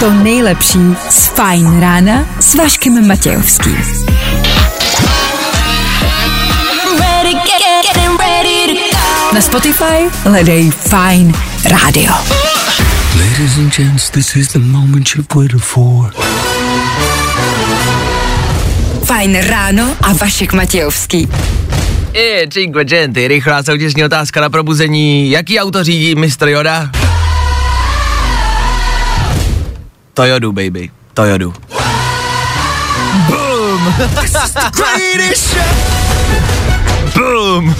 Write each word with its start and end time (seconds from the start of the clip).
to 0.00 0.10
nejlepší 0.10 0.78
z 1.10 1.26
Fajn 1.26 1.80
rána 1.80 2.26
s 2.40 2.54
Vaškem 2.54 3.08
Matějovským. 3.08 3.76
Na 9.32 9.40
Spotify 9.40 10.10
hledej 10.24 10.70
Fajn 10.70 11.34
rádio. 11.64 12.12
Ladies 13.16 13.56
and 13.58 13.76
gents, 13.76 14.10
this 14.10 14.36
is 14.36 14.48
the 14.48 14.58
moment 14.58 15.08
you've 15.14 15.34
waited 15.34 15.60
for. 15.60 16.14
Fajn 19.04 19.40
ráno 19.40 19.96
a 20.02 20.12
Vašek 20.12 20.52
Matějovský. 20.52 21.28
Je, 22.14 22.46
cinque 22.48 22.84
genty, 22.84 23.28
rychlá 23.28 23.62
soutěžní 23.62 24.04
otázka 24.04 24.40
na 24.40 24.50
probuzení. 24.50 25.30
Jaký 25.30 25.60
auto 25.60 25.84
řídí 25.84 26.14
Mr. 26.14 26.48
Yoda? 26.48 26.90
Toyodu, 30.14 30.52
baby. 30.52 30.90
Toyodu. 31.14 31.54
Boom! 33.28 33.94
Boom! 37.16 37.74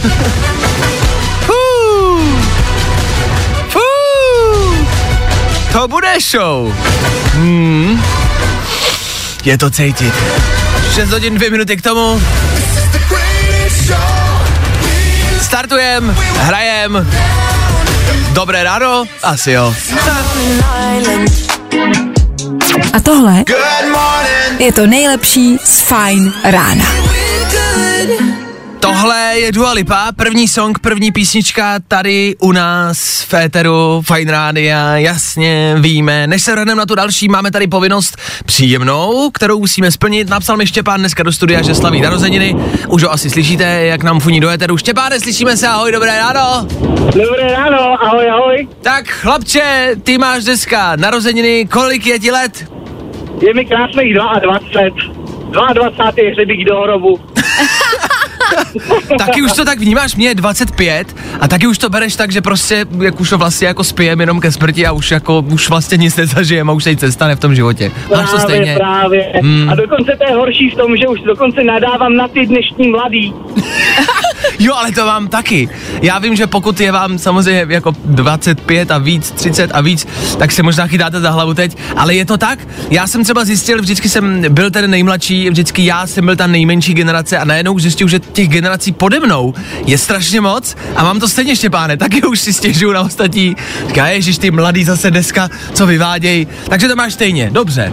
To 5.73 5.89
bude 5.89 6.21
show. 6.21 6.75
Hmm. 7.35 8.03
Je 9.45 9.59
to 9.59 9.71
cítit. 9.71 10.15
6 10.95 11.11
hodin, 11.11 11.35
2 11.35 11.51
minuty 11.51 11.77
k 11.77 11.83
tomu. 11.83 12.21
Startujem, 15.55 16.17
hrajem. 16.51 17.07
Dobré 18.35 18.65
ráno? 18.67 19.07
Asi 19.23 19.53
jo. 19.55 19.75
A 22.93 23.01
tohle 23.01 23.45
je 24.59 24.73
to 24.73 24.87
nejlepší 24.87 25.59
z 25.65 25.81
Fajn 25.81 26.33
rána. 26.45 26.85
Tohle 28.85 29.39
je 29.39 29.53
Dua 29.53 29.73
Lipa, 29.73 30.13
první 30.17 30.49
song, 30.49 30.79
první 30.79 31.13
písnička 31.13 31.75
tady 31.89 32.35
u 32.41 32.53
nás 32.53 33.23
v 33.23 33.29
Féteru, 33.29 34.03
Fine 34.03 34.33
Rádia, 34.33 34.97
jasně 34.97 35.75
víme. 35.79 36.27
Než 36.27 36.43
se 36.43 36.53
vrhneme 36.53 36.79
na 36.79 36.87
tu 36.87 36.95
další, 36.95 37.29
máme 37.29 37.51
tady 37.51 37.67
povinnost 37.67 38.17
příjemnou, 38.47 39.31
kterou 39.31 39.59
musíme 39.59 39.91
splnit. 39.91 40.29
Napsal 40.29 40.57
mi 40.57 40.67
Štěpán 40.67 41.01
dneska 41.01 41.23
do 41.23 41.33
studia, 41.33 41.63
že 41.63 41.75
slaví 41.75 42.01
narozeniny. 42.01 42.57
Už 42.89 43.03
ho 43.03 43.13
asi 43.13 43.31
slyšíte, 43.31 43.65
jak 43.65 44.03
nám 44.03 44.21
funí 44.21 44.41
do 44.41 44.49
éteru. 44.49 44.77
Štěpáne, 44.77 45.21
slyšíme 45.21 45.57
se, 45.57 45.69
ahoj, 45.69 45.93
dobré 45.93 46.19
ráno. 46.19 46.67
Dobré 47.07 47.53
ráno, 47.53 48.03
ahoj, 48.03 48.31
ahoj. 48.31 48.69
Tak 48.83 49.09
chlapče, 49.09 49.91
ty 50.03 50.19
máš 50.19 50.45
dneska 50.45 50.97
narozeniny, 50.97 51.69
kolik 51.73 52.07
je 52.07 52.19
ti 52.19 52.31
let? 52.31 52.65
Je 53.43 53.55
mi 53.55 53.65
krásných 53.65 54.15
22. 54.15 55.73
22. 55.73 56.31
hřebík 56.33 56.69
do 56.69 56.81
hrobu. 56.81 57.21
Taky 59.19 59.43
už 59.43 59.53
to 59.53 59.65
tak 59.65 59.79
vnímáš, 59.79 60.17
mě 60.17 60.29
je 60.29 60.35
25 60.35 61.17
a 61.41 61.49
taky 61.49 61.67
už 61.67 61.79
to 61.79 61.89
bereš 61.91 62.17
tak, 62.17 62.33
že 62.33 62.41
prostě, 62.41 62.87
jak 63.01 63.21
už 63.21 63.31
to 63.31 63.39
vlastně 63.39 63.67
jako 63.67 63.85
spijem 63.85 64.21
jenom 64.21 64.41
ke 64.41 64.53
smrti 64.53 64.87
a 64.87 64.93
už 64.93 65.11
jako, 65.11 65.45
už 65.53 65.69
vlastně 65.69 65.97
nic 65.97 66.17
nezažijem 66.17 66.71
a 66.71 66.73
už 66.73 66.85
se 66.85 66.91
nic 66.91 67.01
nestane 67.03 67.37
v 67.37 67.41
tom 67.41 67.55
životě. 67.55 67.91
Máš 68.11 68.31
to 68.31 68.37
Právě, 68.37 68.41
stejně. 68.41 68.75
právě. 68.77 69.33
Hmm. 69.43 69.69
A 69.71 69.75
dokonce 69.75 70.17
to 70.19 70.25
je 70.31 70.37
horší 70.37 70.71
v 70.71 70.75
tom, 70.75 70.97
že 70.97 71.09
už 71.09 71.21
dokonce 71.21 71.65
nadávám 71.65 72.17
na 72.17 72.29
ty 72.29 72.47
dnešní 72.47 72.89
mladý. 72.89 73.35
Jo, 74.59 74.75
ale 74.75 74.93
to 74.93 75.07
mám 75.07 75.29
taky. 75.29 75.69
Já 76.03 76.19
vím, 76.19 76.37
že 76.37 76.47
pokud 76.47 76.81
je 76.81 76.93
vám 76.93 77.19
samozřejmě 77.19 77.67
jako 77.69 77.93
25 78.05 78.91
a 78.91 78.99
víc, 78.99 79.31
30 79.31 79.71
a 79.75 79.81
víc, 79.81 80.07
tak 80.39 80.53
se 80.53 80.63
možná 80.63 80.87
chytáte 80.87 81.21
za 81.21 81.31
hlavu 81.31 81.55
teď, 81.55 81.77
ale 81.97 82.15
je 82.15 82.25
to 82.25 82.37
tak? 82.37 82.59
Já 82.91 83.07
jsem 83.07 83.25
třeba 83.25 83.45
zjistil, 83.45 83.81
vždycky 83.81 84.09
jsem 84.09 84.43
byl 84.49 84.71
ten 84.71 84.91
nejmladší, 84.91 85.51
vždycky 85.51 85.85
já 85.85 86.07
jsem 86.07 86.25
byl 86.25 86.37
ta 86.37 86.47
nejmenší 86.47 86.95
generace 86.95 87.39
a 87.39 87.45
najednou 87.45 87.79
zjistil, 87.79 88.09
že 88.09 88.19
těch 88.19 88.49
generací 88.49 88.93
pode 88.93 89.21
mnou 89.21 89.55
je 89.87 89.99
strašně 89.99 90.41
moc 90.41 90.77
a 90.97 91.05
mám 91.05 91.21
to 91.21 91.29
stejně 91.29 91.57
Štěpáne, 91.57 91.97
taky 91.97 92.23
už 92.23 92.41
si 92.41 92.53
stěžuju 92.53 92.93
na 92.93 93.01
ostatní. 93.01 93.57
Říká, 93.87 94.07
ježiš, 94.07 94.39
ty 94.39 94.51
mladý 94.51 94.85
zase 94.85 95.11
dneska, 95.11 95.51
co 95.73 95.87
vyvádějí. 95.87 96.47
Takže 96.69 96.89
to 96.89 96.97
máš 96.97 97.13
stejně, 97.13 97.51
dobře. 97.51 97.93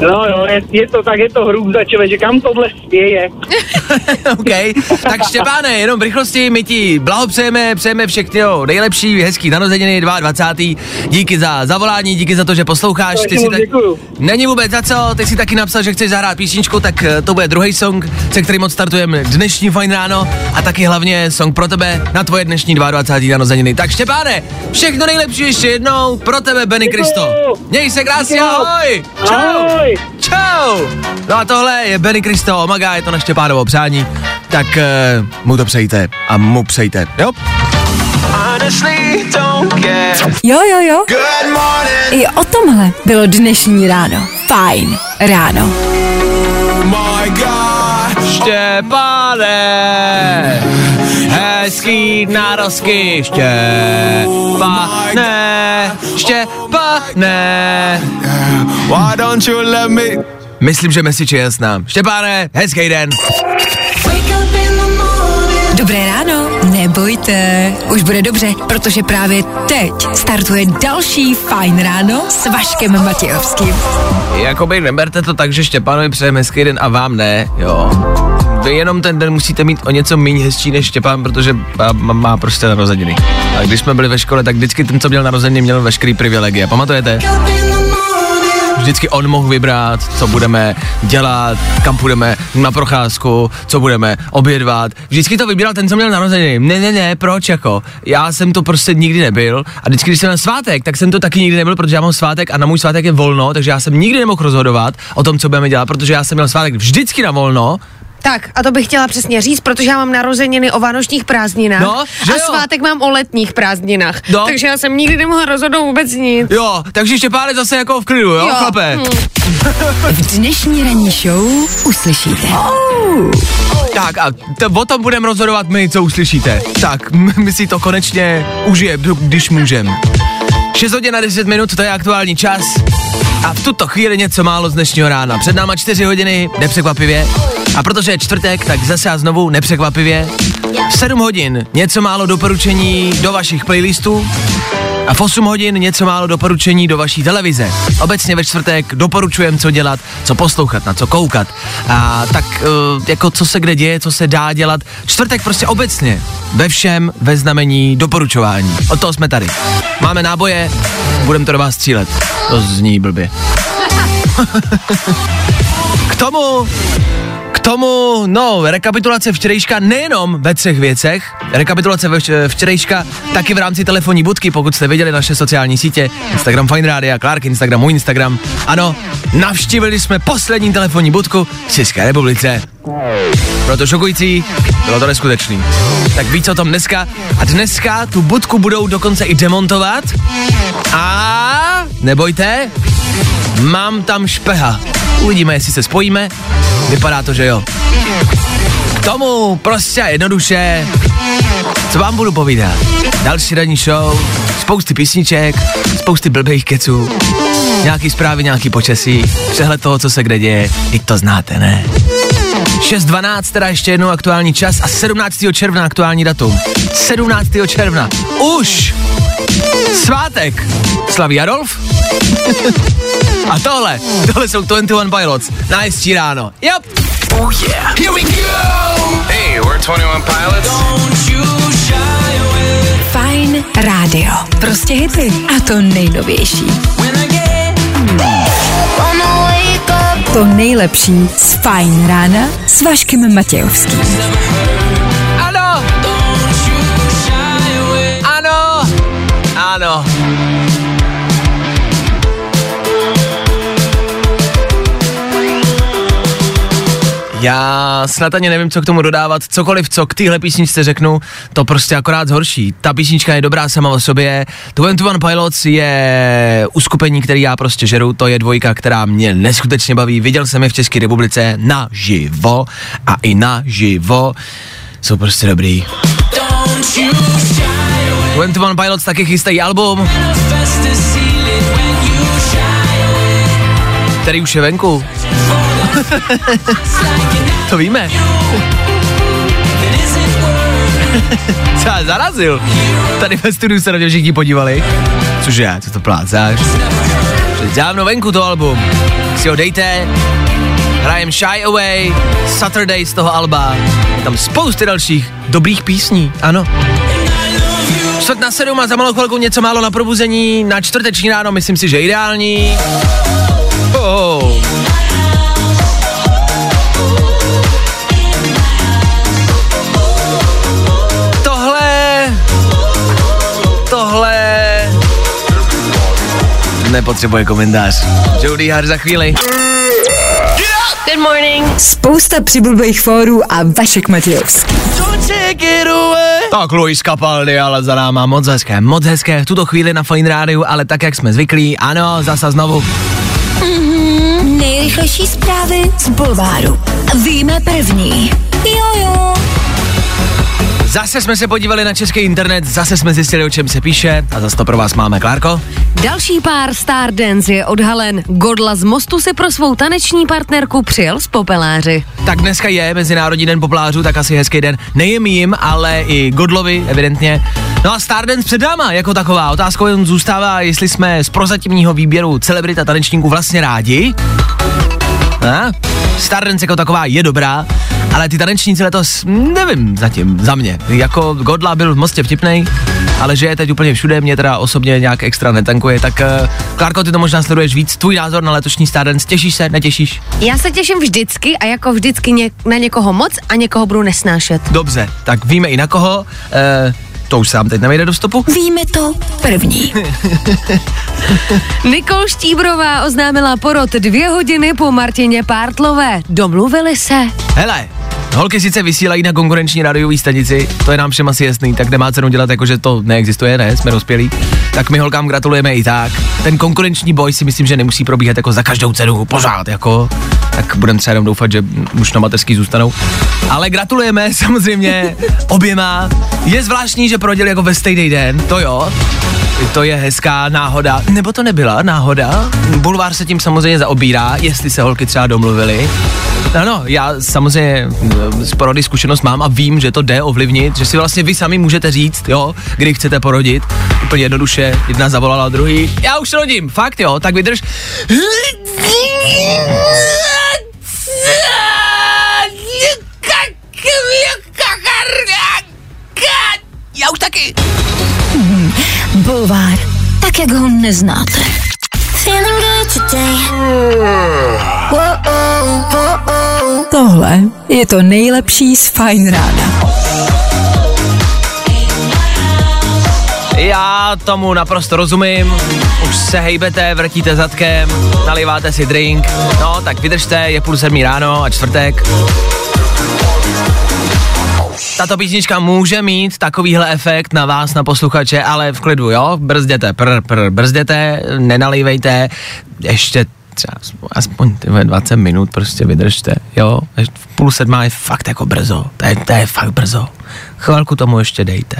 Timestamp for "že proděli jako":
427.08-427.62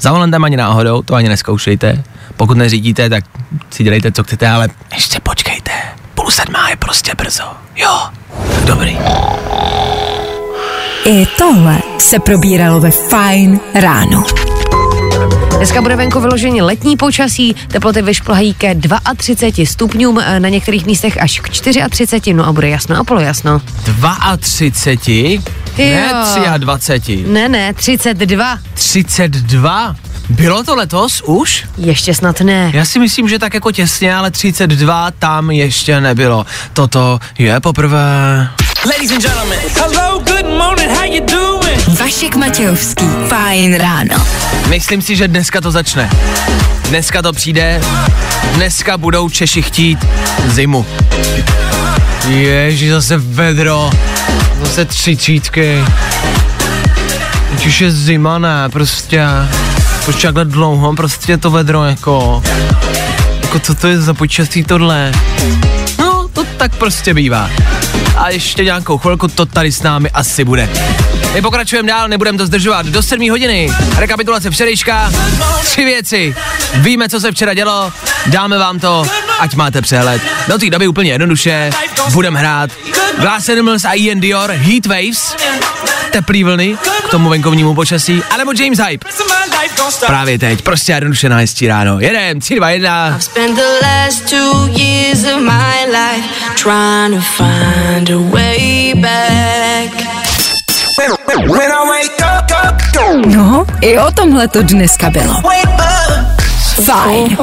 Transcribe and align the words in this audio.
Za 0.00 0.12
volantem 0.12 0.44
ani 0.44 0.56
náhodou, 0.56 1.02
to 1.02 1.14
ani 1.14 1.28
neskoušejte. 1.28 2.02
Pokud 2.36 2.56
neřídíte, 2.56 3.08
tak 3.10 3.24
si 3.70 3.84
dělejte, 3.84 4.12
co 4.12 4.24
chcete, 4.24 4.48
ale 4.48 4.68
ještě 4.94 5.20
počkejte. 5.20 5.70
Půl 6.14 6.30
sedmá 6.30 6.70
je 6.70 6.76
prostě 6.76 7.12
brzo, 7.14 7.44
jo? 7.76 8.00
Tak 8.54 8.64
dobrý. 8.64 8.98
I 11.04 11.26
tohle 11.38 11.78
se 11.98 12.18
probíralo 12.18 12.80
ve 12.80 12.90
Fine 12.90 13.58
Ráno. 13.74 14.24
Dneska 15.56 15.82
bude 15.82 15.96
venku 15.96 16.20
vyloženě 16.20 16.62
letní 16.62 16.96
počasí, 16.96 17.54
teploty 17.68 18.02
vyšplhají 18.02 18.54
ke 18.54 18.76
32 19.16 19.66
stupňům, 19.66 20.18
eh, 20.18 20.40
na 20.40 20.48
některých 20.48 20.86
místech 20.86 21.22
až 21.22 21.40
k 21.40 21.48
34, 21.48 22.32
no 22.34 22.46
a 22.46 22.52
bude 22.52 22.68
jasno 22.68 22.96
a 22.96 23.04
polojasno. 23.04 23.60
32? 24.40 25.42
Ne 25.78 26.10
Jo. 26.48 26.58
23. 26.58 27.24
Ne, 27.28 27.48
ne, 27.48 27.74
32. 27.74 28.58
32? 28.74 29.96
Bylo 30.28 30.64
to 30.64 30.74
letos 30.74 31.22
už? 31.26 31.64
Ještě 31.76 32.14
snad 32.14 32.40
ne. 32.40 32.70
Já 32.74 32.84
si 32.84 32.98
myslím, 32.98 33.28
že 33.28 33.38
tak 33.38 33.54
jako 33.54 33.72
těsně, 33.72 34.14
ale 34.14 34.30
32 34.30 35.10
tam 35.10 35.50
ještě 35.50 36.00
nebylo. 36.00 36.46
Toto 36.72 37.18
je 37.38 37.60
poprvé. 37.60 38.48
Ladies 38.86 39.10
and 39.12 39.20
gentlemen, 39.20 39.58
hello, 39.76 40.20
good 40.20 40.46
morning, 40.46 40.88
how 40.88 41.04
you 41.04 41.20
doing? 41.20 41.98
Vašek 41.98 42.36
Matějovský, 42.36 43.04
Fine 43.28 43.78
Ráno. 43.78 44.26
Myslím 44.68 45.02
si, 45.02 45.16
že 45.16 45.28
dneska 45.28 45.60
to 45.60 45.70
začne. 45.70 46.10
Dneska 46.88 47.22
to 47.22 47.32
přijde. 47.32 47.80
Dneska 48.54 48.98
budou 48.98 49.28
Češi 49.28 49.62
chtít 49.62 49.98
zimu. 50.46 50.86
Ježi, 52.28 52.90
zase 52.90 53.16
vedro. 53.16 53.90
Zase 54.60 54.84
tři 54.84 55.16
čítky. 55.16 55.84
Teď 57.50 57.66
už 57.66 57.80
je 57.80 57.90
zima, 57.90 58.38
ne, 58.38 58.68
prostě. 58.68 59.24
Proč 60.04 60.22
takhle 60.22 60.44
dlouho, 60.44 60.94
prostě 60.96 61.36
to 61.36 61.50
vedro, 61.50 61.84
jako. 61.84 62.42
Jako 63.42 63.58
co 63.58 63.74
to 63.74 63.88
je 63.88 64.00
za 64.00 64.14
počasí 64.14 64.64
tohle? 64.64 65.12
To 66.32 66.44
tak 66.44 66.76
prostě 66.76 67.14
bývá. 67.14 67.50
A 68.16 68.30
ještě 68.30 68.64
nějakou 68.64 68.98
chvilku 68.98 69.28
to 69.28 69.46
tady 69.46 69.72
s 69.72 69.82
námi 69.82 70.10
asi 70.10 70.44
bude. 70.44 70.68
My 71.34 71.42
pokračujeme 71.42 71.88
dál, 71.88 72.08
nebudeme 72.08 72.38
to 72.38 72.46
zdržovat. 72.46 72.86
Do 72.86 73.02
7 73.02 73.30
hodiny. 73.30 73.70
Rekapitulace 73.96 74.50
včerejška. 74.50 75.12
Tři 75.64 75.84
věci. 75.84 76.34
Víme, 76.74 77.08
co 77.08 77.20
se 77.20 77.32
včera 77.32 77.54
dělo. 77.54 77.92
Dáme 78.26 78.58
vám 78.58 78.78
to, 78.78 79.04
ať 79.40 79.54
máte 79.54 79.82
přehled. 79.82 80.22
Do 80.48 80.58
té 80.58 80.70
doby 80.70 80.88
úplně 80.88 81.10
jednoduše. 81.12 81.70
Budeme 82.12 82.40
hrát 82.40 82.70
Glass 83.18 83.48
Animals 83.48 83.84
a 83.84 83.92
Ian 83.92 84.20
Dior 84.20 84.50
Heat 84.50 84.86
Waves. 84.86 85.36
Teplý 86.10 86.44
vlny 86.44 86.76
k 87.06 87.10
tomu 87.10 87.28
venkovnímu 87.28 87.74
počasí. 87.74 88.22
Anebo 88.30 88.52
James 88.58 88.78
Hype. 88.78 89.06
Právě 90.06 90.38
teď. 90.38 90.62
Prostě 90.62 90.92
jednoduše 90.92 91.28
na 91.28 91.36
hezčí 91.36 91.68
ráno. 91.68 92.00
Jedem, 92.00 92.40
3, 92.40 92.54
2, 92.54 92.70
1. 92.70 93.18
Spent 93.20 93.56
the 93.56 93.86
last 93.86 94.30
two 94.30 94.68
years 94.78 95.24
of 95.24 95.42
my 95.42 95.86
life 95.86 96.28
trying 96.54 97.14
to 97.14 97.20
find 97.20 98.10
a 98.10 98.30
way 98.30 98.94
back. 98.94 100.20
No, 103.26 103.66
i 103.80 103.98
o 103.98 104.10
tomhle 104.10 104.48
to 104.48 104.62
dneska 104.62 105.10
bylo. 105.10 105.42
Fajn. 106.84 107.36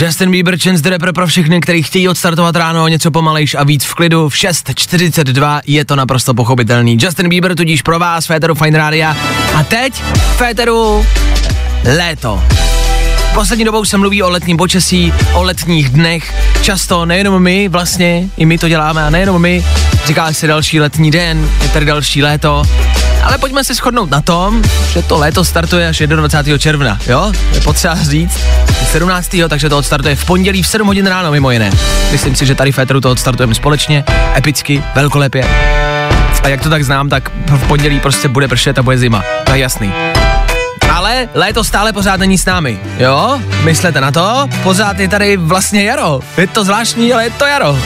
Justin 0.00 0.30
Bieber, 0.30 0.58
Chance 0.58 0.82
the 0.82 0.90
Rapper 0.90 1.12
pro 1.12 1.26
všechny, 1.26 1.60
kteří 1.60 1.82
chtějí 1.82 2.08
odstartovat 2.08 2.56
ráno 2.56 2.88
něco 2.88 3.10
pomalejš 3.10 3.54
a 3.54 3.64
víc 3.64 3.84
v 3.84 3.94
klidu. 3.94 4.28
V 4.28 4.34
6.42 4.34 5.60
je 5.66 5.84
to 5.84 5.96
naprosto 5.96 6.34
pochopitelný. 6.34 6.98
Justin 7.00 7.28
Bieber 7.28 7.54
tudíž 7.54 7.82
pro 7.82 7.98
vás, 7.98 8.26
Féteru 8.26 8.54
Fine 8.54 8.78
Rádia. 8.78 9.16
A 9.54 9.62
teď 9.62 9.94
Féteru 10.36 11.06
léto. 11.96 12.42
Poslední 13.34 13.64
dobou 13.64 13.84
se 13.84 13.96
mluví 13.96 14.22
o 14.22 14.30
letním 14.30 14.56
počasí, 14.56 15.12
o 15.34 15.42
letních 15.42 15.88
dnech. 15.88 16.34
Často 16.62 17.06
nejenom 17.06 17.42
my, 17.42 17.68
vlastně, 17.68 18.28
i 18.36 18.46
my 18.46 18.58
to 18.58 18.68
děláme, 18.68 19.04
a 19.04 19.10
nejenom 19.10 19.42
my. 19.42 19.64
Říká 20.06 20.32
se 20.32 20.46
další 20.46 20.80
letní 20.80 21.10
den, 21.10 21.50
je 21.62 21.68
tady 21.68 21.86
další 21.86 22.22
léto. 22.22 22.62
Ale 23.22 23.38
pojďme 23.38 23.64
se 23.64 23.74
shodnout 23.74 24.10
na 24.10 24.20
tom, 24.20 24.62
že 24.92 25.02
to 25.02 25.18
léto 25.18 25.44
startuje 25.44 25.88
až 25.88 25.98
21. 25.98 26.58
června, 26.58 26.98
jo? 27.06 27.32
Je 27.52 27.60
potřeba 27.60 27.94
říct. 28.02 28.38
17. 28.92 29.36
takže 29.48 29.68
to 29.68 29.78
odstartuje 29.78 30.16
v 30.16 30.24
pondělí 30.24 30.62
v 30.62 30.66
7 30.66 30.86
hodin 30.86 31.06
ráno, 31.06 31.30
mimo 31.30 31.50
jiné. 31.50 31.70
Myslím 32.12 32.34
si, 32.34 32.46
že 32.46 32.54
tady 32.54 32.72
v 32.72 32.74
Féteru 32.74 33.00
to 33.00 33.10
odstartujeme 33.10 33.54
společně, 33.54 34.04
epicky, 34.36 34.84
velkolepě. 34.94 35.44
A 36.42 36.48
jak 36.48 36.60
to 36.60 36.70
tak 36.70 36.84
znám, 36.84 37.08
tak 37.08 37.30
v 37.46 37.68
pondělí 37.68 38.00
prostě 38.00 38.28
bude 38.28 38.48
pršet 38.48 38.78
a 38.78 38.82
bude 38.82 38.98
zima. 38.98 39.24
To 39.44 39.52
je 39.52 39.58
jasný. 39.58 39.92
Ale 40.94 41.28
léto 41.34 41.64
stále 41.64 41.92
pořád 41.92 42.20
není 42.20 42.38
s 42.38 42.44
námi, 42.44 42.78
jo? 42.98 43.40
Myslete 43.62 44.00
na 44.00 44.10
to? 44.10 44.48
Pořád 44.62 44.98
je 44.98 45.08
tady 45.08 45.36
vlastně 45.36 45.84
jaro. 45.84 46.20
Je 46.36 46.46
to 46.46 46.64
zvláštní, 46.64 47.12
ale 47.12 47.24
je 47.24 47.30
to 47.30 47.46
jaro. 47.46 47.78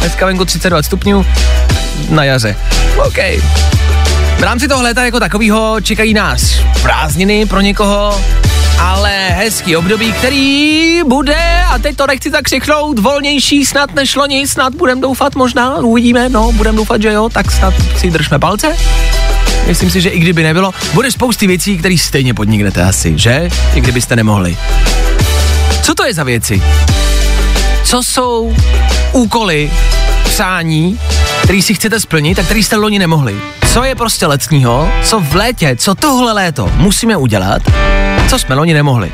Dneska 0.00 0.26
venku 0.26 0.44
32 0.44 0.82
stupňů 0.82 1.26
na 2.10 2.24
jaře. 2.24 2.56
OK. 2.96 3.18
V 4.42 4.44
rámci 4.44 4.68
toho 4.68 4.82
léta 4.82 5.04
jako 5.04 5.20
takového 5.20 5.80
čekají 5.80 6.14
nás 6.14 6.42
prázdniny 6.82 7.46
pro 7.46 7.60
někoho, 7.60 8.20
ale 8.78 9.28
hezký 9.28 9.76
období, 9.76 10.12
který 10.12 11.00
bude, 11.06 11.64
a 11.68 11.78
teď 11.78 11.96
to 11.96 12.06
nechci 12.06 12.30
tak 12.30 12.44
křichnout, 12.44 12.98
volnější 12.98 13.64
snad 13.64 13.94
než 13.94 14.16
loni, 14.16 14.46
snad 14.46 14.74
budem 14.74 15.00
doufat 15.00 15.34
možná, 15.34 15.76
uvidíme, 15.76 16.28
no, 16.28 16.52
budem 16.52 16.76
doufat, 16.76 17.02
že 17.02 17.12
jo, 17.12 17.28
tak 17.28 17.50
snad 17.52 17.74
si 17.96 18.10
držme 18.10 18.38
palce. 18.38 18.76
Myslím 19.66 19.90
si, 19.90 20.00
že 20.00 20.08
i 20.08 20.18
kdyby 20.18 20.42
nebylo, 20.42 20.74
bude 20.94 21.10
spousty 21.10 21.46
věcí, 21.46 21.78
které 21.78 21.98
stejně 21.98 22.34
podniknete 22.34 22.82
asi, 22.82 23.18
že? 23.18 23.50
I 23.74 23.80
kdybyste 23.80 24.16
nemohli. 24.16 24.56
Co 25.82 25.94
to 25.94 26.04
je 26.04 26.14
za 26.14 26.24
věci? 26.24 26.62
Co 27.84 28.02
jsou 28.02 28.56
úkoly, 29.12 29.70
přání, 30.32 30.98
který 31.42 31.62
si 31.62 31.74
chcete 31.74 32.00
splnit 32.00 32.38
a 32.38 32.42
který 32.42 32.62
jste 32.62 32.76
loni 32.76 32.98
nemohli? 32.98 33.36
Co 33.72 33.84
je 33.84 33.94
prostě 33.94 34.26
letního, 34.26 34.88
co 35.04 35.20
v 35.20 35.34
létě, 35.34 35.76
co 35.76 35.94
tohle 35.94 36.32
léto 36.32 36.70
musíme 36.76 37.16
udělat, 37.16 37.62
co 38.28 38.38
jsme 38.38 38.54
loni 38.54 38.74
nemohli? 38.74 39.12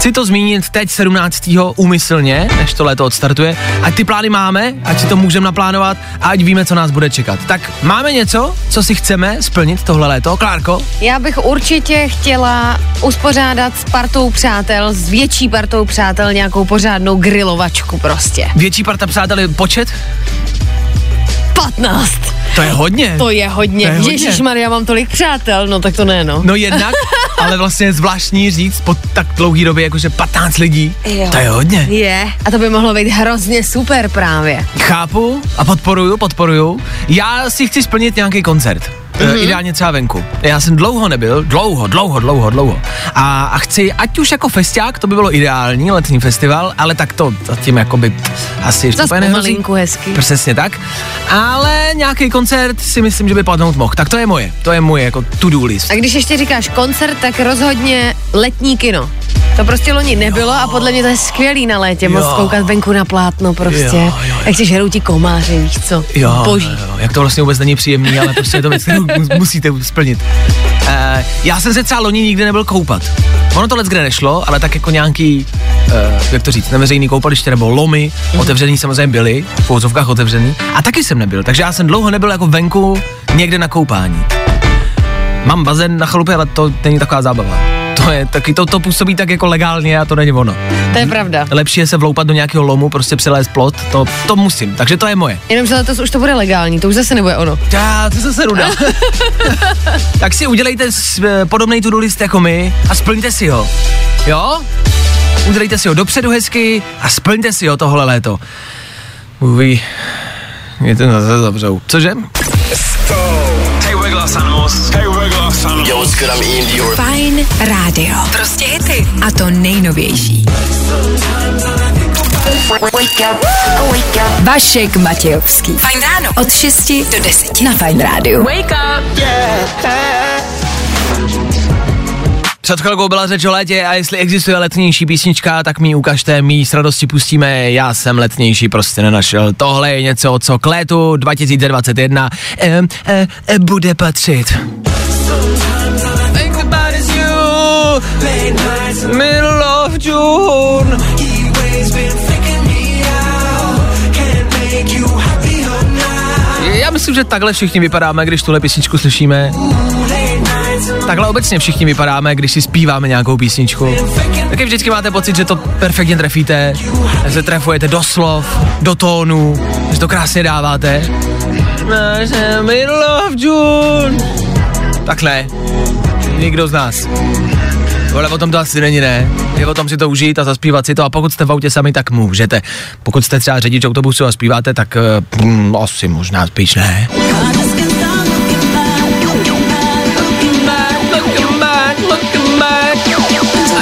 Chci 0.00 0.12
to 0.12 0.26
zmínit 0.26 0.68
teď 0.68 0.90
17. 0.90 1.50
úmyslně, 1.76 2.48
než 2.56 2.74
to 2.74 2.84
léto 2.84 3.04
odstartuje, 3.04 3.56
ať 3.82 3.94
ty 3.94 4.04
plány 4.04 4.28
máme, 4.28 4.74
ať 4.84 5.00
si 5.00 5.06
to 5.06 5.16
můžeme 5.16 5.44
naplánovat 5.44 5.96
a 6.20 6.28
ať 6.28 6.42
víme, 6.42 6.64
co 6.64 6.74
nás 6.74 6.90
bude 6.90 7.10
čekat. 7.10 7.40
Tak 7.46 7.72
máme 7.82 8.12
něco, 8.12 8.56
co 8.68 8.82
si 8.82 8.94
chceme 8.94 9.42
splnit 9.42 9.82
tohle 9.82 10.08
léto? 10.08 10.36
Klárko? 10.36 10.82
Já 11.00 11.18
bych 11.18 11.44
určitě 11.44 12.08
chtěla 12.08 12.80
uspořádat 13.02 13.76
s 13.76 13.84
partou 13.84 14.30
přátel, 14.30 14.92
s 14.92 15.08
větší 15.08 15.48
partou 15.48 15.84
přátel 15.84 16.32
nějakou 16.32 16.64
pořádnou 16.64 17.16
grilovačku 17.16 17.98
prostě. 17.98 18.48
Větší 18.56 18.84
parta 18.84 19.06
přátel 19.06 19.38
je 19.38 19.48
počet? 19.48 19.88
15. 21.54 22.39
To 22.54 22.62
je 22.62 22.72
hodně. 22.72 23.14
To 23.18 23.30
je 23.30 23.48
hodně. 23.48 23.86
To 23.86 23.92
je 23.92 23.98
hodně. 23.98 24.12
Ježíš 24.12 24.40
Maria, 24.40 24.68
mám 24.68 24.86
tolik 24.86 25.08
přátel, 25.08 25.66
no 25.66 25.80
tak 25.80 25.96
to 25.96 26.04
ne, 26.04 26.24
no. 26.24 26.42
No 26.44 26.54
jednak, 26.54 26.94
ale 27.38 27.56
vlastně 27.56 27.86
je 27.86 27.92
zvláštní 27.92 28.50
říct 28.50 28.80
po 28.80 28.94
tak 28.94 29.26
dlouhý 29.36 29.64
době, 29.64 29.84
jakože 29.84 30.10
15 30.10 30.58
lidí. 30.58 30.94
Jo. 31.04 31.28
To 31.30 31.38
je 31.38 31.48
hodně. 31.48 31.86
Je, 31.90 32.28
a 32.44 32.50
to 32.50 32.58
by 32.58 32.70
mohlo 32.70 32.94
být 32.94 33.08
hrozně 33.08 33.64
super 33.64 34.08
právě. 34.08 34.66
Chápu 34.78 35.42
a 35.56 35.64
podporuju, 35.64 36.16
podporuju. 36.16 36.80
Já 37.08 37.50
si 37.50 37.66
chci 37.66 37.82
splnit 37.82 38.16
nějaký 38.16 38.42
koncert. 38.42 38.99
Mm-hmm. 39.20 39.42
Ideálně 39.42 39.72
třeba 39.72 39.90
venku. 39.90 40.24
Já 40.42 40.60
jsem 40.60 40.76
dlouho 40.76 41.08
nebyl, 41.08 41.42
dlouho, 41.44 41.86
dlouho, 41.86 42.20
dlouho, 42.20 42.50
dlouho. 42.50 42.80
A, 43.14 43.44
a 43.44 43.58
chci, 43.58 43.92
ať 43.92 44.18
už 44.18 44.30
jako 44.30 44.48
festiák, 44.48 44.98
to 44.98 45.06
by 45.06 45.14
bylo 45.14 45.36
ideální, 45.36 45.90
letní 45.90 46.20
festival, 46.20 46.74
ale 46.78 46.94
tak 46.94 47.12
to 47.12 47.34
zatím 47.44 47.76
jakoby 47.76 48.12
asi 48.62 48.86
ještě 48.86 49.02
úplně 49.02 49.20
pomalinku 49.20 49.72
hezky. 49.72 50.10
Přesně 50.18 50.54
tak. 50.54 50.80
Ale 51.30 51.90
nějaký 51.94 52.30
koncert 52.30 52.80
si 52.80 53.02
myslím, 53.02 53.28
že 53.28 53.34
by 53.34 53.42
padnout 53.42 53.76
mohl. 53.76 53.92
Tak 53.96 54.08
to 54.08 54.16
je 54.16 54.26
moje, 54.26 54.52
to 54.62 54.72
je 54.72 54.80
moje 54.80 55.04
jako 55.04 55.22
to-do 55.38 55.64
list. 55.64 55.90
A 55.90 55.94
když 55.94 56.12
ještě 56.14 56.36
říkáš 56.36 56.68
koncert, 56.68 57.18
tak 57.20 57.40
rozhodně 57.40 58.14
letní 58.32 58.76
kino. 58.76 59.10
To 59.60 59.66
prostě 59.66 59.92
loni 59.92 60.16
nebylo 60.16 60.52
a 60.52 60.66
podle 60.66 60.92
mě 60.92 61.02
to 61.02 61.08
je 61.08 61.16
skvělý 61.16 61.66
na 61.66 61.78
létě, 61.78 62.08
moc 62.08 62.24
Jo. 62.24 62.32
koukat 62.36 62.62
venku 62.66 62.92
na 62.92 63.04
plátno 63.04 63.54
prostě. 63.54 63.82
Jo, 63.82 63.92
jo, 63.94 64.14
jo. 64.28 64.34
Jak 64.46 64.56
si 64.56 64.66
žerou 64.66 64.88
ti 64.88 65.00
komáři, 65.00 65.58
víš 65.58 65.78
co? 65.84 66.04
Jo, 66.14 66.42
Boží. 66.44 66.68
jo, 66.70 66.86
jo, 66.88 66.94
jak 66.98 67.12
to 67.12 67.20
vlastně 67.20 67.42
vůbec 67.42 67.58
není 67.58 67.76
příjemný, 67.76 68.18
ale 68.18 68.32
prostě 68.32 68.56
je 68.56 68.62
to 68.62 68.68
věc, 68.68 68.82
kterou 68.82 69.04
mus- 69.06 69.38
musíte 69.38 69.68
splnit. 69.82 70.18
Uh, 70.82 70.88
já 71.44 71.60
jsem 71.60 71.74
se 71.74 71.82
třeba 71.84 72.00
loni 72.00 72.22
nikdy 72.22 72.44
nebyl 72.44 72.64
koupat. 72.64 73.02
Ono 73.54 73.68
to 73.68 73.76
kde 73.82 74.02
nešlo, 74.02 74.48
ale 74.48 74.60
tak 74.60 74.74
jako 74.74 74.90
nějaký, 74.90 75.46
uh, 75.86 75.92
jak 76.32 76.42
to 76.42 76.50
říct, 76.52 76.70
neveřejný 76.70 77.08
koupaliště 77.08 77.50
nebo 77.50 77.70
lomy, 77.70 78.12
Mhm. 78.32 78.40
otevřený 78.40 78.78
samozřejmě 78.78 79.06
byly, 79.12 79.44
v 79.62 79.70
úvodzovkách 79.70 80.08
otevřený. 80.08 80.54
A 80.74 80.82
taky 80.82 81.04
jsem 81.04 81.18
nebyl, 81.18 81.42
takže 81.42 81.62
já 81.62 81.72
jsem 81.72 81.86
dlouho 81.86 82.10
nebyl 82.10 82.30
jako 82.30 82.46
venku 82.46 83.00
někde 83.34 83.58
na 83.58 83.68
koupání. 83.68 84.24
Mám 85.44 85.64
bazén 85.64 85.98
na 85.98 86.06
chalupě, 86.06 86.34
ale 86.34 86.46
to 86.46 86.72
není 86.84 86.98
taková 86.98 87.22
zábava. 87.22 87.79
To 87.96 88.10
je 88.10 88.26
taky, 88.26 88.54
to, 88.54 88.66
to 88.66 88.80
působí 88.80 89.14
tak 89.14 89.30
jako 89.30 89.46
legálně 89.46 89.98
a 89.98 90.04
to 90.04 90.16
není 90.16 90.32
ono. 90.32 90.56
To 90.92 90.98
je 90.98 91.06
pravda. 91.06 91.46
Lepší 91.50 91.80
je 91.80 91.86
se 91.86 91.96
vloupat 91.96 92.26
do 92.26 92.34
nějakého 92.34 92.64
lomu, 92.64 92.88
prostě 92.88 93.16
přelézt 93.16 93.50
plot, 93.52 93.74
to, 93.92 94.04
to 94.26 94.36
musím, 94.36 94.74
takže 94.74 94.96
to 94.96 95.06
je 95.06 95.16
moje. 95.16 95.38
Jenomže 95.48 95.74
letos 95.74 95.98
už 95.98 96.10
to 96.10 96.18
bude 96.18 96.34
legální, 96.34 96.80
to 96.80 96.88
už 96.88 96.94
zase 96.94 97.14
nebude 97.14 97.36
ono. 97.36 97.58
Já, 97.72 98.10
to 98.10 98.20
zase 98.20 98.46
ruda. 98.46 98.70
tak 100.20 100.34
si 100.34 100.46
udělejte 100.46 100.88
eh, 101.24 101.46
podobný 101.46 101.80
to 101.80 101.98
list 101.98 102.20
jako 102.20 102.40
my 102.40 102.74
a 102.88 102.94
splňte 102.94 103.32
si 103.32 103.48
ho. 103.48 103.68
Jo? 104.26 104.60
Udělejte 105.48 105.78
si 105.78 105.88
ho 105.88 105.94
dopředu 105.94 106.30
hezky 106.30 106.82
a 107.00 107.08
splňte 107.08 107.52
si 107.52 107.66
ho 107.66 107.76
tohle 107.76 108.04
léto. 108.04 108.38
Uví, 109.40 109.82
mě 110.80 110.96
to 110.96 111.04
zase 111.12 111.38
zavřou. 111.38 111.80
Cože? 111.86 112.12
Hey, 113.08 113.49
what's 116.00 116.14
good? 116.18 116.30
I'm 116.30 116.42
Ian 116.42 116.66
Dior. 116.66 116.94
Fajn 116.96 117.46
rádio. 117.60 118.14
Prostě 118.32 118.64
hity. 118.64 119.06
A 119.26 119.30
to 119.30 119.50
nejnovější. 119.50 120.44
Vašek 124.40 124.96
Matějovský. 124.96 125.72
Fajn 125.72 126.00
ráno. 126.00 126.30
Od 126.36 126.52
6 126.52 126.92
do 127.12 127.22
10 127.22 127.60
na 127.60 127.72
Fajn 127.72 128.00
rádiu. 128.00 128.44
Wake 128.44 128.72
up. 128.72 130.59
Před 132.60 132.80
chvilkou 132.80 133.08
byla 133.08 133.26
řeč 133.26 133.44
o 133.44 133.50
létě 133.50 133.84
a 133.86 133.94
jestli 133.94 134.18
existuje 134.18 134.58
letnější 134.58 135.06
písnička, 135.06 135.62
tak 135.62 135.78
mi 135.78 135.94
ukažte, 135.94 136.42
my 136.42 136.66
s 136.66 136.74
radostí 136.74 137.06
pustíme, 137.06 137.72
já 137.72 137.94
jsem 137.94 138.18
letnější 138.18 138.68
prostě 138.68 139.02
nenašel. 139.02 139.52
Tohle 139.52 139.92
je 139.92 140.02
něco, 140.02 140.38
co 140.42 140.58
k 140.58 140.66
létu 140.66 141.16
2021 141.16 142.30
eh, 142.58 142.82
eh, 143.06 143.28
eh, 143.46 143.58
bude 143.58 143.94
patřit. 143.94 144.58
Middle 149.06 149.64
of 149.86 149.92
June. 150.06 150.96
Já 156.72 156.90
myslím, 156.90 157.14
že 157.14 157.24
takhle 157.24 157.52
všichni 157.52 157.80
vypadáme, 157.80 158.26
když 158.26 158.42
tuhle 158.42 158.60
písničku 158.60 158.98
slyšíme. 158.98 159.52
Takhle 161.10 161.28
obecně 161.28 161.58
všichni 161.58 161.86
vypadáme, 161.86 162.34
když 162.34 162.52
si 162.52 162.62
zpíváme 162.62 163.08
nějakou 163.08 163.36
písničku. 163.36 163.94
Taky 164.50 164.64
vždycky 164.64 164.90
máte 164.90 165.10
pocit, 165.10 165.36
že 165.36 165.44
to 165.44 165.56
perfektně 165.56 166.16
trefíte, 166.16 166.72
že 167.26 167.42
trefujete 167.42 167.88
do 167.88 168.02
slov, 168.02 168.46
do 168.82 168.94
tónu, 168.94 169.68
že 169.92 170.00
to 170.00 170.08
krásně 170.08 170.42
dáváte. 170.42 171.02
Middle 172.62 173.06
of 173.26 173.34
June. 173.36 174.18
Takhle. 175.04 175.46
Nikdo 176.38 176.68
z 176.68 176.72
nás. 176.72 177.08
Ale 178.14 178.28
o 178.28 178.38
tom 178.38 178.50
to 178.50 178.58
asi 178.58 178.80
není, 178.80 179.00
ne? 179.00 179.28
Je 179.56 179.66
o 179.66 179.74
tom 179.74 179.88
si 179.88 179.96
to 179.96 180.08
užít 180.08 180.38
a 180.38 180.44
zaspívat 180.44 180.86
si 180.86 180.94
to 180.94 181.04
a 181.04 181.10
pokud 181.10 181.32
jste 181.32 181.44
v 181.44 181.52
autě 181.52 181.70
sami, 181.70 181.92
tak 181.92 182.10
můžete. 182.10 182.62
Pokud 183.02 183.24
jste 183.24 183.40
třeba 183.40 183.60
řidič 183.60 183.84
autobusu 183.84 184.24
a 184.24 184.32
zpíváte, 184.32 184.74
tak 184.74 184.96
mm, 185.42 185.76
asi 185.76 186.08
možná 186.08 186.46
spíš 186.46 186.74
ne. 186.74 187.08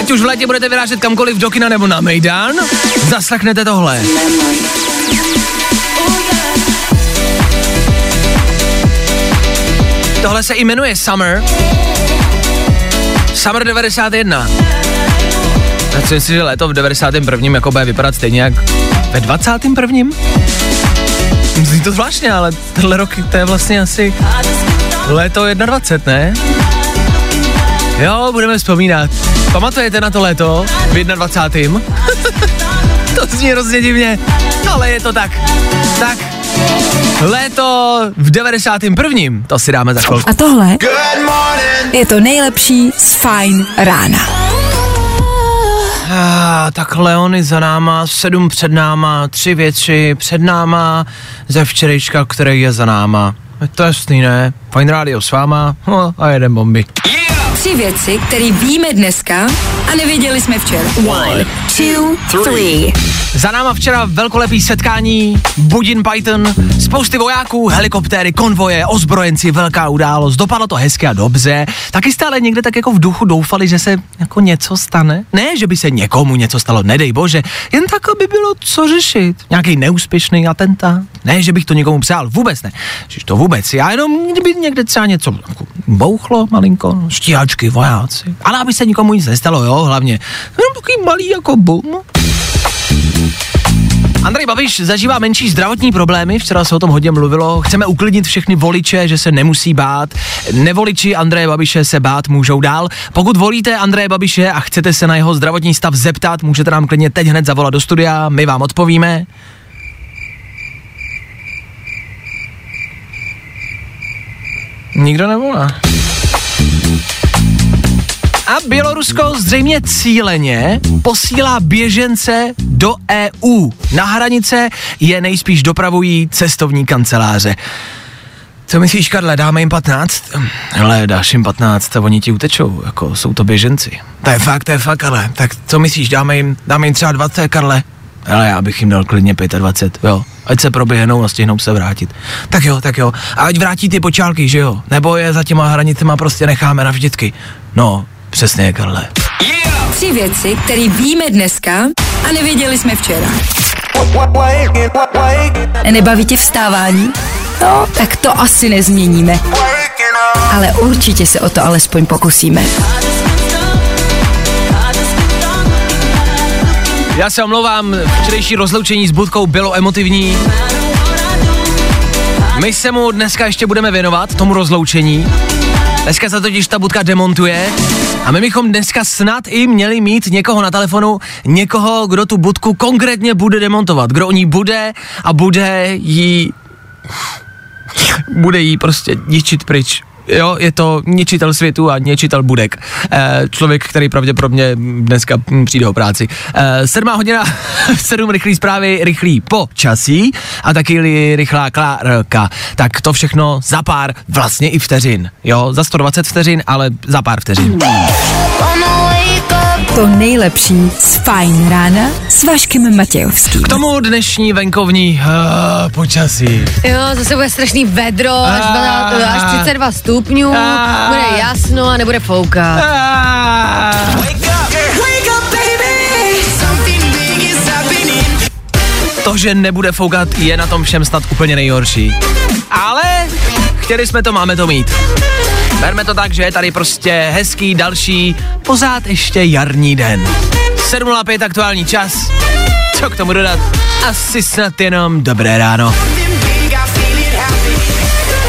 Ať 0.08 0.12
už 0.12 0.20
v 0.20 0.24
létě 0.24 0.46
budete 0.46 0.68
vyrážet 0.68 1.00
kamkoliv 1.00 1.36
do 1.36 1.50
kina 1.50 1.68
nebo 1.68 1.86
na 1.86 2.00
Mejdan, 2.00 2.56
zaslechnete 3.08 3.64
tohle. 3.64 4.00
Tohle 10.22 10.42
se 10.42 10.56
jmenuje 10.56 10.96
Summer. 10.96 11.44
Summer 13.34 13.64
91. 13.64 14.48
Myslím 15.96 16.20
si, 16.20 16.32
že 16.32 16.42
léto 16.42 16.68
v 16.68 16.72
91. 16.72 17.48
jako 17.54 17.70
bude 17.70 17.84
vypadat 17.84 18.14
stejně 18.14 18.42
jak 18.42 18.52
ve 19.10 19.20
21. 19.20 20.04
Zní 21.62 21.80
to 21.80 21.92
zvláštně, 21.92 22.32
ale 22.32 22.52
tenhle 22.72 22.96
rok 22.96 23.10
to 23.30 23.36
je 23.36 23.44
vlastně 23.44 23.80
asi 23.80 24.14
léto 25.06 25.54
21, 25.54 26.12
ne? 26.12 26.34
Jo, 27.98 28.28
budeme 28.32 28.58
vzpomínat. 28.58 29.27
Pamatujete 29.52 30.00
na 30.00 30.10
to 30.10 30.20
léto 30.20 30.64
v 30.90 31.04
21. 31.04 31.80
to 33.14 33.26
zní 33.26 33.50
hrozně 33.50 33.80
divně, 33.80 34.18
ale 34.70 34.90
je 34.90 35.00
to 35.00 35.12
tak. 35.12 35.30
Tak, 35.98 36.18
léto 37.20 38.00
v 38.16 38.30
91. 38.30 39.42
To 39.46 39.58
si 39.58 39.72
dáme 39.72 39.94
za 39.94 40.00
chvilku. 40.00 40.30
A 40.30 40.34
tohle 40.34 40.76
je 41.92 42.06
to 42.06 42.20
nejlepší 42.20 42.90
z 42.96 43.14
Fajn 43.14 43.66
rána. 43.78 44.18
Ah, 46.10 46.70
tak 46.72 46.96
Leony 46.96 47.42
za 47.42 47.60
náma, 47.60 48.06
sedm 48.06 48.48
před 48.48 48.72
náma, 48.72 49.28
tři 49.28 49.54
věci 49.54 50.14
před 50.14 50.42
náma, 50.42 51.06
ze 51.48 51.64
včerejška, 51.64 52.24
který 52.24 52.60
je 52.60 52.72
za 52.72 52.84
náma. 52.84 53.34
Je 53.60 53.68
To 53.68 53.82
jasný, 53.82 54.20
ne? 54.20 54.52
Fine 54.78 54.92
Radio 54.92 55.20
s 55.20 55.30
váma 55.30 55.76
no, 55.86 56.14
a 56.18 56.28
jeden 56.28 56.54
bomby. 56.54 56.84
Tři 57.58 57.74
věci, 57.74 58.18
které 58.28 58.52
víme 58.52 58.88
dneska 58.92 59.46
a 59.92 59.96
nevěděli 59.96 60.40
jsme 60.40 60.58
včera. 60.58 60.90
One, 61.06 61.46
two, 61.76 62.42
three. 62.44 62.92
Za 63.34 63.50
náma 63.50 63.74
včera 63.74 64.04
velkolepý 64.04 64.60
setkání, 64.60 65.42
Budin 65.56 66.02
Python, 66.12 66.54
spousty 66.80 67.18
vojáků, 67.18 67.68
helikoptéry, 67.68 68.32
konvoje, 68.32 68.86
ozbrojenci, 68.86 69.50
velká 69.50 69.88
událost, 69.88 70.36
dopadlo 70.36 70.66
to 70.66 70.74
hezky 70.74 71.06
a 71.06 71.12
dobře. 71.12 71.66
Taky 71.90 72.12
jste 72.12 72.26
ale 72.26 72.40
někde 72.40 72.62
tak 72.62 72.76
jako 72.76 72.92
v 72.92 72.98
duchu 72.98 73.24
doufali, 73.24 73.68
že 73.68 73.78
se 73.78 73.96
jako 74.18 74.40
něco 74.40 74.76
stane? 74.76 75.24
Ne, 75.32 75.56
že 75.56 75.66
by 75.66 75.76
se 75.76 75.90
někomu 75.90 76.36
něco 76.36 76.60
stalo, 76.60 76.82
nedej 76.82 77.12
bože, 77.12 77.42
jen 77.72 77.84
tak, 77.90 78.08
aby 78.08 78.26
bylo 78.26 78.54
co 78.60 78.88
řešit. 78.88 79.36
Nějaký 79.50 79.76
neúspěšný 79.76 80.48
atentát? 80.48 81.02
Ne, 81.24 81.42
že 81.42 81.52
bych 81.52 81.64
to 81.64 81.74
někomu 81.74 82.00
přál, 82.00 82.30
vůbec 82.30 82.62
ne. 82.62 82.72
Že 83.08 83.20
to 83.24 83.36
vůbec, 83.36 83.74
já 83.74 83.90
jenom 83.90 84.12
by 84.44 84.54
někde 84.54 84.84
třeba 84.84 85.06
něco 85.06 85.34
jako 85.48 85.66
bouchlo 85.86 86.46
malinko, 86.50 87.02
stíhačky, 87.48 87.70
vojáci. 87.70 88.34
Ale 88.44 88.58
aby 88.58 88.72
se 88.72 88.86
nikomu 88.86 89.14
nic 89.14 89.26
nestalo, 89.26 89.64
jo, 89.64 89.74
hlavně. 89.74 90.12
Jenom 90.58 90.74
takový 90.74 91.04
malý 91.04 91.28
jako 91.28 91.56
bum. 91.56 92.00
Andrej 94.24 94.46
Babiš 94.46 94.80
zažívá 94.80 95.18
menší 95.18 95.50
zdravotní 95.50 95.92
problémy, 95.92 96.38
včera 96.38 96.64
se 96.64 96.74
o 96.74 96.78
tom 96.78 96.90
hodně 96.90 97.10
mluvilo. 97.10 97.62
Chceme 97.62 97.86
uklidnit 97.86 98.26
všechny 98.26 98.56
voliče, 98.56 99.08
že 99.08 99.18
se 99.18 99.32
nemusí 99.32 99.74
bát. 99.74 100.14
Nevoliči 100.52 101.16
Andreje 101.16 101.48
Babiše 101.48 101.84
se 101.84 102.00
bát 102.00 102.28
můžou 102.28 102.60
dál. 102.60 102.88
Pokud 103.12 103.36
volíte 103.36 103.76
Andreje 103.76 104.08
Babiše 104.08 104.50
a 104.50 104.60
chcete 104.60 104.92
se 104.92 105.06
na 105.06 105.16
jeho 105.16 105.34
zdravotní 105.34 105.74
stav 105.74 105.94
zeptat, 105.94 106.42
můžete 106.42 106.70
nám 106.70 106.86
klidně 106.86 107.10
teď 107.10 107.26
hned 107.26 107.46
zavolat 107.46 107.72
do 107.72 107.80
studia, 107.80 108.28
my 108.28 108.46
vám 108.46 108.62
odpovíme. 108.62 109.24
Nikdo 114.96 115.28
nevolá. 115.28 115.68
A 118.48 118.56
Bělorusko 118.68 119.34
zřejmě 119.38 119.80
cíleně 119.80 120.80
posílá 121.02 121.60
běžence 121.60 122.52
do 122.58 122.94
EU. 123.10 123.70
Na 123.94 124.04
hranice 124.04 124.68
je 125.00 125.20
nejspíš 125.20 125.62
dopravují 125.62 126.28
cestovní 126.32 126.86
kanceláře. 126.86 127.56
Co 128.66 128.80
myslíš, 128.80 129.08
Karle, 129.08 129.36
dáme 129.36 129.60
jim 129.60 129.68
15? 129.68 130.24
Ale 130.80 131.06
dáš 131.06 131.32
jim 131.32 131.42
15 131.42 131.96
a 131.96 132.00
oni 132.00 132.20
ti 132.20 132.32
utečou, 132.32 132.82
jako 132.86 133.16
jsou 133.16 133.34
to 133.34 133.44
běženci. 133.44 134.00
To 134.24 134.30
je 134.30 134.38
fakt, 134.38 134.64
to 134.64 134.72
je 134.72 134.78
fakt, 134.78 135.04
ale 135.04 135.30
tak 135.34 135.50
co 135.66 135.78
myslíš, 135.78 136.08
dáme 136.08 136.36
jim, 136.36 136.56
dáme 136.66 136.86
jim 136.86 136.94
třeba 136.94 137.12
20, 137.12 137.48
Karle? 137.48 137.82
Ale 138.26 138.48
já 138.48 138.62
bych 138.62 138.80
jim 138.80 138.90
dal 138.90 139.04
klidně 139.04 139.34
25, 139.58 140.08
jo. 140.08 140.24
Ať 140.46 140.60
se 140.60 140.70
proběhnou 140.70 141.24
a 141.24 141.28
stihnou 141.28 141.58
se 141.58 141.72
vrátit. 141.72 142.10
Tak 142.48 142.64
jo, 142.64 142.80
tak 142.80 142.98
jo. 142.98 143.12
A 143.36 143.42
ať 143.42 143.58
vrátí 143.58 143.88
ty 143.88 144.00
počálky, 144.00 144.48
že 144.48 144.58
jo? 144.58 144.82
Nebo 144.90 145.16
je 145.16 145.32
za 145.32 145.44
těma 145.44 145.68
hranicema 145.68 146.16
prostě 146.16 146.46
necháme 146.46 146.84
navždycky. 146.84 147.32
No, 147.76 148.06
přesně, 148.30 148.72
Karle. 148.72 149.08
Tři 149.90 150.12
věci, 150.12 150.56
které 150.64 150.88
víme 150.88 151.24
dneska 151.30 151.72
a 152.28 152.32
nevěděli 152.32 152.78
jsme 152.78 152.96
včera. 152.96 153.28
Nebaví 155.90 156.24
tě 156.24 156.36
vstávání? 156.36 157.12
No, 157.60 157.86
tak 157.96 158.16
to 158.16 158.40
asi 158.40 158.68
nezměníme. 158.68 159.40
Ale 160.52 160.72
určitě 160.72 161.26
se 161.26 161.40
o 161.40 161.48
to 161.48 161.64
alespoň 161.64 162.06
pokusíme. 162.06 162.62
Já 167.16 167.30
se 167.30 167.44
omlouvám, 167.44 167.96
včerejší 168.22 168.56
rozloučení 168.56 169.08
s 169.08 169.10
Budkou 169.10 169.46
bylo 169.46 169.76
emotivní. 169.76 170.38
My 172.60 172.72
se 172.72 172.92
mu 172.92 173.10
dneska 173.10 173.46
ještě 173.46 173.66
budeme 173.66 173.90
věnovat, 173.90 174.34
tomu 174.34 174.54
rozloučení. 174.54 175.26
Dneska 176.08 176.30
se 176.30 176.40
totiž 176.40 176.68
ta 176.68 176.78
budka 176.78 177.02
demontuje 177.02 177.72
a 178.24 178.32
my 178.32 178.40
bychom 178.40 178.68
dneska 178.68 179.04
snad 179.04 179.44
i 179.48 179.66
měli 179.66 180.00
mít 180.00 180.26
někoho 180.26 180.62
na 180.62 180.70
telefonu, 180.70 181.18
někoho, 181.44 182.06
kdo 182.06 182.26
tu 182.26 182.36
budku 182.36 182.74
konkrétně 182.74 183.34
bude 183.34 183.60
demontovat, 183.60 184.10
kdo 184.10 184.28
o 184.28 184.32
ní 184.32 184.46
bude 184.46 184.92
a 185.24 185.32
bude 185.32 185.88
jí 185.92 186.52
bude 188.36 188.60
jí 188.60 188.78
prostě 188.78 189.16
ničit 189.26 189.64
pryč. 189.64 190.02
Jo, 190.28 190.56
je 190.60 190.72
to 190.72 191.02
ničitel 191.06 191.54
světu 191.54 191.90
a 191.90 191.98
ničitel 191.98 192.42
budek. 192.42 192.76
E, 193.10 193.42
člověk, 193.50 193.84
který 193.84 194.08
pravděpodobně 194.08 194.76
dneska 194.76 195.34
přijde 195.64 195.86
o 195.86 195.92
práci. 195.92 196.28
E, 196.54 196.88
sedmá 196.88 197.14
hodina, 197.14 197.44
sedm 197.96 198.30
rychlý 198.30 198.54
zprávy, 198.54 199.00
rychlý 199.02 199.40
počasí 199.40 200.32
a 200.64 200.74
taky 200.74 201.36
rychlá 201.36 201.70
klárka. 201.70 202.50
Tak 202.76 203.00
to 203.00 203.12
všechno 203.12 203.60
za 203.64 203.82
pár, 203.82 204.14
vlastně 204.28 204.70
i 204.70 204.78
vteřin. 204.78 205.30
Jo, 205.44 205.72
za 205.72 205.84
120 205.84 206.26
vteřin, 206.26 206.62
ale 206.66 206.90
za 207.06 207.22
pár 207.22 207.40
vteřin. 207.40 207.78
To 209.94 210.06
nejlepší 210.06 210.90
z 210.98 211.16
Fajn 211.16 211.68
rána 211.68 212.00
s 212.28 212.44
Vaškem 212.44 212.96
Matějovským. 212.96 213.62
K 213.62 213.68
tomu 213.68 214.00
dnešní 214.00 214.52
venkovní 214.52 215.20
uh, 215.24 215.92
počasí. 215.92 216.64
Jo, 216.84 216.98
zase 217.14 217.34
bude 217.34 217.50
strašný 217.50 217.84
vedro, 217.84 218.34
až, 218.44 218.60
Ah. 218.64 219.10
12, 219.10 219.42
až 219.44 219.50
32 219.52 219.92
stupňů, 219.92 220.52
Ah. 220.56 221.06
bude 221.08 221.38
jasno 221.38 221.84
a 221.88 221.96
nebude 221.96 222.20
foukat. 222.20 222.80
Ah. 222.84 223.94
To, 229.24 229.36
že 229.36 229.54
nebude 229.54 229.92
foukat, 229.92 230.38
je 230.38 230.56
na 230.56 230.66
tom 230.66 230.84
všem 230.84 231.04
snad 231.04 231.22
úplně 231.32 231.56
nejhorší. 231.56 232.14
Ale 232.70 233.02
chtěli 233.88 234.06
jsme 234.06 234.22
to, 234.22 234.32
máme 234.32 234.56
to 234.56 234.66
mít. 234.66 234.92
Berme 235.80 236.04
to 236.04 236.14
tak, 236.14 236.32
že 236.32 236.42
je 236.42 236.52
tady 236.52 236.70
prostě 236.70 237.28
hezký 237.32 237.74
další, 237.74 238.36
pořád 238.66 239.06
ještě 239.06 239.44
jarní 239.44 239.96
den. 239.96 240.28
7.05 240.90 241.44
aktuální 241.44 241.84
čas. 241.84 242.12
Co 242.94 243.10
k 243.10 243.16
tomu 243.16 243.32
dodat? 243.32 243.58
Asi 244.08 244.42
snad 244.42 244.80
jenom 244.80 245.22
dobré 245.22 245.58
ráno. 245.58 245.94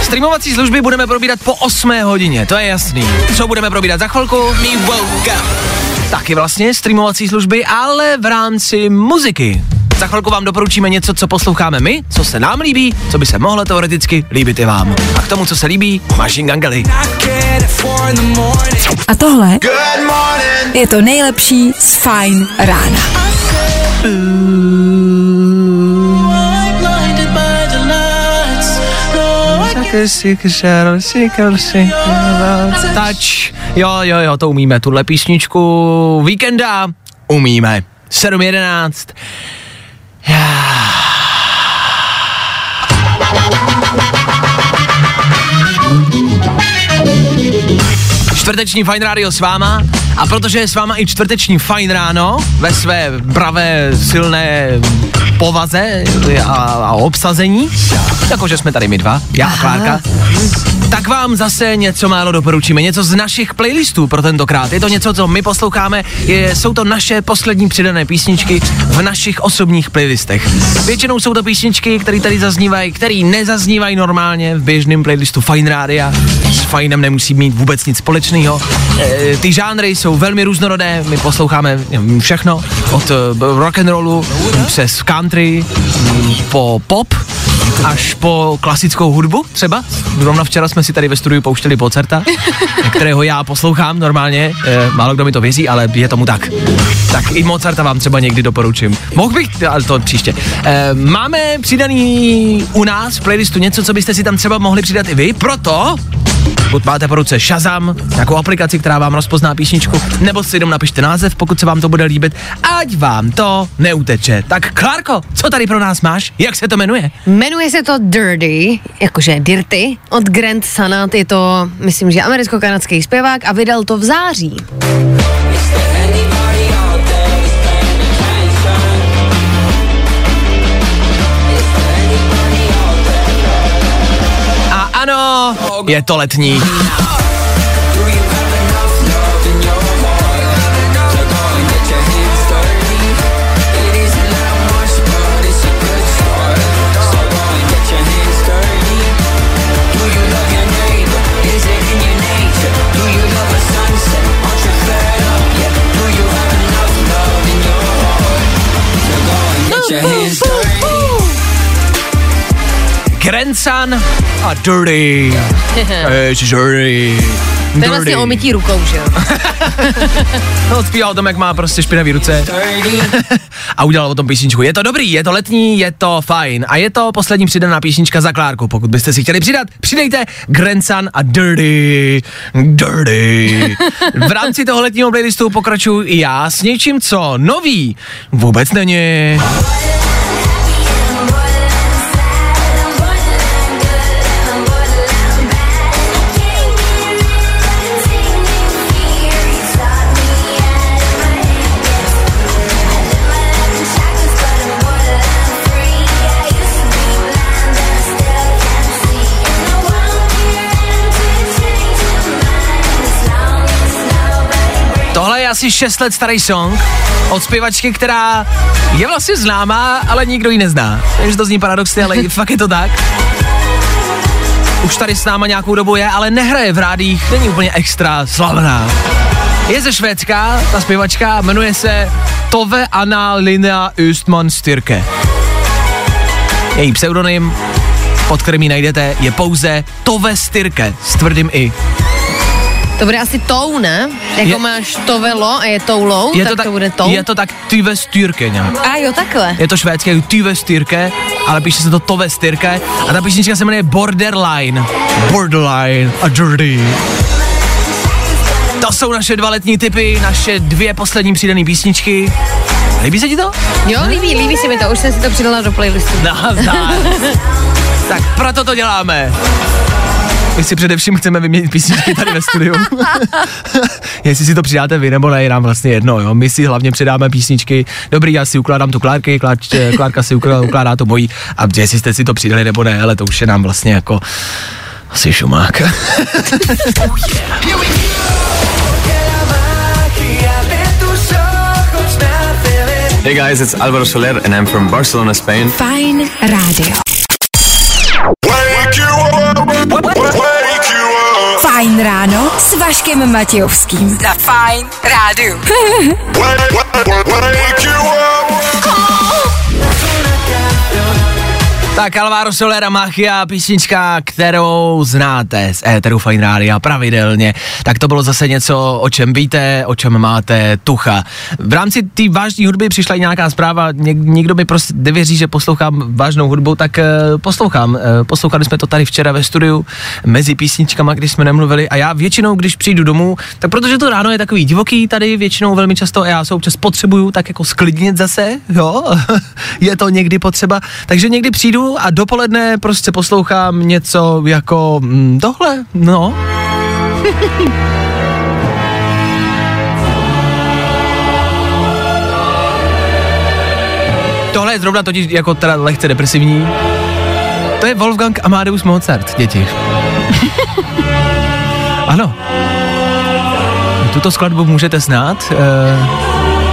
Streamovací 0.02 0.54
služby 0.54 0.82
budeme 0.82 1.08
probírat 1.08 1.40
po 1.44 1.54
8 1.54 1.92
hodině, 2.04 2.46
to 2.46 2.56
je 2.56 2.68
jasný. 2.68 3.08
Co 3.36 3.48
budeme 3.48 3.70
probírat 3.70 4.00
za 4.00 4.08
chvilku? 4.08 4.56
Taky 6.12 6.36
vlastně 6.36 6.74
streamovací 6.74 7.28
služby, 7.28 7.66
ale 7.66 8.18
v 8.18 8.26
rámci 8.26 8.90
muziky. 8.90 9.62
Za 10.00 10.08
chvilku 10.08 10.30
vám 10.30 10.46
doporučíme 10.46 10.90
něco, 10.90 11.14
co 11.14 11.28
posloucháme 11.28 11.80
my, 11.80 12.04
co 12.10 12.26
se 12.26 12.40
nám 12.40 12.62
líbí, 12.62 12.96
co 13.12 13.18
by 13.18 13.26
se 13.26 13.40
mohlo 13.40 13.66
teoreticky 13.66 14.26
líbit 14.32 14.60
i 14.60 14.66
vám. 14.66 14.96
A 15.16 15.22
k 15.22 15.28
tomu, 15.28 15.46
co 15.46 15.56
se 15.56 15.68
líbí, 15.68 16.02
Machine 16.18 16.54
Gun 16.54 16.62
Kelly. 16.62 16.84
A 19.08 19.16
tohle 19.16 19.60
je 20.74 20.88
to 20.88 21.02
nejlepší 21.02 21.72
z 21.80 21.96
Fajn 21.96 22.48
rána. 22.60 23.00
Touch. 32.94 33.54
Jo, 33.76 34.00
jo, 34.02 34.18
jo, 34.20 34.38
to 34.38 34.50
umíme. 34.50 34.80
Tuhle 34.80 35.04
písničku 35.04 36.24
víkenda 36.26 36.88
umíme. 37.28 37.84
7.11. 38.12 38.92
Čtvrteční 48.36 48.84
Fine 48.84 49.06
Radio 49.06 49.32
s 49.32 49.40
váma. 49.40 49.84
A 50.18 50.28
protože 50.28 50.60
je 50.60 50.68
s 50.68 50.76
váma 50.76 50.98
i 50.98 51.06
čtvrteční 51.06 51.60
Fine 51.60 51.94
Ráno 51.94 52.38
ve 52.60 52.74
své 52.74 53.12
pravé 53.34 53.92
silné 53.96 54.70
povaze 55.38 56.04
a, 56.46 56.54
a 56.54 56.92
obsazení, 56.92 57.70
jakože 58.30 58.58
jsme 58.58 58.72
tady 58.72 58.88
my 58.88 58.98
dva, 58.98 59.22
já 59.38 59.48
a 59.48 59.58
Klárka, 59.58 60.00
tak 60.90 61.08
vám 61.08 61.36
zase 61.36 61.76
něco 61.76 62.10
málo 62.10 62.32
doporučíme, 62.32 62.82
něco 62.82 63.04
z 63.04 63.16
našich 63.16 63.54
playlistů 63.54 64.08
pro 64.08 64.22
tentokrát. 64.22 64.74
Je 64.74 64.80
to 64.80 64.88
něco, 64.88 65.14
co 65.14 65.28
my 65.28 65.42
posloucháme, 65.42 66.04
je, 66.26 66.56
jsou 66.56 66.74
to 66.74 66.84
naše 66.84 67.22
poslední 67.22 67.70
přidané 67.70 68.06
písničky 68.06 68.60
v 68.88 69.02
našich 69.02 69.40
osobních 69.42 69.90
playlistech. 69.90 70.48
Většinou 70.86 71.20
jsou 71.20 71.34
to 71.34 71.44
písničky, 71.44 72.00
které 72.00 72.20
tady 72.20 72.40
zaznívají, 72.40 72.92
které 72.92 73.16
nezaznívají 73.16 73.96
normálně 73.96 74.56
v 74.56 74.64
běžném 74.64 75.04
playlistu 75.04 75.42
Fine 75.42 75.70
Rádia. 75.70 76.14
S 76.52 76.60
Finem 76.60 77.02
nemusí 77.02 77.34
mít 77.34 77.54
vůbec 77.54 77.86
nic 77.86 77.98
společného. 77.98 78.62
E, 79.00 79.38
ty 79.38 79.54
žánry 79.54 79.96
jsou 79.96 80.18
velmi 80.18 80.44
různorodé, 80.44 81.04
my 81.10 81.18
posloucháme 81.18 81.80
všechno, 82.20 82.64
od 82.92 83.12
eh, 83.12 83.16
rock 83.40 83.80
and 83.80 83.88
rollu 83.88 84.26
přes 84.66 85.02
country, 85.10 85.66
po 86.52 86.82
pop, 86.88 87.14
až 87.84 88.14
po 88.14 88.58
klasickou 88.62 89.12
hudbu 89.12 89.46
třeba. 89.54 89.84
Zrovna 90.20 90.44
včera 90.44 90.68
jsme 90.68 90.84
si 90.84 90.94
tady 90.94 91.08
ve 91.08 91.16
studiu 91.16 91.42
pouštěli 91.42 91.78
Pocerta, 91.78 92.24
kterého 92.92 93.24
já 93.24 93.44
poslouchám 93.44 94.00
normálně, 94.00 94.54
e, 94.66 94.92
málo 94.92 95.16
kdo 95.16 95.26
mi 95.26 95.32
to 95.32 95.42
věří, 95.42 95.70
ale 95.70 95.88
je 95.94 96.08
tomu 96.08 96.26
tak. 96.26 96.50
Tak 97.12 97.32
i 97.32 97.44
Mozarta 97.44 97.84
vám 97.84 98.00
třeba 98.00 98.20
někdy 98.20 98.44
doporučím. 98.44 98.98
Mohl 99.16 99.34
bych, 99.34 99.64
ale 99.64 99.84
to 99.84 100.00
příště. 100.00 100.34
E, 100.64 100.94
máme 100.94 101.40
přidaný 101.62 102.68
u 102.74 102.84
nás 102.84 103.18
v 103.18 103.22
playlistu 103.22 103.60
něco, 103.60 103.84
co 103.84 103.94
byste 103.94 104.14
si 104.14 104.24
tam 104.24 104.38
třeba 104.38 104.58
mohli 104.58 104.82
přidat 104.82 105.10
i 105.10 105.16
vy, 105.16 105.34
proto 105.34 105.96
pokud 106.72 106.86
máte 106.86 107.08
po 107.08 107.16
ruce 107.16 107.40
Shazam, 107.40 107.96
nějakou 108.10 108.36
aplikaci, 108.36 108.80
která 108.80 109.00
vám 109.00 109.14
rozpozná 109.14 109.56
písničku, 109.56 110.02
nebo 110.22 110.44
si 110.44 110.56
jenom 110.56 110.70
napište 110.70 111.02
název, 111.02 111.36
pokud 111.36 111.60
se 111.60 111.66
vám 111.66 111.82
to 111.82 111.90
bude 111.90 112.04
líbit, 112.04 112.36
ať 112.80 112.98
vám 112.98 113.32
to 113.32 113.68
neuteče. 113.80 114.44
Tak 114.48 114.74
Klárko, 114.74 115.22
co 115.34 115.50
tady 115.50 115.68
pro 115.68 115.80
nás 115.80 116.02
máš? 116.02 116.34
Jak 116.40 116.56
se 116.56 116.68
to 116.68 116.78
jmenuje? 116.78 117.12
Jmenuje 117.26 117.70
se 117.70 117.84
to 117.84 117.98
Dirty, 118.00 118.80
jakože 119.00 119.40
Dirty, 119.40 119.98
od 120.10 120.24
Grant 120.24 120.66
Sanat, 120.66 121.14
je 121.14 121.26
to, 121.26 121.70
myslím, 121.80 122.12
že 122.12 122.22
americko-kanadský 122.22 123.04
zpěvák 123.04 123.46
a 123.46 123.52
vydal 123.52 123.84
to 123.84 123.98
v 123.98 124.04
září. 124.04 124.56
Ano, 135.00 135.56
je 135.88 136.02
to 136.04 136.18
letní. 136.18 136.62
Grandson 163.30 163.94
a 164.44 164.54
Dirty. 164.54 165.34
Ježiš, 166.28 166.50
Dirty. 166.50 167.18
To 167.74 167.80
je 167.80 167.90
vlastně 167.90 168.18
o 168.18 168.26
mytí 168.26 168.52
rukou, 168.52 168.82
že 168.86 168.98
jo? 168.98 169.04
No, 170.70 170.84
zpívá 170.84 171.10
o 171.10 171.14
tom, 171.14 171.26
jak 171.26 171.38
má 171.38 171.54
prostě 171.54 171.84
špinavý 171.84 172.12
ruce. 172.12 172.46
a 173.78 173.84
udělal 173.84 174.12
o 174.12 174.16
tom 174.16 174.28
písničku. 174.28 174.62
Je 174.62 174.74
to 174.74 174.84
dobrý, 174.84 175.12
je 175.12 175.24
to 175.24 175.32
letní, 175.32 175.80
je 175.80 175.92
to 175.92 176.22
fajn. 176.22 176.66
A 176.68 176.76
je 176.76 176.90
to 176.90 177.12
poslední 177.12 177.46
přidaná 177.46 177.82
písnička 177.82 178.22
za 178.22 178.32
Klárku. 178.32 178.68
Pokud 178.68 178.90
byste 178.90 179.14
si 179.14 179.24
chtěli 179.24 179.40
přidat, 179.40 179.68
přidejte 179.82 180.26
Grandson 180.48 181.10
a 181.14 181.22
Dirty. 181.22 182.22
Dirty. 182.64 183.76
V 184.28 184.32
rámci 184.32 184.66
toho 184.66 184.82
letního 184.82 185.12
playlistu 185.12 185.50
pokračuju 185.50 186.04
i 186.06 186.20
já 186.20 186.50
s 186.50 186.62
něčím, 186.62 187.02
co 187.02 187.34
nový 187.38 187.96
vůbec 188.32 188.72
není. 188.72 189.40
Je 215.50 215.52
asi 215.52 215.72
6 215.72 216.02
let 216.02 216.14
starý 216.14 216.40
song 216.40 216.80
od 217.30 217.44
zpěvačky, 217.44 217.94
která 217.94 218.46
je 218.98 219.08
vlastně 219.08 219.38
známá, 219.38 220.02
ale 220.08 220.26
nikdo 220.26 220.50
ji 220.50 220.58
nezná. 220.58 221.02
Takže 221.18 221.38
to 221.38 221.46
zní 221.46 221.60
paradoxně, 221.60 222.04
ale 222.04 222.16
fakt 222.30 222.50
je 222.50 222.58
to 222.58 222.68
tak. 222.68 222.92
Už 224.84 224.98
tady 224.98 225.16
s 225.16 225.26
náma 225.26 225.48
nějakou 225.48 225.76
dobu 225.76 225.96
je, 225.96 226.08
ale 226.08 226.32
nehraje 226.32 226.74
v 226.74 226.78
rádích, 226.78 227.32
není 227.32 227.50
úplně 227.50 227.72
extra 227.72 228.26
slavná. 228.26 228.92
Je 229.68 229.82
ze 229.82 229.94
Švédska, 229.94 230.62
ta 230.72 230.82
zpěvačka, 230.82 231.42
jmenuje 231.42 231.74
se 231.74 232.12
Tove 232.50 232.88
Anna 232.92 233.34
Linnea 233.34 233.92
Östman 233.98 234.50
Styrke. 234.50 235.04
Její 236.76 236.94
pseudonym, 236.94 237.54
pod 238.28 238.42
kterým 238.42 238.62
ji 238.62 238.70
najdete, 238.70 239.16
je 239.20 239.32
pouze 239.32 239.84
Tove 240.04 240.38
Styrke 240.38 240.94
s 241.06 241.14
tvrdým 241.14 241.50
i. 241.54 241.72
To 243.00 243.06
bude 243.06 243.18
asi 243.20 243.40
tou, 243.40 243.80
ne? 243.80 244.10
Jako 244.36 244.50
Je- 244.50 244.58
máš 244.58 244.98
to 245.06 245.20
velo 245.20 245.60
a 245.60 245.66
je 245.66 245.80
toulou, 245.80 246.32
Je 246.38 246.44
tak 246.44 246.52
to, 246.52 246.56
tak, 246.56 246.66
to 246.66 246.72
bude 246.72 246.90
tou. 246.90 247.10
je 247.10 247.24
to 247.24 247.36
tak 247.36 247.50
Tyve 247.68 247.96
Styrke 247.96 248.50
nějak. 248.50 248.88
A 248.88 248.98
jo, 248.98 249.14
takhle. 249.14 249.56
Je 249.60 249.68
to 249.68 249.78
švédské 249.78 250.22
Tyve 250.22 250.56
Styrke, 250.56 251.12
ale 251.48 251.62
píše 251.62 251.84
se 251.84 251.90
to 251.90 252.00
Tove 252.00 252.30
Styrke 252.30 252.82
a 253.10 253.14
ta 253.14 253.22
písnička 253.22 253.56
se 253.56 253.66
jmenuje 253.66 253.84
Borderline. 253.84 254.84
Borderline 255.32 256.12
a 256.22 256.28
Dirty. 256.28 256.80
To 258.82 258.94
jsou 258.94 259.12
naše 259.14 259.36
dva 259.36 259.50
letní 259.50 259.78
typy, 259.78 260.20
naše 260.22 260.60
dvě 260.60 260.94
poslední 260.94 261.34
přidané 261.34 261.64
písničky. 261.66 262.34
Líbí 263.04 263.20
se 263.20 263.28
ti 263.30 263.38
to? 263.38 263.52
Jo, 263.88 264.00
líbí, 264.08 264.36
líbí 264.36 264.58
se 264.58 264.68
mi 264.68 264.78
to, 264.78 264.90
už 264.92 265.00
jsem 265.00 265.14
si 265.14 265.20
to 265.22 265.30
přidala 265.30 265.62
do 265.62 265.72
playlistu. 265.72 266.12
Nazdar. 266.24 266.94
tak 268.10 268.22
proto 268.36 268.64
to 268.64 268.76
děláme. 268.76 269.34
My 270.60 270.64
si 270.64 270.76
především 270.76 271.16
chceme 271.16 271.40
vyměnit 271.40 271.72
písničky 271.72 272.14
tady 272.16 272.34
ve 272.34 272.42
studiu. 272.42 272.74
Jestli 274.24 274.46
si 274.46 274.56
to 274.56 274.62
přidáte 274.62 274.98
vy 274.98 275.12
nebo 275.12 275.30
ne, 275.30 275.44
je 275.44 275.50
nám 275.50 275.64
vlastně 275.64 275.92
jedno, 275.92 276.20
jo. 276.20 276.36
My 276.36 276.50
si 276.50 276.66
hlavně 276.66 276.92
přidáme 276.92 277.30
písničky. 277.30 277.86
Dobrý, 278.12 278.34
já 278.34 278.46
si 278.46 278.60
ukládám 278.60 278.92
tu 278.92 279.00
Klárky, 279.00 279.40
Klár, 279.40 279.58
Klárka 279.96 280.24
si 280.24 280.36
ukládá, 280.36 280.62
ukládá 280.62 280.96
to 280.96 281.06
mojí. 281.06 281.30
A 281.58 281.68
jestli 281.76 282.00
jste 282.00 282.14
si 282.14 282.24
to 282.24 282.34
přidali 282.34 282.64
nebo 282.64 282.84
ne, 282.84 283.02
ale 283.02 283.16
to 283.16 283.24
už 283.24 283.42
je 283.42 283.48
nám 283.48 283.64
vlastně 283.64 283.94
jako 283.94 284.20
asi 285.10 285.34
šumák. 285.34 285.82
Hey 293.24 293.36
guys, 293.36 293.62
it's 293.62 293.74
Alvaro 293.74 294.06
Soler 294.06 294.42
and 294.46 294.56
I'm 294.56 294.66
from 294.66 294.88
Barcelona, 294.88 295.34
Spain. 295.34 295.70
Fajn 295.70 296.30
rádio. 296.42 297.19
Fajn 302.00 302.08
ráno 302.08 302.52
s 302.58 302.74
Vaškem 302.80 303.32
Matějovským. 303.32 304.18
Za 304.22 304.34
Fajn 304.34 304.88
rádiu. 305.04 305.60
Tak 311.96 312.18
Alvaro 312.18 312.54
Solera 312.54 312.90
Machia, 312.90 313.46
písnička, 313.46 314.22
kterou 314.24 315.04
znáte 315.04 315.74
z 315.74 315.84
éteru 315.88 316.20
Fine 316.20 316.42
Rádia 316.42 316.80
pravidelně. 316.80 317.54
Tak 317.84 318.00
to 318.00 318.08
bylo 318.08 318.24
zase 318.24 318.48
něco, 318.48 319.00
o 319.02 319.10
čem 319.10 319.34
víte, 319.34 319.84
o 319.86 319.96
čem 319.96 320.18
máte 320.18 320.78
tucha. 320.78 321.24
V 321.60 321.74
rámci 321.74 322.04
té 322.04 322.30
vážné 322.30 322.66
hudby 322.66 322.90
přišla 322.90 323.16
i 323.16 323.20
nějaká 323.20 323.50
zpráva, 323.50 323.92
něk, 323.92 324.18
někdo 324.18 324.56
mi 324.56 324.66
prostě 324.66 324.94
nevěří, 324.98 325.38
že 325.38 325.48
poslouchám 325.48 326.16
vážnou 326.16 326.48
hudbu, 326.48 326.76
tak 326.76 326.98
uh, 326.98 327.38
poslouchám. 327.42 327.94
Uh, 327.94 328.00
poslouchali 328.26 328.66
jsme 328.66 328.78
to 328.78 328.88
tady 328.88 329.06
včera 329.06 329.32
ve 329.32 329.44
studiu 329.44 329.86
mezi 330.26 330.56
písničkama, 330.56 331.14
když 331.14 331.32
jsme 331.32 331.46
nemluvili 331.46 331.90
a 331.90 331.96
já 331.96 332.14
většinou, 332.14 332.56
když 332.56 332.76
přijdu 332.76 333.04
domů, 333.04 333.38
tak 333.60 333.72
protože 333.72 333.98
to 333.98 334.10
ráno 334.10 334.32
je 334.32 334.38
takový 334.38 334.66
divoký 334.66 335.08
tady 335.08 335.38
většinou 335.38 335.76
velmi 335.76 335.96
často 335.96 336.22
a 336.22 336.28
já 336.28 336.46
se 336.46 336.54
občas 336.54 336.76
potřebuju 336.76 337.32
tak 337.32 337.48
jako 337.48 337.66
sklidnit 337.66 338.18
zase, 338.18 338.60
jo, 338.70 339.04
je 339.80 339.98
to 339.98 340.10
někdy 340.10 340.40
potřeba, 340.40 340.80
takže 341.06 341.30
někdy 341.30 341.52
přijdu 341.52 341.89
a 341.98 342.10
dopoledne 342.10 342.78
prostě 342.78 343.12
poslouchám 343.12 343.88
něco 343.88 344.44
jako 344.46 345.00
mm, 345.04 345.40
tohle, 345.40 345.86
no. 345.94 346.34
Tohle 354.54 354.74
je 354.74 354.80
zrovna 354.80 355.04
totiž 355.04 355.32
jako 355.32 355.54
teda 355.54 355.76
lehce 355.76 356.08
depresivní. 356.08 356.68
To 357.80 357.86
je 357.86 357.96
Wolfgang 357.96 358.40
Amadeus 358.44 358.84
Mozart, 358.84 359.38
děti. 359.38 359.68
ano. 362.08 362.34
Tuto 364.14 364.32
skladbu 364.32 364.66
můžete 364.66 365.00
znát, 365.00 365.54
eh, 365.56 365.56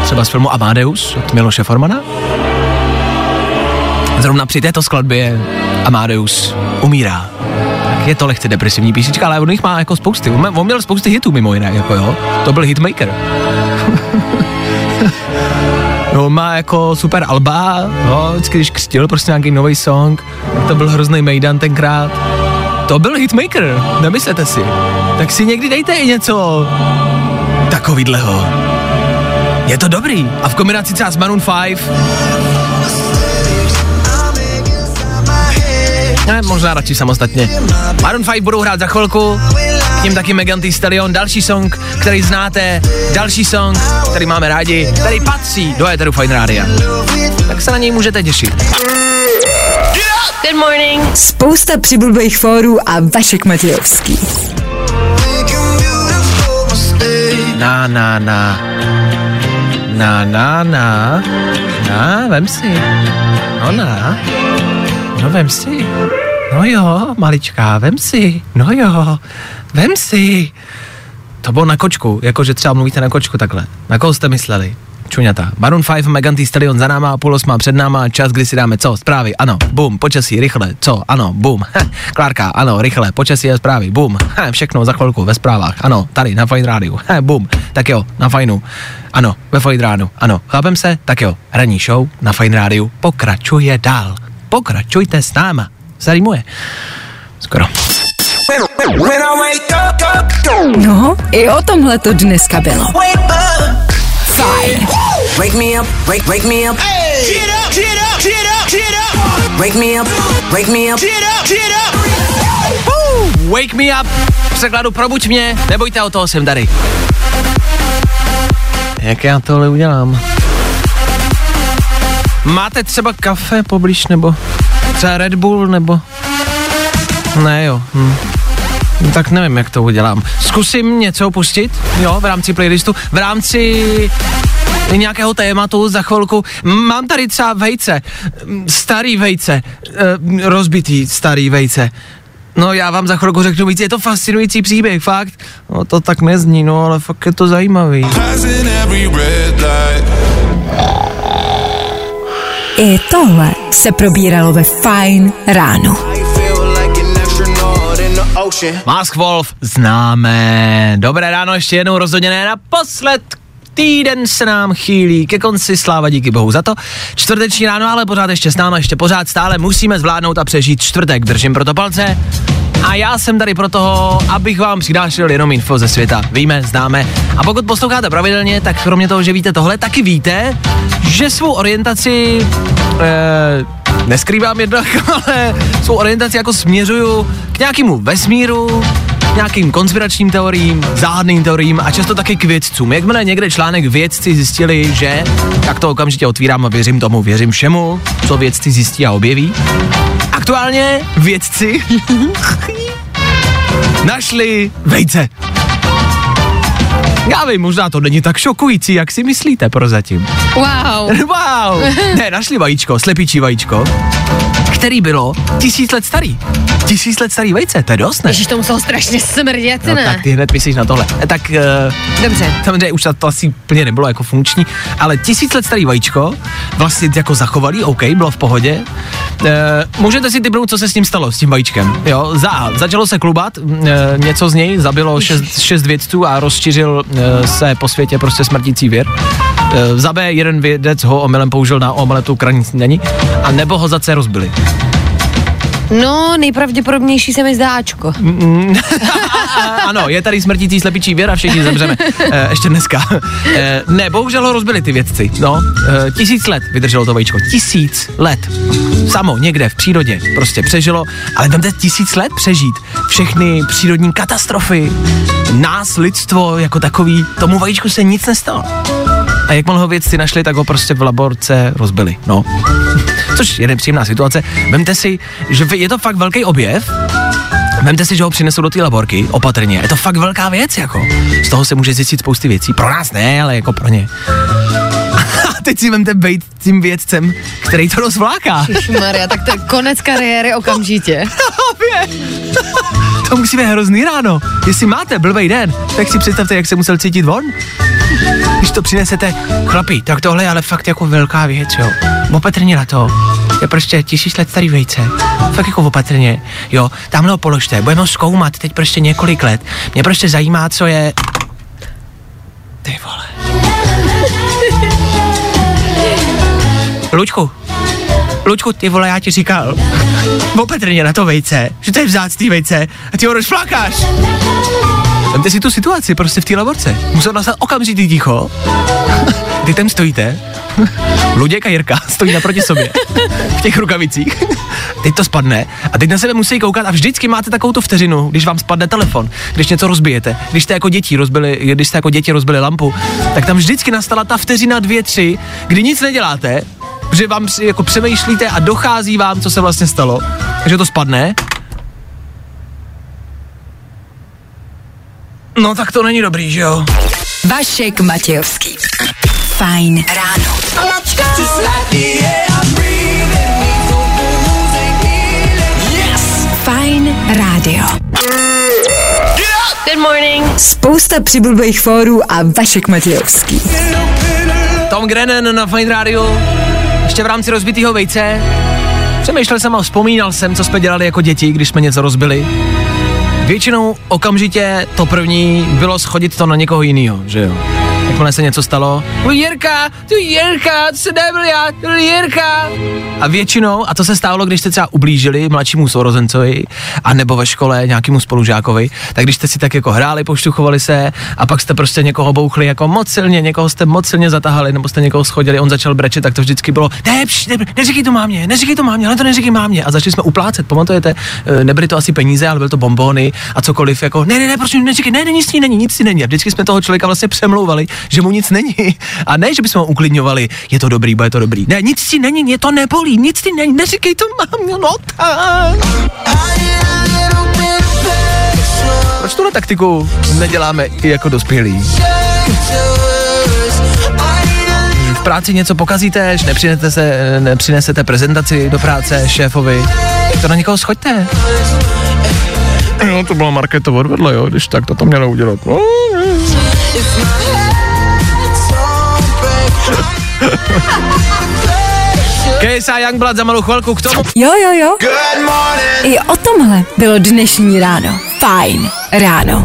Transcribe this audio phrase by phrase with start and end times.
[0.04, 2.00] třeba z filmu Amadeus od Miloše Formana.
[4.18, 5.40] Zrovna při této skladbě
[5.84, 7.30] Amadeus umírá.
[7.84, 10.30] Tak je to lehce depresivní písnička, ale on jich má jako spousty.
[10.30, 12.16] On, on měl spousty hitů mimo jiné, jako jo.
[12.44, 13.14] To byl hitmaker.
[16.14, 20.24] No, má jako super alba, jo, vždycky, když křtil prostě nějaký nový song,
[20.68, 22.10] to byl hrozný Mejdan tenkrát.
[22.88, 24.60] To byl hitmaker, nemyslete si.
[25.18, 26.66] Tak si někdy dejte i něco
[27.70, 28.46] takovýhleho.
[29.66, 30.30] Je to dobrý.
[30.42, 31.90] A v kombinaci třeba s Maroon 5
[36.26, 37.48] Ne, možná radši samostatně.
[38.02, 39.40] Maroon 5 budou hrát za chvilku,
[40.00, 42.80] k ním taky Megan Thee Stallion, další song, který znáte,
[43.14, 43.78] další song,
[44.10, 46.66] který máme rádi, který patří do Eteru Fine Rádia.
[47.48, 48.64] Tak se na něj můžete těšit.
[50.42, 51.16] Good morning.
[51.16, 54.18] Spousta přibulbých fórů a Vašek Matějovský.
[57.58, 58.60] Na, na, na.
[59.88, 61.22] Na, na, na.
[61.88, 62.80] Na, vem si.
[63.64, 64.18] No, na.
[65.22, 65.86] No, vem si.
[66.52, 68.42] No jo, maličká, vem si.
[68.54, 69.18] No jo,
[69.74, 70.52] vem si.
[71.40, 73.66] To bylo na kočku, jakože třeba mluvíte na kočku takhle.
[73.88, 74.76] Na koho jste mysleli?
[75.08, 75.52] Čuňata.
[75.58, 78.96] Maroon 5, Megan Thee za náma, půl osmá před náma, čas, kdy si dáme co?
[78.96, 81.02] Zprávy, ano, bum, počasí, rychle, co?
[81.08, 81.62] Ano, bum,
[82.14, 84.18] Klárka, ano, rychle, počasí a zprávy, bum,
[84.50, 88.62] všechno za chvilku ve zprávách, ano, tady na Fine Rádiu, bum, tak jo, na Fajnu,
[89.12, 90.98] ano, ve Fine Rádiu, ano, chápem se?
[91.04, 94.14] Tak jo, ranní show na Fine Rádiu pokračuje dál.
[94.48, 95.68] Pokračujte s náma.
[96.00, 96.44] Zarímuje.
[97.40, 97.66] Skoro.
[100.76, 102.86] No, i o tomhle to dneska bylo.
[104.24, 104.86] Fajn.
[105.38, 106.76] Wake me up, wake, wake me up.
[107.26, 109.60] Get up, get up, get up, get up.
[109.60, 110.08] Wake me up,
[110.52, 111.00] wake me up.
[111.00, 111.96] Get up, get up.
[113.50, 114.06] Wake me up,
[114.50, 116.68] v překladu probuď mě, nebojte, o toho jsem tady.
[119.00, 120.20] Jak já tohle udělám?
[122.46, 124.34] Máte třeba kafe poblíž, nebo
[124.96, 126.00] třeba Red Bull, nebo...
[127.44, 128.14] Ne jo, hm.
[129.00, 130.22] No, tak nevím, jak to udělám.
[130.40, 134.10] Zkusím něco pustit, jo, v rámci playlistu, v rámci
[134.92, 136.44] nějakého tématu za chvilku.
[136.62, 138.02] Mám tady třeba vejce,
[138.66, 139.62] starý vejce,
[139.94, 141.90] eh, rozbitý starý vejce.
[142.56, 145.34] No já vám za chvilku řeknu víc, je to fascinující příběh, fakt.
[145.70, 148.06] No to tak nezní, no ale fakt je to zajímavý.
[152.78, 155.96] I tohle se probíralo ve Fajn ráno.
[158.86, 160.96] Mask Wolf známe.
[160.98, 163.22] Dobré ráno, ještě jednou rozhodně ne naposled.
[163.74, 166.74] Týden se nám chýlí ke konci, sláva díky bohu za to.
[167.14, 171.24] Čtvrteční ráno, ale pořád ještě s námi, ještě pořád stále musíme zvládnout a přežít čtvrtek.
[171.24, 172.18] Držím proto palce.
[172.82, 176.22] A já jsem tady pro toho, abych vám přinášel jenom info ze světa.
[176.32, 177.06] Víme, známe.
[177.36, 180.58] A pokud posloucháte pravidelně, tak kromě toho, že víte tohle, taky víte,
[181.08, 182.46] že svou orientaci
[183.00, 183.64] eh,
[184.06, 188.82] neskrývám jednak, ale svou orientaci jako směřuju k nějakému vesmíru,
[189.34, 192.92] nějakým konspiračním teoriím, záhadným teoriím a často taky k vědcům.
[192.92, 195.24] Jakmile někde článek vědci zjistili, že,
[195.66, 199.52] tak to okamžitě otvírám a věřím tomu, věřím všemu, co vědci zjistí a objeví.
[200.46, 201.82] Aktuálně vědci
[204.04, 205.28] našli vejce.
[207.28, 210.26] Já vím, možná to není tak šokující, jak si myslíte prozatím.
[210.54, 211.16] Wow.
[211.26, 211.82] Wow!
[212.18, 213.84] Ne, našli vajíčko, slepičí vajíčko,
[214.86, 216.38] který bylo tisíc let starý.
[216.86, 218.30] Tisíc let starý vejce, to je dost, ne?
[218.30, 220.04] Ježíš, to muselo strašně smrdět, No, ne?
[220.04, 221.06] tak ty hned myslíš na tohle.
[221.22, 222.54] E, Tak uh, Dobře.
[222.64, 224.66] samozřejmě už to, asi úplně nebylo jako funkční,
[224.98, 226.34] ale tisíc let starý vajíčko,
[226.76, 228.80] vlastně jako zachovali, OK, bylo v pohodě.
[229.42, 229.48] Uh,
[229.98, 232.02] můžete si typnout, co se s ním stalo, s tím vajíčkem.
[232.04, 237.04] Jo, za, začalo se klubat, uh, něco z něj, zabilo šest, šest vědců a rozšířil
[237.08, 239.06] uh, se po světě prostě smrtící věr.
[239.74, 243.00] Uh, za B jeden vědec ho omylem použil na omeletu kraní snídaní
[243.42, 244.50] a nebo ho za C rozbili.
[245.90, 248.12] No, nejpravděpodobnější se mi zdá Ačko.
[249.60, 251.96] A, ano, je tady smrtící slepičí věr a všichni zemřeme.
[252.32, 253.02] E, ještě dneska.
[253.54, 255.30] E, ne, bohužel ho rozbili ty vědci.
[255.40, 255.60] No,
[256.08, 257.38] e, tisíc let vydrželo to vajíčko.
[257.50, 258.38] Tisíc let.
[259.08, 260.20] Samo, někde v přírodě.
[260.34, 261.04] Prostě přežilo.
[261.36, 262.74] Ale vemte tisíc let přežít.
[263.08, 264.92] Všechny přírodní katastrofy,
[265.52, 268.64] nás, lidstvo jako takový, tomu vajíčku se nic nestalo.
[269.48, 272.16] A jakmile ho vědci našli, tak ho prostě v laborce rozbili.
[272.26, 272.44] No.
[273.36, 274.42] Což je nepříjemná situace.
[274.70, 275.18] Vemte si,
[275.50, 276.90] že je to fakt velký objev,
[277.82, 279.78] Vemte si, že ho přinesou do té laborky, opatrně.
[279.82, 281.06] Je to fakt velká věc, jako.
[281.44, 282.72] Z toho se může zjistit spousty věcí.
[282.72, 284.08] Pro nás ne, ale jako pro ně.
[285.12, 288.66] A teď si vemte být tím vědcem, který to rozvláká.
[289.00, 291.24] Maria, tak to je konec kariéry okamžitě.
[293.28, 294.38] To musí být hrozný ráno.
[294.66, 297.44] Jestli máte blbej den, tak si představte, jak se musel cítit on.
[298.58, 299.34] Když to přinesete,
[299.66, 301.90] chlapi, tak tohle je ale fakt jako velká věc, jo.
[302.32, 303.08] Opatrně na to.
[303.62, 305.08] Je prostě tisíc let starý vejce.
[305.52, 306.42] Fakt jako opatrně.
[306.72, 309.60] Jo, tamhle ho položte, budeme ho zkoumat teď prostě několik let.
[309.94, 311.12] Mě prostě zajímá, co je...
[312.82, 313.26] Ty vole.
[317.12, 317.50] Luďku,
[318.46, 319.74] Luďku, ty vole, já ti říkal,
[320.58, 323.94] opatrně na to vejce, že to je vzácný vejce a ty ho rozflákáš.
[325.32, 326.96] Vemte si tu situaci prostě v té laborce.
[327.14, 328.50] Musel nastat okamžitý ticho.
[329.66, 330.40] Ty tam stojíte.
[331.34, 332.90] Luděk a Jirka stojí naproti sobě
[333.58, 334.44] v těch rukavicích.
[335.02, 338.28] Teď to spadne a teď na sebe musí koukat a vždycky máte takovou tu vteřinu,
[338.28, 342.10] když vám spadne telefon, když něco rozbijete, když jste jako děti rozbili, když jste jako
[342.10, 342.94] děti rozbili lampu,
[343.34, 346.62] tak tam vždycky nastala ta vteřina dvě, tři, kdy nic neděláte,
[347.12, 350.20] že vám jako přemýšlíte a dochází vám, co se vlastně stalo,
[350.62, 351.34] takže to spadne.
[355.58, 356.84] No tak to není dobrý, že jo?
[357.44, 358.76] Vašek Matějovský.
[359.42, 360.56] Fajn ráno.
[366.64, 367.84] Fajn rádio.
[369.84, 370.60] Good morning.
[370.60, 373.62] Spousta přibulbých fórů a Vašek Matějovský.
[374.90, 376.40] Tom Grennan na Fine Radio,
[377.04, 378.42] ještě v rámci rozbitého vejce.
[379.22, 382.46] Přemýšlel jsem a vzpomínal jsem, co jsme dělali jako děti, když jsme něco rozbili.
[383.46, 387.85] Většinou okamžitě to první bylo schodit to na někoho jiného, že jo.
[388.16, 392.68] Jakmile se něco stalo, Jirka, tu Jirka, to se nebyl já, to Jirka.
[393.20, 396.64] A většinou, a to se stávalo, když jste třeba ublížili mladšímu sourozencovi,
[397.04, 401.12] a nebo ve škole nějakému spolužákovi, tak když jste si tak jako hráli, poštuchovali se
[401.36, 404.88] a pak jste prostě někoho bouchli jako moc silně, někoho jste moc silně zatahali, nebo
[404.88, 408.12] jste někoho schodili, on začal brečet, tak to vždycky bylo, ne, pš, ne neříkej to
[408.12, 409.84] mámě, neříkej to mámě, ale to neříkej mámě.
[409.84, 411.14] A začali jsme uplácet, pamatujete,
[411.46, 414.56] Eh, nebyly to asi peníze, ale byly to bombony a cokoliv, jako ne, ne, ne,
[414.56, 416.24] prosím, neříkej, ne, ne, nic není, nic není.
[416.24, 418.76] A vždycky jsme toho člověka vlastně přemlouvali, že mu nic není.
[419.26, 421.64] A ne, že bychom ho uklidňovali, je to dobrý, bude to dobrý.
[421.68, 425.76] Ne, nic si není, mě to nebolí, nic si není, neříkej to mámě, no tak.
[429.20, 431.82] Proč tuhle taktiku neděláme i jako dospělí?
[435.14, 439.84] V práci něco pokazíte, nepřinesete, se, nepřinesete prezentaci do práce šéfovi,
[440.40, 441.26] to na někoho schoďte.
[443.06, 445.58] No, to byla marketovo odvedle, jo, když tak to to mělo udělat.
[445.66, 445.78] No,
[452.60, 454.22] KSA Youngblood za malou chvilku k tomu.
[454.34, 454.96] Jo, jo, jo.
[456.02, 458.18] I o tomhle bylo dnešní ráno.
[458.38, 459.64] Fajn ráno.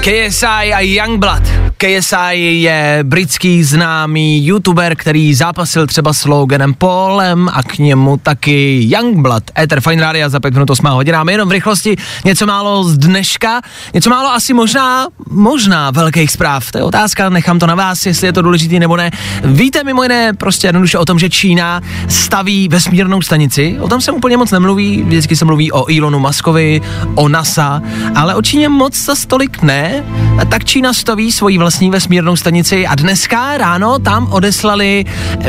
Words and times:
KSI 0.00 0.46
a 0.46 0.80
Youngblood. 0.80 1.61
KSI 1.82 2.36
je 2.36 2.98
britský 3.02 3.64
známý 3.64 4.46
youtuber, 4.46 4.96
který 4.96 5.34
zápasil 5.34 5.86
třeba 5.86 6.12
s 6.12 6.24
Loganem 6.24 6.74
Paulem 6.74 7.48
a 7.52 7.62
k 7.62 7.78
němu 7.78 8.16
taky 8.16 8.86
Youngblood. 8.88 9.42
Ether 9.58 9.80
Fine 9.80 10.02
Radio 10.02 10.28
za 10.28 10.40
5 10.40 10.54
minut 10.54 10.70
8 10.70 10.86
hodina. 10.86 11.24
My 11.24 11.32
jenom 11.32 11.48
v 11.48 11.52
rychlosti 11.52 11.96
něco 12.24 12.46
málo 12.46 12.84
z 12.84 12.98
dneška, 12.98 13.60
něco 13.94 14.10
málo 14.10 14.32
asi 14.32 14.54
možná, 14.54 15.06
možná 15.30 15.90
velkých 15.90 16.30
zpráv. 16.30 16.72
To 16.72 16.78
je 16.78 16.84
otázka, 16.84 17.28
nechám 17.28 17.58
to 17.58 17.66
na 17.66 17.74
vás, 17.74 18.06
jestli 18.06 18.26
je 18.26 18.32
to 18.32 18.42
důležitý 18.42 18.78
nebo 18.78 18.96
ne. 18.96 19.10
Víte 19.44 19.84
mimo 19.84 20.02
jiné 20.02 20.32
prostě 20.32 20.66
jednoduše 20.66 20.98
o 20.98 21.04
tom, 21.04 21.18
že 21.18 21.30
Čína 21.30 21.80
staví 22.08 22.68
vesmírnou 22.68 23.22
stanici. 23.22 23.76
O 23.80 23.88
tom 23.88 24.00
se 24.00 24.12
úplně 24.12 24.36
moc 24.36 24.50
nemluví, 24.50 25.02
vždycky 25.02 25.36
se 25.36 25.44
mluví 25.44 25.72
o 25.72 25.96
Elonu 25.96 26.18
Muskovi, 26.18 26.80
o 27.14 27.28
NASA, 27.28 27.82
ale 28.14 28.34
o 28.34 28.42
Číně 28.42 28.68
moc 28.68 29.04
za 29.04 29.14
stolik 29.14 29.62
ne. 29.62 30.04
Tak 30.50 30.64
Čína 30.64 30.92
staví 30.92 31.32
svoji 31.32 31.58
vlastní 31.58 31.71
vesmírnou 31.80 32.36
stanici 32.36 32.86
a 32.86 32.94
dneska 32.94 33.58
ráno 33.58 33.98
tam 33.98 34.28
odeslali 34.30 35.04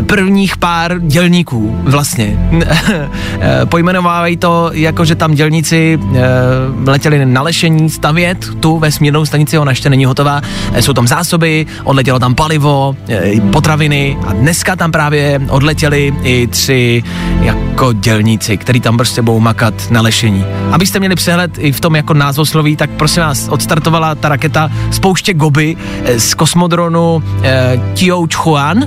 prvních 0.06 0.58
pár 0.58 1.00
dělníků 1.00 1.78
vlastně. 1.84 2.50
Pojmenovávají 3.66 4.38
to 4.38 4.70
jako, 4.74 5.06
že 5.06 5.16
tam 5.16 5.34
dělníci 5.34 6.00
eh, 6.16 6.22
letěli 6.86 7.26
na 7.26 7.42
lešení 7.42 7.90
stavět 7.90 8.38
tu 8.60 8.80
vesmírnou 8.80 9.26
stanici, 9.26 9.58
ona 9.58 9.72
ještě 9.72 9.90
není 9.90 10.06
hotová. 10.06 10.42
Eh, 10.74 10.82
Jsou 10.82 10.94
tam 10.94 11.08
zásoby, 11.08 11.66
odletělo 11.84 12.20
tam 12.20 12.36
palivo, 12.36 12.96
eh, 13.10 13.42
potraviny 13.52 14.18
a 14.28 14.34
dneska 14.34 14.76
tam 14.76 14.92
právě 14.92 15.42
odletěli 15.50 16.14
i 16.24 16.48
tři 16.48 17.04
jako 17.42 17.94
dělníci, 17.94 18.58
který 18.58 18.80
tam 18.80 18.98
prostě 18.98 19.22
budou 19.22 19.40
makat 19.40 19.74
na 19.90 20.02
lešení. 20.02 20.46
Abyste 20.72 21.00
měli 21.00 21.16
přehled 21.16 21.52
i 21.58 21.72
v 21.72 21.80
tom 21.80 21.96
jako 21.96 22.14
názvosloví, 22.14 22.76
tak 22.76 22.90
prosím 22.90 23.24
vás, 23.24 23.48
odstartovala 23.50 24.16
ta 24.16 24.30
raketa 24.30 24.72
z 24.92 25.00
pouště 25.00 25.34
Gobi 25.34 25.78
eh, 26.06 26.12
z 26.18 26.34
kosmodronu 26.34 27.24
eh, 27.43 27.80
Tianchuan. 27.93 28.84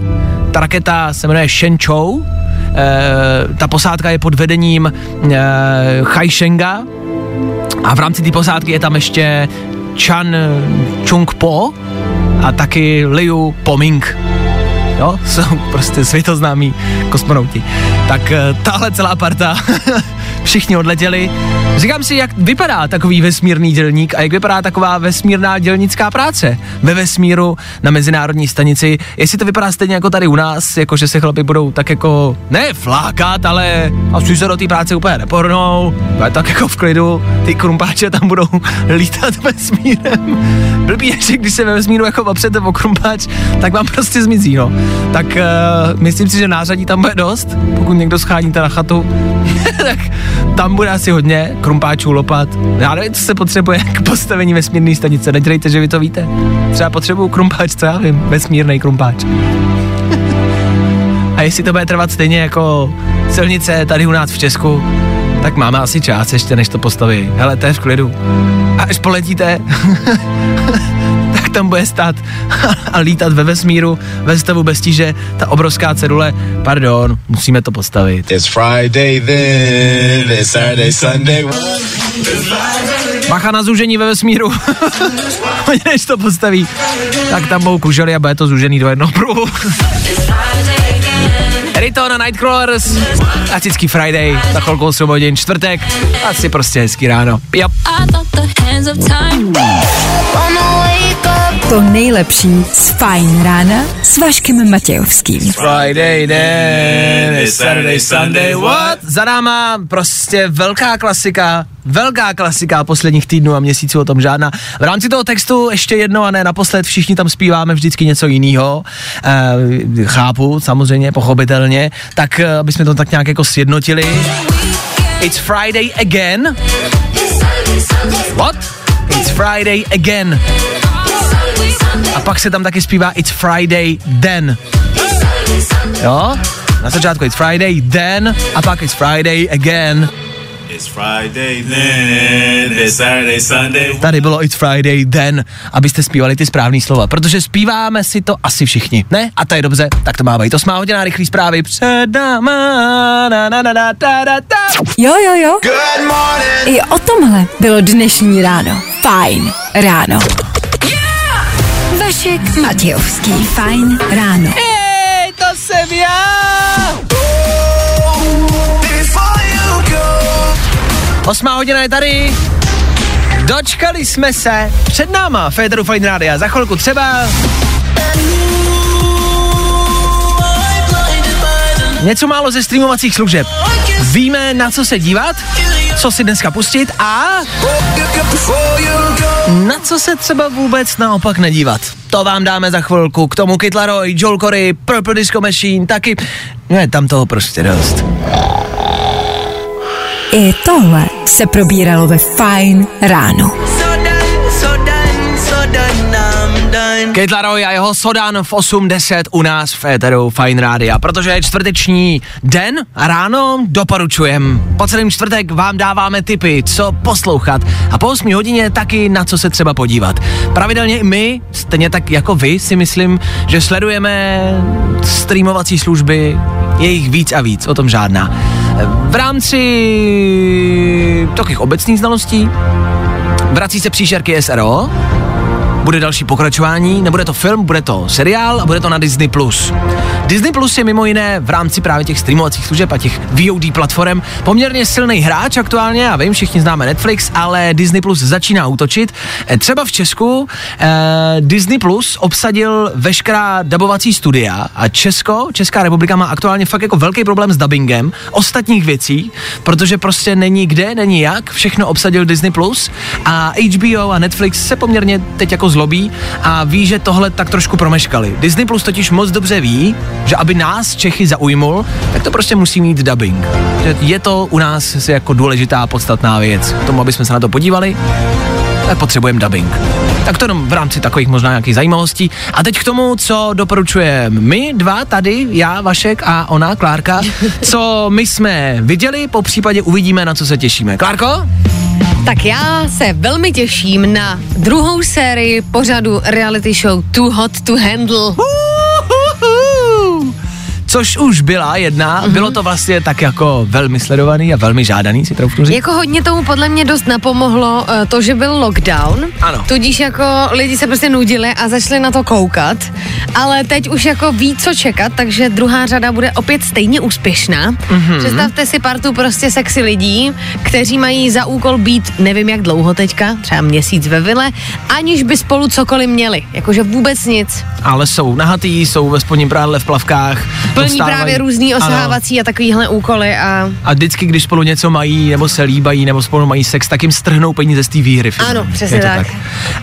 Ta 0.53 0.61
raketa 0.61 1.13
se 1.13 1.29
jmenuje 1.29 1.49
Shenzhou. 1.49 2.27
Eh, 2.75 3.55
ta 3.57 3.69
posádka 3.69 4.11
je 4.11 4.19
pod 4.19 4.35
vedením 4.35 4.93
eh, 5.33 5.39
Chaishenga 6.03 6.83
a 7.85 7.95
v 7.95 7.99
rámci 7.99 8.23
té 8.23 8.31
posádky 8.31 8.73
je 8.73 8.81
tam 8.81 8.95
ještě 8.95 9.49
Chan 9.99 10.37
Chung 11.09 11.35
Po 11.35 11.73
a 12.43 12.53
taky 12.53 13.07
Liu 13.07 13.55
Poming. 13.63 14.17
Jo, 14.99 15.19
jsou 15.27 15.59
prostě 15.71 16.05
světoznámí 16.05 16.75
kosmonauti. 17.09 17.63
Tak 18.09 18.33
tahle 18.63 18.91
celá 18.91 19.17
parta, 19.17 19.57
všichni 20.47 20.77
odletěli. 20.77 21.31
Říkám 21.77 22.03
si, 22.03 22.15
jak 22.15 22.31
vypadá 22.39 22.89
takový 22.89 23.21
vesmírný 23.21 23.73
dělník 23.73 24.15
a 24.15 24.21
jak 24.21 24.33
vypadá 24.33 24.63
taková 24.63 24.99
vesmírná 24.99 25.59
dělnická 25.59 26.11
práce 26.11 26.59
ve 26.83 26.95
vesmíru 26.95 27.57
na 27.83 27.91
mezinárodní 27.91 28.49
stanici. 28.49 28.99
Jestli 29.17 29.39
to 29.39 29.45
vypadá 29.45 29.73
stejně 29.73 29.95
jako 29.95 30.11
tady 30.11 30.27
u 30.27 30.37
nás, 30.37 30.77
jako 30.77 30.97
že 30.97 31.09
se 31.09 31.21
chlapi 31.21 31.43
budou 31.43 31.73
tak 31.73 31.91
jako, 31.91 32.37
ne 32.51 32.75
flákat, 32.75 33.47
ale 33.47 33.93
asi 34.13 34.37
se 34.37 34.49
do 34.49 34.57
té 34.57 34.69
práce 34.69 34.97
úplně 34.97 35.19
nepohrnou, 35.19 35.95
bude 36.17 36.31
tak 36.31 36.49
jako 36.49 36.69
v 36.69 36.77
klidu, 36.77 37.23
ty 37.45 37.55
krumpáče 37.55 38.11
tam 38.11 38.29
budou 38.29 38.49
lítat 38.97 39.37
vesmírem. 39.37 40.39
Blbý 40.87 41.07
je, 41.07 41.21
že 41.21 41.37
když 41.37 41.55
se 41.55 41.65
ve 41.65 41.75
vesmíru 41.75 42.05
jako 42.05 42.25
opřete 42.25 42.61
o 42.61 42.73
krumpáč, 42.73 43.27
tak 43.61 43.73
vám 43.73 43.87
prostě 43.87 44.23
zmizí, 44.23 44.55
no. 44.55 44.73
Tak 45.13 45.27
uh, 45.27 46.01
myslím 46.01 46.29
si, 46.29 46.39
že 46.39 46.49
nářadí 46.49 46.87
tam 46.87 47.01
bude 47.01 47.15
dost, 47.15 47.49
pokud 47.77 47.93
někdo 47.93 48.19
scháníte 48.19 48.61
na 48.61 48.69
chatu, 48.69 49.07
tak 49.83 49.99
tam 50.57 50.77
bude 50.77 50.91
asi 50.91 51.11
hodně 51.11 51.57
krumpáčů, 51.61 52.13
lopat. 52.13 52.49
Já 52.79 52.95
nevím, 52.95 53.13
co 53.13 53.25
se 53.25 53.35
potřebuje 53.35 53.79
k 53.79 54.03
postavení 54.03 54.55
vesmírné 54.55 54.95
stanice. 54.95 55.33
Nedělejte, 55.33 55.71
že 55.71 55.81
vy 55.81 55.89
to 55.89 56.01
víte. 56.01 56.29
Třeba 56.73 56.91
potřebuju 56.91 57.29
krumpáč, 57.29 57.75
co 57.77 57.87
já 57.87 57.99
vím, 57.99 58.23
vesmírný 58.27 58.81
krumpáč. 58.81 59.25
A 61.37 61.43
jestli 61.43 61.63
to 61.63 61.73
bude 61.73 61.87
trvat 61.87 62.11
stejně 62.11 62.39
jako 62.39 62.95
silnice 63.31 63.87
tady 63.87 64.07
u 64.07 64.11
nás 64.11 64.31
v 64.31 64.39
Česku, 64.39 64.83
tak 65.43 65.57
máme 65.57 65.79
asi 65.79 66.01
čas 66.01 66.33
ještě, 66.33 66.57
než 66.57 66.69
to 66.69 66.79
postaví. 66.79 67.31
Hele, 67.37 67.57
to 67.57 67.67
je 67.67 67.73
v 67.73 67.79
klidu. 67.79 68.13
A 68.79 68.83
až 68.83 68.99
poletíte, 68.99 69.59
tam 71.57 71.69
bude 71.69 71.87
stát 71.87 72.17
a 72.93 72.99
lítat 72.99 73.33
ve 73.33 73.45
vesmíru, 73.45 73.99
ve 74.23 74.39
stavu 74.39 74.63
bez 74.63 74.81
tíže, 74.81 75.15
ta 75.37 75.49
obrovská 75.49 75.95
cedule, 75.95 76.35
pardon, 76.65 77.17
musíme 77.29 77.63
to 77.63 77.73
postavit. 77.73 78.31
It's 78.31 78.47
Friday 78.47 79.21
then, 79.21 80.33
it's 80.33 80.51
Saturday, 80.51 80.93
Sunday. 80.93 81.45
Bacha 83.29 83.51
na 83.51 83.63
zúžení 83.63 83.97
ve 83.97 84.07
vesmíru. 84.07 84.53
Oni 85.69 85.81
než 85.87 86.05
to 86.05 86.17
postaví, 86.17 86.69
tak 87.31 87.47
tam 87.47 87.63
budou 87.63 87.79
kužely 87.79 88.15
a 88.15 88.19
bude 88.19 88.35
to 88.35 88.47
zúžený 88.47 88.79
do 88.79 88.89
jednoho 88.89 89.13
pruhu. 89.13 89.45
Rito 91.77 92.09
na 92.09 92.19
Nightcrawlers, 92.19 92.99
klasický 93.49 93.89
Friday, 93.89 94.39
za 94.53 94.61
chvilku 94.61 94.87
8 94.87 95.09
hodin, 95.09 95.37
čtvrtek, 95.37 95.81
asi 96.25 96.49
prostě 96.49 96.81
hezký 96.81 97.09
ráno. 97.09 97.39
Yep. 97.55 97.73
To 101.69 101.81
nejlepší 101.81 102.65
z 102.73 102.91
Fajn 102.91 103.43
rána 103.43 103.85
s 104.03 104.19
Vaškem 104.19 104.71
Matějovským. 104.71 105.53
Friday 105.53 106.27
then, 106.27 107.35
it's 107.35 107.57
Saturday, 107.57 108.01
Sunday, 108.01 108.55
what? 108.55 108.99
Za 109.03 109.25
náma 109.25 109.79
prostě 109.89 110.49
velká 110.49 110.99
klasika, 110.99 111.67
velká 111.85 112.35
klasika 112.35 112.85
posledních 112.85 113.27
týdnů 113.27 113.55
a 113.55 113.61
měsíců 113.61 114.01
o 114.01 114.05
tom 114.05 114.21
žádná. 114.21 114.51
V 114.81 114.83
rámci 114.83 115.09
toho 115.09 115.25
textu 115.25 115.71
ještě 115.71 115.97
jedno 115.97 116.25
a 116.25 116.31
ne 116.31 116.45
naposled, 116.45 116.87
všichni 116.87 117.17
tam 117.17 117.29
zpíváme 117.29 117.75
vždycky 117.75 118.07
něco 118.07 118.27
jiného. 118.27 118.85
E, 119.25 120.05
chápu, 120.05 120.61
samozřejmě, 120.61 121.13
pochopitelně, 121.13 121.91
tak 122.15 122.41
eh, 122.41 122.59
aby 122.59 122.73
jsme 122.73 122.85
to 122.85 122.95
tak 122.95 123.11
nějak 123.11 123.29
jako 123.29 123.45
sjednotili. 123.45 124.05
It's 125.21 125.39
Friday 125.39 125.91
again. 126.01 126.57
What? 128.35 128.57
It's 129.11 129.31
Friday 129.31 129.85
again. 129.95 130.41
A 132.15 132.21
pak 132.21 132.39
se 132.39 132.51
tam 132.51 132.63
taky 132.63 132.83
zpívá 132.83 133.11
It's 133.11 133.31
Friday 133.31 133.99
then. 134.21 134.57
Jo? 136.03 136.37
Na 136.83 136.91
začátku 136.91 137.25
It's 137.25 137.37
Friday 137.37 137.81
then 137.81 138.35
a 138.55 138.63
pak 138.63 138.83
It's 138.83 138.95
Friday 138.95 139.49
again. 139.53 140.09
It's 140.69 140.87
Friday 140.87 141.63
then, 141.63 142.73
it's 142.73 142.97
Saturday, 142.97 143.41
Sunday. 143.41 143.99
Tady 144.01 144.21
bylo 144.21 144.45
It's 144.45 144.57
Friday 144.57 145.05
then, 145.05 145.45
abyste 145.73 146.03
zpívali 146.03 146.37
ty 146.37 146.47
správné 146.47 146.81
slova, 146.81 147.07
protože 147.07 147.41
zpíváme 147.41 148.05
si 148.05 148.21
to 148.21 148.37
asi 148.43 148.67
všichni, 148.67 149.05
ne? 149.11 149.31
A 149.37 149.45
to 149.45 149.55
je 149.55 149.63
dobře, 149.63 149.89
tak 150.03 150.17
to 150.17 150.25
má 150.25 150.39
být 150.39 150.55
8 150.55 150.71
hodina 150.71 151.05
rychlý 151.05 151.27
zprávy 151.27 151.63
před 151.63 152.07
náma, 152.15 153.29
na, 153.29 153.49
na, 153.49 153.63
na, 153.63 153.73
na, 153.73 153.93
da, 153.93 154.25
da, 154.25 154.41
da. 154.41 154.57
Jo, 154.99 155.15
jo, 155.25 155.35
jo. 155.35 155.59
Good 155.63 156.07
morning. 156.07 156.79
I 156.79 156.83
o 156.83 156.99
tomhle 156.99 157.47
bylo 157.61 157.81
dnešní 157.81 158.43
ráno. 158.43 158.83
Fajn 159.03 159.53
ráno. 159.75 160.19
Vašek 162.07 162.57
Matějovský. 162.57 163.33
Fajn 163.45 163.99
ráno. 164.11 164.51
Hej, 164.51 165.33
to 165.33 165.45
jsem 165.57 165.93
já! 165.93 167.01
Osmá 171.27 171.55
hodina 171.55 171.83
je 171.83 171.89
tady. 171.89 172.33
Dočkali 173.45 174.07
jsme 174.07 174.33
se. 174.33 174.73
Před 174.85 175.11
náma 175.11 175.51
Federu 175.51 175.85
Fine 175.85 176.09
Rádia. 176.09 176.39
Za 176.39 176.49
chvilku 176.49 176.77
třeba... 176.77 177.29
Něco 182.03 182.27
málo 182.27 182.51
ze 182.51 182.63
streamovacích 182.63 183.15
služeb. 183.15 183.47
Víme, 184.03 184.55
na 184.55 184.71
co 184.71 184.85
se 184.85 184.99
dívat, 184.99 185.37
co 185.97 186.11
si 186.11 186.25
dneska 186.25 186.51
pustit 186.51 186.93
a 186.99 187.31
na 189.49 189.75
co 189.83 189.99
se 189.99 190.17
třeba 190.17 190.49
vůbec 190.49 190.97
naopak 190.97 191.39
nedívat. 191.39 191.81
To 192.11 192.25
vám 192.25 192.45
dáme 192.45 192.71
za 192.71 192.81
chvilku. 192.81 193.29
K 193.29 193.35
tomu 193.35 193.57
Kid 193.57 193.75
Laroi, 193.75 194.15
Joel 194.19 194.39
Corey, 194.39 194.73
Purple 194.73 195.15
Disco 195.15 195.41
Machine, 195.41 195.87
taky... 195.87 196.17
Ne, 196.71 196.89
tam 196.89 197.09
toho 197.09 197.27
prostě 197.27 197.63
dost. 197.63 198.05
I 200.33 200.55
tohle 200.65 201.07
se 201.27 201.47
probíralo 201.47 202.07
ve 202.07 202.19
Fajn 202.19 202.87
ráno. 203.01 203.51
Kate 207.05 207.35
Laroi 207.35 207.65
a 207.65 207.71
jeho 207.71 207.95
Sodan 207.95 208.39
v 208.43 208.53
8.10 208.53 209.23
u 209.31 209.43
nás 209.43 209.73
v 209.73 209.85
Éteru 209.85 210.31
Fine 210.31 210.61
Rádia, 210.63 210.99
protože 210.99 211.31
je 211.31 211.43
čtvrteční 211.43 212.23
den 212.43 212.77
a 212.95 213.07
ráno 213.07 213.59
doporučujem. 213.69 214.63
Po 214.77 214.87
celém 214.87 215.11
čtvrtek 215.11 215.51
vám 215.51 215.77
dáváme 215.77 216.23
tipy, 216.23 216.63
co 216.63 216.93
poslouchat 216.93 217.63
a 217.91 217.99
po 217.99 218.07
8 218.07 218.35
hodině 218.35 218.71
taky 218.71 219.09
na 219.09 219.25
co 219.25 219.39
se 219.39 219.51
třeba 219.51 219.75
podívat. 219.75 220.21
Pravidelně 220.55 220.99
i 220.99 221.05
my, 221.05 221.41
stejně 221.53 221.91
tak 221.91 222.11
jako 222.11 222.35
vy, 222.35 222.59
si 222.59 222.77
myslím, 222.77 223.21
že 223.47 223.61
sledujeme 223.61 224.41
streamovací 225.03 225.79
služby, 225.79 226.39
je 226.79 226.89
jich 226.91 227.11
víc 227.11 227.33
a 227.33 227.41
víc, 227.41 227.67
o 227.67 227.75
tom 227.75 227.89
žádná. 227.89 228.37
V 229.11 229.15
rámci 229.15 229.59
takových 231.37 231.61
obecných 231.61 231.99
znalostí 231.99 232.51
vrací 233.53 233.81
se 233.81 233.91
příšerky 233.91 234.43
SRO, 234.43 234.91
bude 235.87 236.01
další 236.01 236.25
pokračování, 236.25 237.03
nebude 237.03 237.25
to 237.25 237.33
film, 237.33 237.65
bude 237.65 237.83
to 237.83 238.09
seriál 238.09 238.61
a 238.61 238.67
bude 238.67 238.81
to 238.81 238.89
na 238.89 238.99
Disney+. 238.99 239.29
Plus. 239.29 239.73
Disney 240.27 240.53
Plus 240.53 240.79
je 240.79 240.85
mimo 240.85 241.05
jiné 241.05 241.41
v 241.41 241.51
rámci 241.51 241.81
právě 241.81 242.05
těch 242.05 242.19
streamovacích 242.19 242.67
služeb 242.67 242.93
a 242.93 242.99
těch 242.99 243.21
VOD 243.21 243.73
platform 243.73 244.23
poměrně 244.45 244.87
silný 244.87 245.19
hráč 245.19 245.57
aktuálně, 245.57 246.03
já 246.03 246.17
vím, 246.17 246.33
všichni 246.33 246.61
známe 246.61 246.87
Netflix, 246.87 247.31
ale 247.35 247.71
Disney 247.73 248.01
Plus 248.01 248.19
začíná 248.19 248.67
útočit. 248.67 249.15
E, 249.51 249.59
Třeba 249.59 249.85
v 249.85 249.93
Česku 249.93 250.49
eh, 250.79 250.87
Disney 251.41 251.79
Plus 251.79 252.17
obsadil 252.21 252.93
veškerá 252.95 253.63
dubovací 253.63 254.13
studia 254.15 254.67
a 254.75 254.89
Česko, 254.89 255.49
Česká 255.53 255.83
republika 255.83 256.17
má 256.17 256.27
aktuálně 256.27 256.67
fakt 256.67 256.83
jako 256.83 256.97
velký 256.97 257.25
problém 257.25 257.53
s 257.53 257.57
dubbingem 257.57 258.13
ostatních 258.31 258.85
věcí, 258.85 259.33
protože 259.63 259.99
prostě 259.99 260.37
není 260.37 260.67
kde, 260.67 260.95
není 260.95 261.21
jak, 261.21 261.51
všechno 261.51 261.87
obsadil 261.87 262.25
Disney 262.25 262.51
Plus 262.51 262.91
a 263.25 263.53
HBO 263.77 264.11
a 264.11 264.19
Netflix 264.19 264.67
se 264.67 264.77
poměrně 264.77 265.19
teď 265.37 265.53
jako 265.53 265.76
zlobí 265.77 266.11
a 266.43 266.65
ví, 266.65 266.87
že 266.87 266.99
tohle 266.99 267.31
tak 267.31 267.51
trošku 267.51 267.77
promeškali. 267.77 268.37
Disney 268.41 268.65
Plus 268.65 268.83
totiž 268.83 269.11
moc 269.11 269.31
dobře 269.31 269.61
ví, 269.61 269.95
že 270.25 270.37
aby 270.37 270.55
nás 270.55 270.97
Čechy 270.97 271.27
zaujmul, 271.27 271.85
tak 272.13 272.23
to 272.23 272.31
prostě 272.31 272.57
musí 272.57 272.81
mít 272.81 272.99
dubbing. 273.05 273.47
Je 274.01 274.19
to 274.19 274.49
u 274.51 274.59
nás 274.59 275.09
jako 275.09 275.33
důležitá 275.33 275.87
podstatná 275.87 276.39
věc. 276.39 276.73
K 276.73 276.85
tomu, 276.85 277.01
aby 277.01 277.13
jsme 277.13 277.25
se 277.25 277.33
na 277.33 277.41
to 277.41 277.49
podívali, 277.49 277.97
potřebujeme 278.99 279.41
dubbing. 279.41 279.69
Tak 280.25 280.39
to 280.39 280.45
jenom 280.45 280.69
v 280.69 280.73
rámci 280.73 281.01
takových 281.01 281.29
možná 281.29 281.51
nějakých 281.51 281.75
zajímavostí. 281.75 282.31
A 282.53 282.63
teď 282.63 282.79
k 282.79 282.85
tomu, 282.85 283.17
co 283.17 283.51
doporučujeme 283.55 284.41
my 284.41 284.73
dva 284.77 285.05
tady, 285.05 285.47
já, 285.51 285.81
Vašek 285.81 286.23
a 286.25 286.51
ona, 286.51 286.77
Klárka, 286.77 287.21
co 287.63 288.07
my 288.09 288.27
jsme 288.27 288.79
viděli, 288.81 289.29
po 289.29 289.43
případě 289.43 289.83
uvidíme, 289.83 290.25
na 290.25 290.35
co 290.35 290.47
se 290.47 290.59
těšíme. 290.59 290.97
Klárko? 290.97 291.27
Tak 292.27 292.45
já 292.45 292.89
se 292.89 293.13
velmi 293.13 293.53
těším 293.53 294.13
na 294.13 294.41
druhou 294.59 295.03
sérii 295.03 295.63
pořadu 295.63 296.21
reality 296.25 296.75
show 296.75 297.05
Too 297.11 297.31
Hot 297.31 297.61
to 297.61 297.77
Handle. 297.77 298.35
Což 300.97 301.17
už 301.17 301.41
byla 301.41 301.77
jedna, 301.77 302.23
mm-hmm. 302.23 302.31
bylo 302.31 302.51
to 302.51 302.63
vlastně 302.63 303.01
tak 303.01 303.23
jako 303.23 303.67
velmi 303.69 304.01
sledovaný 304.01 304.55
a 304.55 304.57
velmi 304.57 304.85
žádaný, 304.85 305.27
si 305.27 305.35
troufnu 305.35 305.65
říct. 305.65 305.75
Jako 305.75 305.93
hodně 305.93 306.23
tomu 306.23 306.45
podle 306.45 306.69
mě 306.69 306.85
dost 306.85 307.07
napomohlo 307.07 307.83
uh, 307.83 308.07
to, 308.09 308.23
že 308.23 308.35
byl 308.35 308.59
lockdown. 308.59 309.25
Ano. 309.41 309.65
Tudíž 309.69 310.01
jako 310.01 310.25
lidi 310.51 310.77
se 310.77 310.87
prostě 310.87 311.09
nudili 311.09 311.49
a 311.49 311.69
začali 311.69 312.01
na 312.01 312.11
to 312.11 312.25
koukat. 312.25 312.79
Ale 313.35 313.65
teď 313.65 313.89
už 313.89 314.05
jako 314.05 314.33
ví, 314.33 314.57
co 314.57 314.75
čekat, 314.75 315.13
takže 315.17 315.49
druhá 315.49 315.87
řada 315.87 316.13
bude 316.13 316.33
opět 316.33 316.65
stejně 316.65 317.01
úspěšná. 317.01 317.73
Mm-hmm. 317.73 318.19
Představte 318.19 318.67
si 318.67 318.79
partu 318.79 319.13
prostě 319.13 319.51
sexy 319.51 319.83
lidí, 319.83 320.33
kteří 320.63 320.99
mají 320.99 321.31
za 321.31 321.47
úkol 321.47 321.79
být 321.79 322.13
nevím 322.19 322.49
jak 322.49 322.63
dlouho 322.63 322.95
teďka, 322.95 323.37
třeba 323.43 323.61
měsíc 323.61 324.07
ve 324.07 324.21
vile, 324.21 324.51
aniž 324.89 325.23
by 325.23 325.37
spolu 325.37 325.69
cokoliv 325.69 326.11
měli. 326.11 326.43
Jakože 326.53 326.83
vůbec 326.83 327.25
nic. 327.25 327.65
Ale 327.83 328.07
jsou 328.07 328.35
nahatý, 328.35 328.87
jsou 328.87 329.09
ve 329.09 329.21
spodním 329.21 329.49
prádle 329.49 329.79
v 329.79 329.85
plavkách. 329.85 330.47
Plní 330.87 331.01
právě 331.01 331.39
různý 331.39 331.75
Ano. 331.75 331.87
osahávací 331.87 332.41
a 332.41 332.45
takovýhle 332.45 332.89
úkoly 332.89 333.37
a 333.37 333.71
A 333.85 333.93
vždycky, 333.93 334.27
když 334.27 334.43
spolu 334.43 334.63
něco 334.63 334.91
mají, 334.91 335.31
nebo 335.31 335.49
se 335.49 335.63
líbají, 335.63 336.05
nebo 336.05 336.23
spolu 336.23 336.47
mají 336.47 336.65
sex, 336.65 336.89
tak 336.89 337.03
jim 337.03 337.13
strhnou 337.13 337.53
peníze 337.53 337.85
z 337.85 337.89
té 337.89 338.03
výhry. 338.03 338.31
filmu. 338.31 338.51
Ano, 338.51 338.67
přesně 338.73 338.99
to 339.01 339.07
tak. 339.07 339.27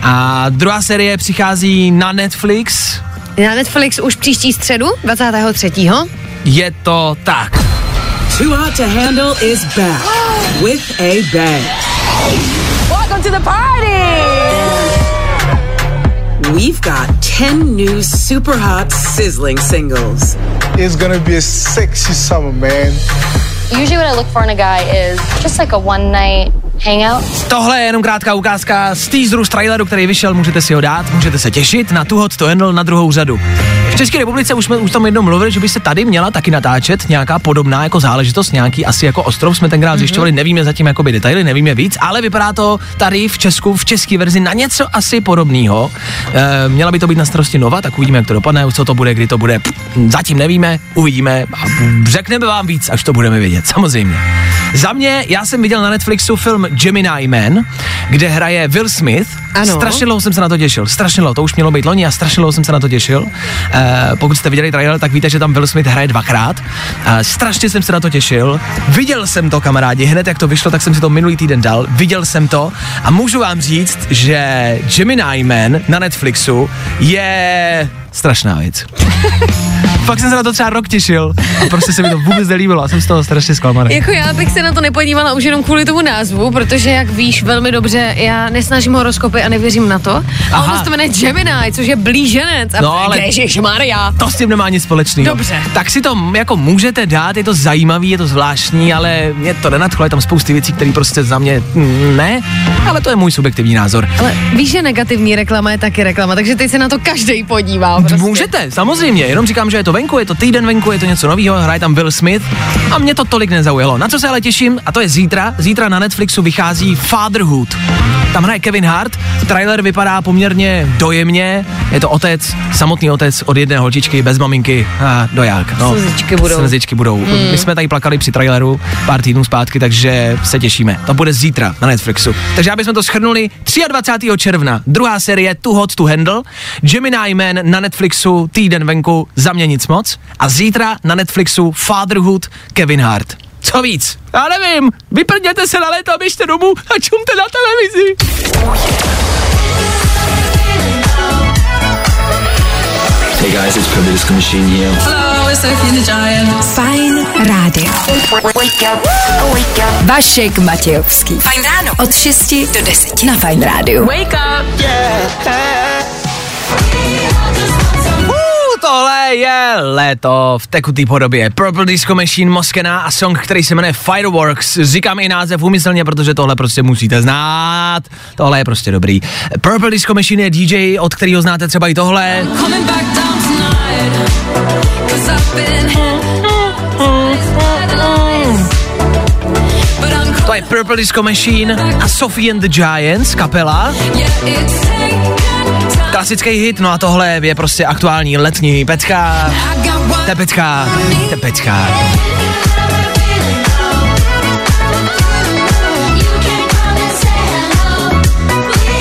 A 0.02 0.46
druhá 0.50 0.82
série 0.82 1.18
přichází 1.18 1.92
na 1.92 2.12
Netflix. 2.12 3.00
na 3.48 3.56
Netflix 3.56 4.00
už 4.00 4.16
příští 4.16 4.54
středu, 4.54 4.86
23. 5.04 5.72
Je 6.46 6.72
to 6.84 7.16
tak. 7.24 7.64
Too 8.38 8.56
Hot 8.58 8.76
to 8.78 8.84
Handle 8.90 9.36
is 9.42 9.64
back 9.76 10.02
with 10.64 11.00
a 11.00 11.24
bang. 11.34 11.64
Welcome 12.90 13.24
to 13.24 13.30
the 13.30 13.44
party! 13.44 14.33
We've 16.52 16.82
got 16.82 17.24
10 17.24 17.76
new 17.76 18.04
super 18.04 18.56
hot 18.56 18.92
sizzling 18.92 19.58
singles. 19.58 20.36
It's 20.78 20.96
gonna 20.96 21.24
be 21.24 21.36
a 21.36 21.42
sexy 21.42 22.14
summer, 22.14 22.52
man. 22.52 22.92
Usually 23.72 23.98
what 23.98 24.06
I 24.06 24.14
look 24.16 24.28
for 24.28 24.44
in 24.44 24.50
a 24.50 24.56
guy 24.56 24.84
is 24.94 25.18
just 25.42 25.58
like 25.58 25.72
a 25.72 25.80
one 25.80 26.12
night 26.12 26.52
hangout. 26.86 27.48
Tohle 27.48 27.80
je 27.80 27.86
jenom 27.86 28.02
krátká 28.02 28.34
ukázka 28.34 28.96
z 28.96 29.08
teaseru, 29.08 29.46
z 29.46 29.50
traileru, 29.50 29.86
který 29.86 30.08
vyšel, 30.08 30.34
můžete 30.34 30.62
si 30.62 30.74
ho 30.74 30.82
dát, 30.82 31.14
můžete 31.14 31.40
se 31.40 31.52
těšit 31.52 31.92
na 31.92 32.06
tu 32.06 32.18
hot 32.18 32.38
to 32.38 32.46
handle 32.46 32.74
na 32.74 32.84
druhou 32.84 33.12
řadu. 33.12 33.40
V 33.90 33.96
České 33.96 34.18
republice 34.18 34.54
už 34.54 34.66
jsme 34.66 34.78
už 34.78 34.92
tam 34.92 35.06
jednou 35.06 35.22
mluvili, 35.22 35.52
že 35.52 35.60
by 35.60 35.70
se 35.70 35.80
tady 35.80 36.06
měla 36.06 36.32
taky 36.32 36.52
natáčet 36.52 37.10
nějaká 37.10 37.40
podobná 37.40 37.84
jako 37.84 38.00
záležitost, 38.00 38.52
nějaký 38.52 38.86
asi 38.86 39.06
jako 39.06 39.24
ostrov 39.24 39.58
jsme 39.58 39.70
tenkrát 39.70 39.96
mm-hmm. 39.96 39.98
zjišťovali, 39.98 40.32
nevíme 40.32 40.64
zatím 40.64 40.88
jakoby 40.88 41.12
detaily, 41.12 41.44
nevíme 41.44 41.76
víc, 41.76 41.98
ale 42.00 42.22
vypadá 42.22 42.54
to 42.54 42.80
tady 42.98 43.28
v 43.28 43.38
Česku, 43.38 43.76
v 43.76 43.86
české 43.86 44.18
verzi 44.18 44.40
na 44.40 44.54
něco 44.54 44.88
asi 44.94 45.22
podobného. 45.22 45.92
E, 46.34 46.70
měla 46.70 46.92
by 46.92 47.00
to 47.00 47.08
být 47.08 47.18
na 47.18 47.26
starosti 47.26 47.60
Nova, 47.60 47.82
tak 47.82 47.98
uvidíme, 47.98 48.18
jak 48.18 48.28
to 48.28 48.34
dopadne, 48.34 48.66
co 48.74 48.86
to 48.86 48.94
bude, 48.94 49.14
kdy 49.14 49.28
to 49.28 49.38
bude. 49.38 49.60
Pff, 49.60 49.84
Zatím 50.08 50.38
nevíme, 50.38 50.80
uvidíme 50.94 51.46
a 51.54 51.66
řekneme 52.06 52.46
vám 52.46 52.68
víc, 52.68 52.90
až 52.90 53.04
to 53.04 53.14
budeme 53.14 53.40
vědět, 53.40 53.68
samozřejmě. 53.68 54.18
Za 54.74 54.94
mě, 54.94 55.26
já 55.28 55.46
jsem 55.46 55.62
viděl 55.62 55.82
na 55.82 55.90
Netflixu 55.90 56.36
film 56.36 56.66
Gemini 56.74 57.28
Man, 57.28 57.66
kde 58.10 58.30
hraje 58.30 58.68
Will 58.68 58.90
Smith. 58.90 59.28
Ano. 59.54 59.76
Strašně 59.76 60.06
dlouho 60.06 60.22
jsem 60.22 60.34
se 60.34 60.42
na 60.42 60.50
to 60.50 60.58
těšil. 60.58 60.88
Strašně 60.88 61.22
dlouho, 61.22 61.34
to 61.34 61.44
už 61.44 61.56
mělo 61.56 61.72
být 61.72 61.86
loni 61.86 62.06
a 62.06 62.12
strašně 62.12 62.42
dlouho 62.42 62.52
jsem 62.52 62.64
se 62.64 62.72
na 62.72 62.80
to 62.80 62.90
těšil. 62.90 63.26
E, 63.74 64.12
pokud 64.16 64.38
jste 64.38 64.50
viděli 64.50 64.72
trailer, 64.72 65.00
tak 65.00 65.12
víte, 65.12 65.30
že 65.30 65.40
tam 65.40 65.54
Will 65.54 65.68
Smith 65.68 65.88
hraje 65.88 66.08
dvakrát. 66.08 66.64
E, 67.06 67.24
strašně 67.24 67.70
jsem 67.70 67.82
se 67.82 67.92
na 67.92 68.00
to 68.00 68.10
těšil. 68.10 68.60
Viděl 68.90 69.28
jsem 69.28 69.50
to, 69.50 69.62
kamarádi, 69.62 70.06
hned 70.06 70.28
jak 70.28 70.38
to 70.40 70.48
vyšlo, 70.48 70.72
tak 70.72 70.82
jsem 70.82 70.96
si 70.96 71.02
to 71.02 71.10
minulý 71.10 71.38
týden 71.38 71.62
dal. 71.62 71.86
Viděl 71.90 72.26
jsem 72.26 72.48
to 72.48 72.72
a 73.04 73.12
můžu 73.12 73.40
vám 73.40 73.62
říct, 73.62 74.00
že 74.10 74.80
Gemini 74.96 75.44
Man 75.44 75.82
na 75.88 76.00
Netflixu 76.00 76.70
je 77.00 77.90
strašná 78.14 78.56
věc. 78.56 78.86
Fakt 80.06 80.20
jsem 80.20 80.30
se 80.30 80.36
na 80.36 80.44
to 80.44 80.54
třeba 80.54 80.70
rok 80.70 80.88
těšil 80.88 81.34
a 81.62 81.66
prostě 81.70 81.94
se 81.94 82.02
mi 82.02 82.10
to 82.10 82.18
vůbec 82.20 82.48
nelíbilo 82.48 82.84
a 82.84 82.88
jsem 82.88 83.02
z 83.02 83.06
toho 83.08 83.24
strašně 83.24 83.56
zklamaný. 83.56 83.96
Jako 83.96 84.12
já 84.12 84.34
bych 84.34 84.52
se 84.52 84.64
na 84.64 84.72
to 84.72 84.82
nepodívala 84.82 85.34
už 85.34 85.44
jenom 85.44 85.64
kvůli 85.64 85.86
tomu 85.86 86.02
názvu, 86.02 86.52
protože 86.52 86.90
jak 86.90 87.10
víš 87.10 87.44
velmi 87.44 87.72
dobře, 87.72 88.14
já 88.18 88.50
nesnažím 88.50 88.94
horoskopy 88.94 89.44
a 89.44 89.50
nevěřím 89.50 89.90
na 89.90 90.00
to. 90.00 90.24
A 90.52 90.64
ono 90.64 90.78
se 90.78 90.84
to 90.84 90.90
jmenuje 90.90 91.10
Gemini, 91.10 91.52
což 91.72 91.88
je 91.88 91.96
blíženec. 91.96 92.74
A 92.74 92.82
No, 92.82 92.94
ale- 93.00 93.20
Maria. 93.62 94.14
To 94.20 94.30
s 94.30 94.36
tím 94.36 94.50
nemá 94.50 94.70
nic 94.70 94.84
společného. 94.84 95.26
Dobře. 95.36 95.62
Tak 95.74 95.90
si 95.90 96.02
to 96.02 96.18
jako 96.36 96.58
můžete 96.58 97.06
dát, 97.06 97.38
je 97.38 97.44
to 97.44 97.54
zajímavý, 97.54 98.10
je 98.10 98.18
to 98.18 98.28
zvláštní, 98.28 98.94
ale 98.94 99.32
mě 99.36 99.54
to 99.54 99.70
nenadchlo, 99.70 100.06
je 100.06 100.10
tam 100.10 100.22
spousty 100.22 100.54
věcí, 100.54 100.74
které 100.74 100.92
prostě 100.92 101.24
za 101.24 101.40
mě 101.40 101.64
ne, 102.16 102.42
ale 102.88 103.02
to 103.02 103.10
je 103.10 103.16
můj 103.16 103.32
subjektivní 103.32 103.74
názor. 103.74 104.10
Ale 104.20 104.34
víš, 104.56 104.72
že 104.72 104.82
negativní 104.82 105.36
reklama 105.36 105.72
je 105.72 105.78
taky 105.78 106.04
reklama, 106.04 106.36
takže 106.36 106.56
teď 106.56 106.72
se 106.72 106.80
na 106.80 106.90
to 106.90 107.00
každý 107.00 107.44
podívá. 107.44 108.03
Prostě. 108.08 108.28
Můžete, 108.28 108.72
samozřejmě, 108.72 109.24
jenom 109.24 109.48
říkám, 109.48 109.70
že 109.70 109.78
je 109.78 109.84
to 109.84 109.94
venku, 109.94 110.20
je 110.20 110.26
to 110.26 110.36
týden 110.36 110.66
venku, 110.66 110.92
je 110.92 111.00
to 111.00 111.06
něco 111.06 111.28
nového, 111.28 111.62
hraje 111.62 111.80
tam 111.80 111.96
Will 111.96 112.12
Smith 112.12 112.44
a 112.92 112.98
mě 112.98 113.16
to 113.16 113.26
tolik 113.26 113.50
nezaujalo. 113.50 113.98
Na 113.98 114.08
co 114.08 114.20
se 114.20 114.28
ale 114.28 114.42
těším, 114.42 114.80
a 114.86 114.92
to 114.92 115.02
je 115.02 115.10
zítra, 115.10 115.56
zítra 115.58 115.90
na 115.90 116.00
Netflixu 116.00 116.42
vychází 116.42 116.96
Fatherhood. 116.96 117.78
Tam 118.34 118.44
hraje 118.44 118.60
Kevin 118.60 118.86
Hart, 118.86 119.20
trailer 119.48 119.82
vypadá 119.82 120.22
poměrně 120.22 120.88
dojemně, 120.98 121.66
je 121.92 122.00
to 122.00 122.10
otec, 122.10 122.56
samotný 122.74 123.12
otec 123.12 123.44
od 123.46 123.58
jedné 123.58 123.78
holčičky 123.78 124.22
bez 124.22 124.38
maminky 124.38 124.88
a 125.00 125.28
doják. 125.34 125.80
No, 125.80 125.96
Slzičky 125.96 126.36
budou. 126.36 126.56
Slzičky 126.56 126.96
budou. 126.96 127.18
Mm. 127.18 127.52
My 127.52 127.58
jsme 127.58 127.76
tady 127.76 127.88
plakali 127.88 128.18
při 128.18 128.32
traileru 128.32 128.80
pár 129.06 129.22
týdnů 129.22 129.44
zpátky, 129.44 129.80
takže 129.80 130.38
se 130.44 130.60
těšíme. 130.60 131.00
To 131.06 131.14
bude 131.14 131.34
zítra 131.34 131.76
na 131.82 131.88
Netflixu. 131.88 132.36
Takže 132.56 132.72
aby 132.72 132.84
jsme 132.84 132.94
to 132.94 133.04
schrnuli, 133.04 133.50
23. 133.88 134.28
června, 134.38 134.82
druhá 134.88 135.20
série 135.20 135.56
Too 135.56 135.74
Hot 135.74 135.96
to 135.96 136.04
Handle, 136.04 136.42
Gemini 136.82 137.34
Man 137.34 137.60
na 137.64 137.80
Netflixu, 137.80 137.93
týden 138.52 138.86
venku, 138.86 139.28
za 139.36 139.54
mě 139.54 139.68
nic 139.68 139.88
moc. 139.88 140.20
A 140.40 140.50
zítra 140.50 140.96
na 141.04 141.16
Netflixu 141.16 141.72
Fatherhood 141.72 142.46
Kevin 142.74 143.02
Hart. 143.02 143.38
Co 143.62 143.82
víc? 143.82 144.20
Já 144.34 144.48
nevím, 144.48 144.92
vyprdněte 145.12 145.68
se 145.68 145.80
na 145.80 145.90
léto, 145.90 146.12
běžte 146.20 146.46
domů 146.46 146.74
a 146.78 147.00
čumte 147.00 147.36
na 147.36 147.44
televizi. 147.52 148.16
Hey 153.44 153.52
guys, 153.52 153.76
it's 153.76 153.88
Purple 153.88 154.12
Disco 154.12 154.34
Machine 154.34 154.68
here. 154.68 154.92
Hello, 155.04 155.50
it's 155.50 155.60
Sophie 155.60 155.92
the 155.92 156.02
Giant. 156.06 156.66
Fajn 156.66 157.28
rádio. 157.48 157.92
Vašek 160.02 160.60
Matějovský. 160.60 161.40
Fajn 161.40 161.64
ráno. 161.64 161.92
Od 162.00 162.16
6 162.16 162.54
do 162.74 162.82
10 162.86 163.24
na 163.24 163.38
Fajn 163.38 163.62
rádiu. 163.62 164.06
Wake 164.06 164.34
up. 164.34 164.80
Uh, 164.80 164.86
tohle 168.88 169.36
je 169.36 169.76
léto 169.82 170.58
v 170.62 170.68
tekutý 170.68 171.06
podobě. 171.06 171.50
Purple 171.50 171.86
Disco 171.86 172.16
Machine 172.16 172.52
Moskena 172.52 173.00
a 173.00 173.12
song, 173.12 173.40
který 173.40 173.64
se 173.64 173.76
jmenuje 173.76 173.94
Fireworks. 173.94 174.78
Říkám 174.82 175.20
i 175.20 175.30
název 175.30 175.64
umyslně, 175.64 176.06
protože 176.06 176.34
tohle 176.34 176.56
prostě 176.56 176.84
musíte 176.84 177.22
znát. 177.22 178.04
Tohle 178.36 178.58
je 178.60 178.64
prostě 178.64 178.92
dobrý. 178.92 179.22
Purple 179.62 179.92
Disco 179.92 180.14
Machine 180.14 180.44
je 180.44 180.50
DJ, 180.50 181.00
od 181.00 181.16
kterého 181.16 181.42
znáte 181.42 181.68
třeba 181.68 181.88
i 181.88 181.94
tohle. 181.94 182.48
To 190.46 190.54
je 190.54 190.62
Purple 190.62 190.98
Disco 190.98 191.24
Machine 191.24 191.76
a 191.76 192.08
Sophie 192.08 192.52
and 192.52 192.60
the 192.60 192.68
Giants, 192.68 193.36
kapela. 193.36 193.94
yeah. 194.16 195.43
Klasický 196.14 196.50
hit, 196.50 196.80
no 196.80 196.92
a 196.92 196.98
tohle 196.98 197.40
je 197.44 197.56
prostě 197.56 197.86
aktuální 197.86 198.38
letní 198.38 198.86
pecka. 198.86 199.52
Tepečka, 200.26 200.90
tepečka. 201.30 201.88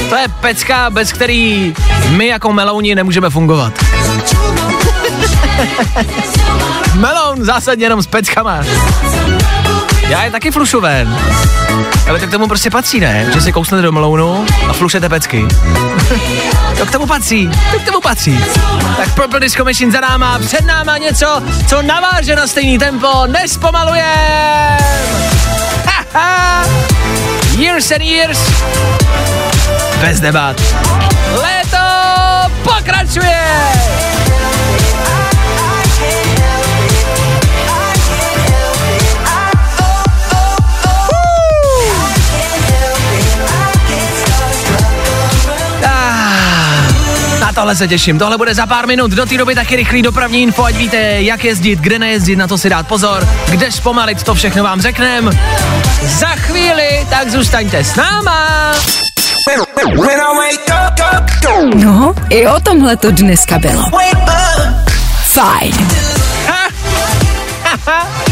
To 0.08 0.16
je 0.16 0.28
pecka, 0.40 0.90
bez 0.90 1.12
který 1.12 1.74
my 2.08 2.26
jako 2.26 2.52
melouni 2.52 2.94
nemůžeme 2.94 3.30
fungovat. 3.30 3.72
Meloun 6.94 7.44
zásadně 7.44 7.84
jenom 7.84 8.02
s 8.02 8.06
peckama. 8.06 8.60
Já 10.08 10.24
je 10.24 10.30
taky 10.30 10.50
flušoven. 10.50 11.18
Ale 12.08 12.18
to 12.20 12.26
k 12.26 12.30
tomu 12.30 12.48
prostě 12.48 12.70
patří, 12.70 13.00
ne? 13.00 13.26
Že 13.34 13.40
si 13.40 13.52
kousnete 13.52 13.82
do 13.82 13.92
melounu 13.92 14.46
a 14.68 14.72
flušete 14.72 15.08
pecky. 15.08 15.46
to 16.78 16.86
k 16.86 16.90
tomu 16.90 17.06
patří, 17.06 17.50
to 17.72 17.78
k 17.78 17.84
tomu 17.84 18.00
patří. 18.00 18.44
Tak 18.96 19.14
Purple 19.14 19.40
Disco 19.40 19.64
Machine 19.64 19.92
za 19.92 20.00
náma, 20.00 20.38
před 20.38 20.64
náma 20.64 20.98
něco, 20.98 21.42
co 21.66 21.82
naváže 21.82 22.36
na 22.36 22.46
stejný 22.46 22.78
tempo, 22.78 23.26
nespomaluje. 23.26 24.12
years 27.62 27.92
and 27.92 28.02
years. 28.02 28.38
Bez 30.00 30.20
debat. 30.20 30.56
Léto 31.42 31.78
pokračuje. 32.62 33.38
Na 47.52 47.56
tohle 47.56 47.76
se 47.76 47.88
těším, 47.88 48.18
tohle 48.18 48.38
bude 48.38 48.54
za 48.54 48.66
pár 48.66 48.86
minut, 48.86 49.10
do 49.10 49.26
té 49.26 49.38
doby 49.38 49.54
taky 49.54 49.76
rychlý 49.76 50.02
dopravní 50.02 50.42
info, 50.42 50.64
ať 50.64 50.74
víte, 50.74 50.96
jak 51.22 51.44
jezdit, 51.44 51.78
kde 51.78 51.98
nejezdit, 51.98 52.38
na 52.38 52.46
to 52.46 52.58
si 52.58 52.70
dát 52.70 52.88
pozor, 52.88 53.28
kde 53.48 53.72
zpomalit, 53.72 54.22
to 54.22 54.34
všechno 54.34 54.64
vám 54.64 54.80
řeknem. 54.80 55.30
Za 56.02 56.26
chvíli, 56.26 57.06
tak 57.10 57.30
zůstaňte 57.30 57.84
s 57.84 57.96
náma. 57.96 58.72
No, 61.74 62.14
i 62.30 62.46
o 62.46 62.60
tomhle 62.60 62.96
to 62.96 63.10
dneska 63.10 63.58
bylo. 63.58 63.84
Fajn. 65.24 65.88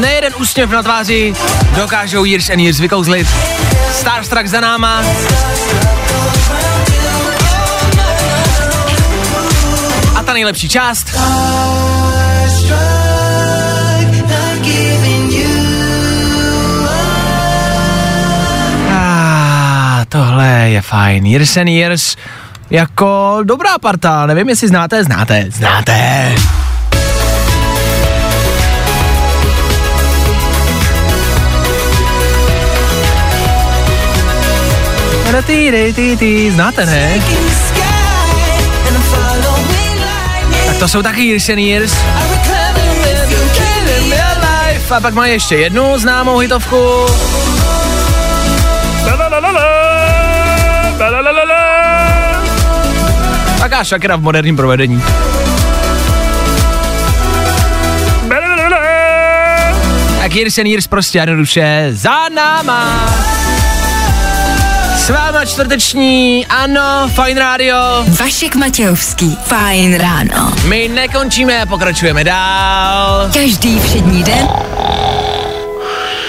Nejeden 0.00 0.32
úsměv 0.40 0.70
na 0.70 0.82
tváři 0.82 1.34
dokážou 1.76 2.24
Years 2.24 2.50
and 2.50 2.60
Years 2.60 2.78
vykouzlit. 2.78 3.26
Starstruck 3.92 4.46
za 4.46 4.60
náma. 4.60 5.02
A 10.14 10.22
ta 10.22 10.32
nejlepší 10.32 10.68
část. 10.68 11.16
Ah, 18.90 20.04
tohle 20.08 20.46
je 20.68 20.82
fajn. 20.82 21.26
Years 21.26 21.56
and 21.56 21.68
Years 21.68 22.16
jako 22.70 23.38
dobrá 23.44 23.78
parta. 23.78 24.26
Nevím, 24.26 24.48
jestli 24.48 24.68
znáte, 24.68 25.04
znáte, 25.04 25.46
znáte. 25.48 26.34
Znáte, 36.50 36.86
ne? 36.86 37.22
Tak 40.66 40.76
to 40.78 40.88
jsou 40.88 41.02
taky 41.02 41.24
Years 41.24 41.48
and 41.48 41.58
Years. 41.58 41.92
A 44.90 45.00
pak 45.00 45.14
má 45.14 45.26
ještě 45.26 45.56
jednu 45.56 45.98
známou 45.98 46.38
hitovku. 46.38 47.06
Taká 53.58 53.84
Shakira 53.84 54.16
v 54.16 54.20
moderním 54.20 54.56
provedení. 54.56 55.02
Tak 60.20 60.34
Years 60.34 60.58
and 60.58 60.66
Years 60.66 60.86
prostě 60.86 61.18
jednoduše 61.18 61.88
za 61.90 62.28
náma. 62.34 63.29
S 65.10 65.12
váma 65.12 65.44
čtvrteční, 65.44 66.46
ano, 66.46 67.08
Fine 67.08 67.40
Radio. 67.40 67.76
Vašek 68.20 68.56
Matějovský. 68.56 69.38
Fajn 69.44 69.94
ráno. 69.94 70.52
My 70.68 70.88
nekončíme, 70.88 71.66
pokračujeme 71.66 72.24
dál. 72.24 73.30
Každý 73.32 73.80
všední 73.80 74.24
den 74.24 74.48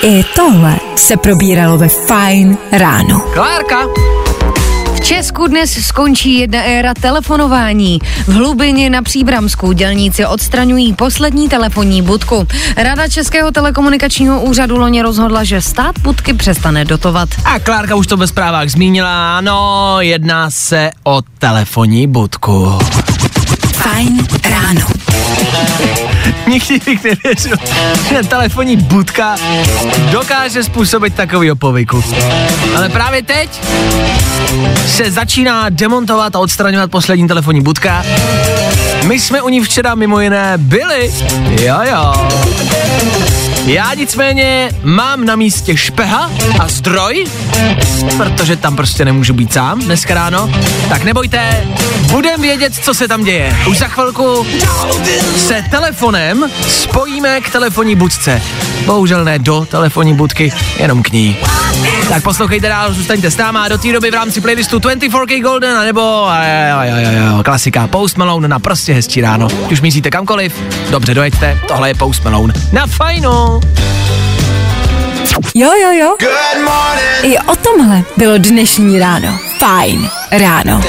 i 0.01 0.23
tohle 0.35 0.75
se 0.95 1.17
probíralo 1.17 1.77
ve 1.77 1.87
Fajn 1.87 2.57
ráno. 2.71 3.19
Klárka. 3.33 3.87
V 5.11 5.13
Česku 5.13 5.47
dnes 5.47 5.85
skončí 5.85 6.39
jedna 6.39 6.63
éra 6.63 6.93
telefonování. 6.93 7.99
V 8.27 8.33
hlubině 8.33 8.89
na 8.89 9.01
Příbramsku 9.01 9.71
dělníci 9.71 10.25
odstraňují 10.25 10.93
poslední 10.93 11.49
telefonní 11.49 12.01
budku. 12.01 12.47
Rada 12.77 13.07
Českého 13.07 13.51
telekomunikačního 13.51 14.41
úřadu 14.41 14.77
loni 14.77 15.01
rozhodla, 15.01 15.43
že 15.43 15.61
stát 15.61 15.99
budky 15.99 16.33
přestane 16.33 16.85
dotovat. 16.85 17.29
A 17.45 17.59
Klárka 17.59 17.95
už 17.95 18.07
to 18.07 18.17
ve 18.17 18.27
zprávách 18.27 18.69
zmínila, 18.69 19.37
ano, 19.37 19.97
jedná 19.99 20.51
se 20.51 20.91
o 21.03 21.21
telefonní 21.39 22.07
budku. 22.07 22.79
Fajn 23.73 24.27
ráno. 24.49 24.85
Nikdy 26.47 26.79
bych 26.85 27.03
nevěřil, 27.03 27.57
že 28.09 28.23
telefonní 28.23 28.77
budka 28.77 29.35
dokáže 30.11 30.63
způsobit 30.63 31.15
takovýho 31.15 31.55
povyku. 31.55 32.03
Ale 32.75 32.89
právě 32.89 33.23
teď 33.23 33.49
se 34.87 35.11
začíná 35.11 35.69
demontovat 35.69 36.35
a 36.35 36.39
odstraňovat 36.39 36.91
poslední 36.91 37.27
telefonní 37.27 37.61
budka. 37.61 38.03
My 39.07 39.19
jsme 39.19 39.41
u 39.41 39.49
ní 39.49 39.63
včera 39.63 39.95
mimo 39.95 40.19
jiné 40.19 40.53
byli. 40.57 41.13
Jo, 41.61 41.79
jo. 41.83 42.29
Já 43.65 43.93
nicméně 43.93 44.69
mám 44.83 45.25
na 45.25 45.35
místě 45.35 45.77
špeha 45.77 46.31
a 46.59 46.67
zdroj, 46.67 47.25
protože 48.17 48.55
tam 48.55 48.75
prostě 48.75 49.05
nemůžu 49.05 49.33
být 49.33 49.53
sám 49.53 49.79
dneska 49.79 50.13
ráno. 50.13 50.49
Tak 50.89 51.03
nebojte, 51.03 51.67
budem 52.11 52.41
vědět, 52.41 52.75
co 52.75 52.93
se 52.93 53.07
tam 53.07 53.23
děje. 53.23 53.57
Už 53.69 53.77
za 53.77 53.87
chvilku 53.87 54.45
se 55.37 55.63
telefonem 55.71 56.45
spojíme 56.67 57.41
k 57.41 57.49
telefonní 57.49 57.95
budce. 57.95 58.41
Bohužel 58.85 59.25
ne 59.25 59.39
do 59.39 59.65
telefonní 59.65 60.13
budky, 60.13 60.53
jenom 60.77 61.03
k 61.03 61.11
ní. 61.11 61.37
Tak 62.09 62.23
poslouchejte 62.23 62.69
dál, 62.69 62.93
zůstaňte 62.93 63.31
s 63.31 63.37
náma 63.37 63.67
do 63.67 63.77
té 63.77 63.93
doby 63.93 64.11
v 64.11 64.13
rámci 64.13 64.41
playlistu 64.41 64.79
24K 64.79 65.41
Golden, 65.41 65.77
anebo 65.77 66.01
a, 66.01 66.37
a, 66.37 66.73
a, 66.73 66.83
a, 66.83 67.39
a, 67.39 67.43
klasika 67.43 67.87
Post 67.87 68.17
Malone 68.17 68.47
na 68.47 68.59
prostě 68.59 68.93
hezčí 68.93 69.21
ráno. 69.21 69.47
Už 69.71 69.81
míříte 69.81 70.09
kamkoliv, 70.09 70.63
dobře 70.89 71.13
dojeďte, 71.13 71.59
tohle 71.67 71.89
je 71.89 71.95
Post 71.95 72.23
Malone. 72.23 72.53
Na 72.71 72.87
fajnu! 73.59 73.61
Jo, 75.55 75.71
jo, 75.81 75.91
jo. 75.91 76.15
I 77.23 77.37
o 77.37 77.55
tomhle 77.55 78.03
bylo 78.17 78.37
dnešní 78.37 78.99
ráno. 78.99 79.39
Fajn 79.59 80.09
ráno. 80.31 80.81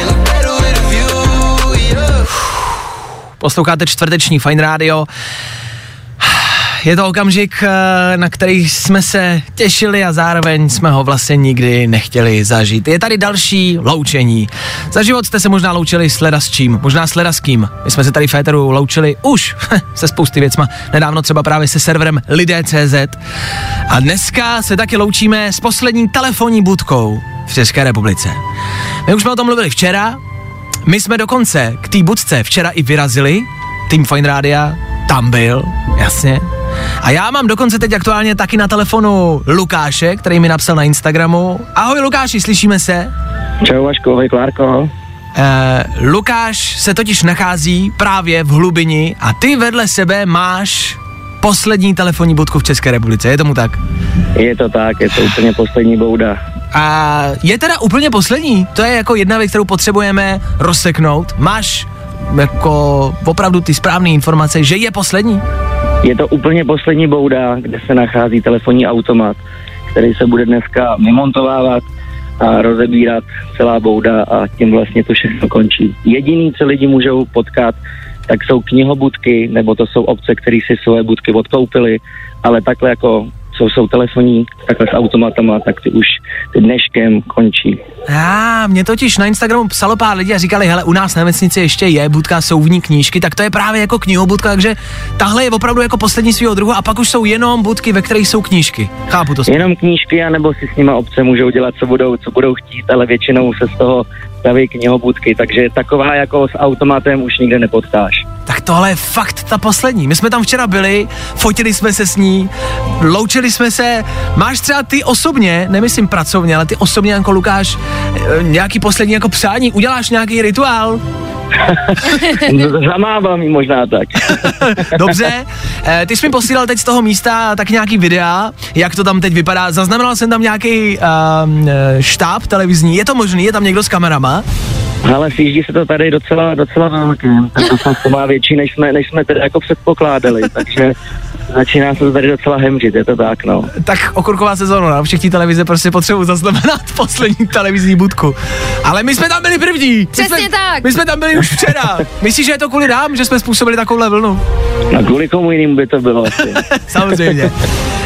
Posloucháte 3.38 3.86
čtvrteční 3.86 4.38
Fine 4.38 4.62
Radio. 4.62 5.04
Je 6.84 6.96
to 6.96 7.06
okamžik, 7.06 7.62
eh, 7.62 8.16
na 8.16 8.28
který 8.28 8.68
jsme 8.68 9.02
se 9.02 9.42
těšili 9.54 10.04
a 10.04 10.12
zároveň 10.12 10.68
jsme 10.68 10.90
ho 10.90 11.04
vlastně 11.04 11.36
nikdy 11.36 11.86
nechtěli 11.86 12.44
zažít. 12.44 12.88
Je 12.88 12.98
tady 12.98 13.18
další 13.18 13.78
loučení. 13.78 14.48
Za 14.92 15.02
život 15.02 15.26
jste 15.26 15.40
se 15.40 15.48
možná 15.48 15.72
loučili 15.72 16.10
s 16.10 16.20
leda 16.20 16.40
s 16.40 16.50
čím, 16.50 16.78
možná 16.82 17.06
s 17.06 17.14
leda 17.14 17.32
s 17.32 17.40
kým. 17.40 17.68
My 17.84 17.90
jsme 17.90 18.04
se 18.04 18.12
tady 18.12 18.26
v 18.26 18.30
Féteru 18.30 18.70
loučili 18.70 19.16
už 19.22 19.56
se 19.94 20.08
spousty 20.08 20.40
věcma. 20.40 20.68
Nedávno 20.92 21.22
třeba 21.22 21.42
právě 21.42 21.68
se 21.68 21.80
serverem 21.80 22.20
Lidé.cz. 22.28 22.94
A 23.88 24.00
dneska 24.00 24.62
se 24.62 24.76
taky 24.76 24.96
loučíme 24.96 25.52
s 25.52 25.60
poslední 25.60 26.08
telefonní 26.08 26.62
budkou 26.62 27.20
v 27.46 27.54
České 27.54 27.84
republice. 27.84 28.28
My 29.06 29.14
už 29.14 29.22
jsme 29.22 29.30
o 29.30 29.36
tom 29.36 29.46
mluvili 29.46 29.70
včera, 29.70 30.18
my 30.86 31.00
jsme 31.00 31.18
dokonce 31.18 31.76
k 31.80 31.88
té 31.88 32.02
budce 32.02 32.42
včera 32.42 32.70
i 32.70 32.82
vyrazili, 32.82 33.40
tým 33.90 34.04
Fine 34.04 34.28
Rádia 34.28 34.74
tam 35.08 35.30
byl, 35.30 35.64
jasně. 35.96 36.61
A 37.02 37.10
já 37.10 37.30
mám 37.30 37.46
dokonce 37.46 37.78
teď 37.78 37.92
aktuálně 37.92 38.34
taky 38.34 38.56
na 38.56 38.68
telefonu 38.68 39.42
Lukáše, 39.46 40.16
který 40.16 40.40
mi 40.40 40.48
napsal 40.48 40.76
na 40.76 40.82
Instagramu. 40.82 41.60
Ahoj 41.74 42.00
Lukáši, 42.00 42.40
slyšíme 42.40 42.78
se? 42.78 43.12
Čau 43.64 43.84
Vaško, 43.84 44.12
ahoj 44.12 44.28
Klárko. 44.28 44.88
Eh, 45.36 45.84
Lukáš 46.00 46.80
se 46.80 46.94
totiž 46.94 47.22
nachází 47.22 47.92
právě 47.98 48.44
v 48.44 48.48
Hlubini 48.48 49.16
a 49.20 49.32
ty 49.32 49.56
vedle 49.56 49.88
sebe 49.88 50.26
máš 50.26 50.98
poslední 51.40 51.94
telefonní 51.94 52.34
budku 52.34 52.58
v 52.58 52.62
České 52.62 52.90
republice, 52.90 53.28
je 53.28 53.38
tomu 53.38 53.54
tak? 53.54 53.70
Je 54.34 54.56
to 54.56 54.68
tak, 54.68 55.00
je 55.00 55.10
to 55.10 55.20
úplně 55.22 55.52
poslední 55.52 55.96
bouda. 55.96 56.36
A 56.74 57.24
je 57.42 57.58
teda 57.58 57.78
úplně 57.78 58.10
poslední? 58.10 58.66
To 58.72 58.82
je 58.82 58.96
jako 58.96 59.14
jedna 59.14 59.38
věc, 59.38 59.50
kterou 59.50 59.64
potřebujeme 59.64 60.40
rozseknout. 60.58 61.34
Máš 61.38 61.86
jako 62.40 63.14
opravdu 63.24 63.60
ty 63.60 63.74
správné 63.74 64.10
informace, 64.10 64.64
že 64.64 64.76
je 64.76 64.90
poslední? 64.90 65.42
Je 66.04 66.16
to 66.16 66.28
úplně 66.28 66.64
poslední 66.64 67.06
bouda, 67.06 67.56
kde 67.60 67.80
se 67.86 67.94
nachází 67.94 68.40
telefonní 68.40 68.86
automat, 68.86 69.36
který 69.90 70.14
se 70.14 70.26
bude 70.26 70.46
dneska 70.46 70.96
vymontovávat 70.96 71.82
a 72.40 72.62
rozebírat 72.62 73.24
celá 73.56 73.80
bouda 73.80 74.22
a 74.22 74.46
tím 74.46 74.70
vlastně 74.70 75.04
to 75.04 75.12
všechno 75.12 75.48
končí. 75.48 75.96
Jediný, 76.04 76.52
co 76.52 76.66
lidi 76.66 76.86
můžou 76.86 77.24
potkat, 77.24 77.74
tak 78.26 78.44
jsou 78.44 78.60
knihobudky, 78.60 79.48
nebo 79.48 79.74
to 79.74 79.86
jsou 79.86 80.02
obce, 80.02 80.34
které 80.34 80.58
si 80.66 80.76
svoje 80.82 81.02
budky 81.02 81.32
odkoupily, 81.32 81.98
ale 82.42 82.62
takhle 82.62 82.90
jako 82.90 83.28
co 83.58 83.64
jsou 83.64 83.86
telefoní, 83.86 84.46
takhle 84.66 84.86
s 84.86 84.96
automatama, 84.96 85.60
tak 85.60 85.80
ty 85.80 85.90
už 85.90 86.06
ty 86.52 86.60
dneškem 86.60 87.22
končí. 87.22 87.78
A 88.16 88.66
mě 88.66 88.84
totiž 88.84 89.18
na 89.18 89.26
Instagramu 89.26 89.68
psalo 89.68 89.96
pár 89.96 90.16
lidí 90.16 90.34
a 90.34 90.38
říkali, 90.38 90.66
hele, 90.66 90.84
u 90.84 90.92
nás 90.92 91.14
na 91.14 91.24
vesnici 91.24 91.60
ještě 91.60 91.86
je 91.86 92.08
budka 92.08 92.40
souvní 92.40 92.80
knížky, 92.80 93.20
tak 93.20 93.34
to 93.34 93.42
je 93.42 93.50
právě 93.50 93.80
jako 93.80 93.98
knihobudka, 93.98 94.48
takže 94.48 94.74
tahle 95.16 95.44
je 95.44 95.50
opravdu 95.50 95.82
jako 95.82 95.96
poslední 95.96 96.32
svého 96.32 96.54
druhu 96.54 96.72
a 96.72 96.82
pak 96.82 96.98
už 96.98 97.08
jsou 97.08 97.24
jenom 97.24 97.62
budky, 97.62 97.92
ve 97.92 98.02
kterých 98.02 98.28
jsou 98.28 98.42
knížky. 98.42 98.90
Chápu 99.08 99.34
to. 99.34 99.42
Jenom 99.48 99.76
knížky, 99.76 100.22
anebo 100.22 100.54
si 100.54 100.68
s 100.74 100.76
nima 100.76 100.94
obce 100.94 101.22
můžou 101.22 101.50
dělat, 101.50 101.74
co 101.78 101.86
budou, 101.86 102.16
co 102.16 102.30
budou 102.30 102.54
chtít, 102.54 102.90
ale 102.90 103.06
většinou 103.06 103.52
se 103.54 103.66
z 103.74 103.78
toho 103.78 104.06
staví 104.42 104.68
knihobudky, 104.68 105.34
takže 105.34 105.62
taková 105.74 106.14
jako 106.14 106.48
s 106.48 106.58
automatem 106.58 107.22
už 107.22 107.38
nikde 107.38 107.58
nepotkáš. 107.58 108.26
Tak 108.44 108.60
tohle 108.60 108.90
je 108.90 108.96
fakt 108.96 109.42
ta 109.42 109.58
poslední. 109.58 110.08
My 110.08 110.14
jsme 110.14 110.30
tam 110.30 110.42
včera 110.42 110.66
byli, 110.66 111.08
fotili 111.34 111.74
jsme 111.74 111.92
se 111.92 112.06
s 112.06 112.16
ní, 112.16 112.50
loučili 113.00 113.50
jsme 113.50 113.70
se. 113.70 114.04
Máš 114.36 114.60
třeba 114.60 114.82
ty 114.82 115.04
osobně, 115.04 115.66
nemyslím 115.70 116.08
pracovně, 116.08 116.56
ale 116.56 116.66
ty 116.66 116.76
osobně 116.76 117.12
jako 117.12 117.32
Lukáš, 117.32 117.78
eh, 117.78 118.42
nějaký 118.42 118.80
poslední 118.80 119.14
jako 119.14 119.28
přání, 119.28 119.72
uděláš 119.72 120.10
nějaký 120.10 120.42
rituál? 120.42 121.00
Zamávám 122.90 123.42
jí 123.42 123.48
možná 123.48 123.86
tak. 123.86 124.08
Dobře, 124.98 125.46
eh, 125.84 126.06
ty 126.06 126.16
jsi 126.16 126.26
mi 126.26 126.30
posílal 126.30 126.66
teď 126.66 126.78
z 126.78 126.84
toho 126.84 127.02
místa 127.02 127.56
tak 127.56 127.70
nějaký 127.70 127.98
videa, 127.98 128.50
jak 128.74 128.94
to 128.94 129.04
tam 129.04 129.20
teď 129.20 129.34
vypadá. 129.34 129.72
Zaznamenal 129.72 130.16
jsem 130.16 130.30
tam 130.30 130.42
nějaký 130.42 130.98
uh, 130.98 131.04
štáb 132.00 132.46
televizní, 132.46 132.96
je 132.96 133.04
to 133.04 133.14
možný, 133.14 133.44
je 133.44 133.52
tam 133.52 133.64
někdo 133.64 133.82
s 133.82 133.88
kamerama? 133.88 134.44
Ale 135.14 135.30
sjíždí 135.30 135.62
se 135.62 135.72
to 135.72 135.86
tady 135.86 136.10
docela, 136.10 136.54
docela 136.54 136.88
velkým, 136.88 137.50
to 138.02 138.10
má 138.10 138.26
větší, 138.26 138.56
než 138.56 138.74
jsme, 138.74 138.92
než 138.92 139.08
jsme 139.08 139.24
tedy 139.24 139.40
jako 139.40 139.60
předpokládali, 139.60 140.42
takže 140.52 140.92
začíná 141.54 141.94
se 141.94 142.12
tady 142.12 142.28
docela 142.28 142.56
hemřit, 142.56 142.94
je 142.94 143.04
to 143.04 143.16
tak, 143.16 143.44
no. 143.44 143.64
Tak 143.84 143.98
okurková 144.14 144.56
sezóna, 144.56 144.90
na 144.90 145.02
všech 145.02 145.30
televize 145.30 145.64
prostě 145.64 145.90
potřebuji 145.90 146.24
zaznamenat 146.24 146.80
poslední 146.96 147.46
televizní 147.46 147.96
budku. 147.96 148.34
Ale 148.84 149.02
my 149.02 149.14
jsme 149.14 149.28
tam 149.28 149.42
byli 149.42 149.58
první. 149.58 150.06
Přesně 150.06 150.36
my 150.36 150.40
jsme, 150.40 150.50
tak. 150.50 150.84
My 150.84 150.92
jsme 150.92 151.04
tam 151.04 151.20
byli 151.20 151.38
už 151.38 151.52
včera. 151.52 151.98
Myslíš, 152.22 152.46
že 152.46 152.52
je 152.52 152.58
to 152.58 152.68
kvůli 152.68 152.88
nám, 152.88 153.16
že 153.16 153.24
jsme 153.24 153.38
způsobili 153.40 153.76
takovou 153.76 154.10
vlnu? 154.10 154.40
A 154.98 155.02
kvůli 155.02 155.28
komu 155.28 155.52
jinému 155.52 155.76
by 155.76 155.86
to 155.86 156.00
bylo 156.00 156.26
asi. 156.26 156.54
Samozřejmě. 156.88 157.52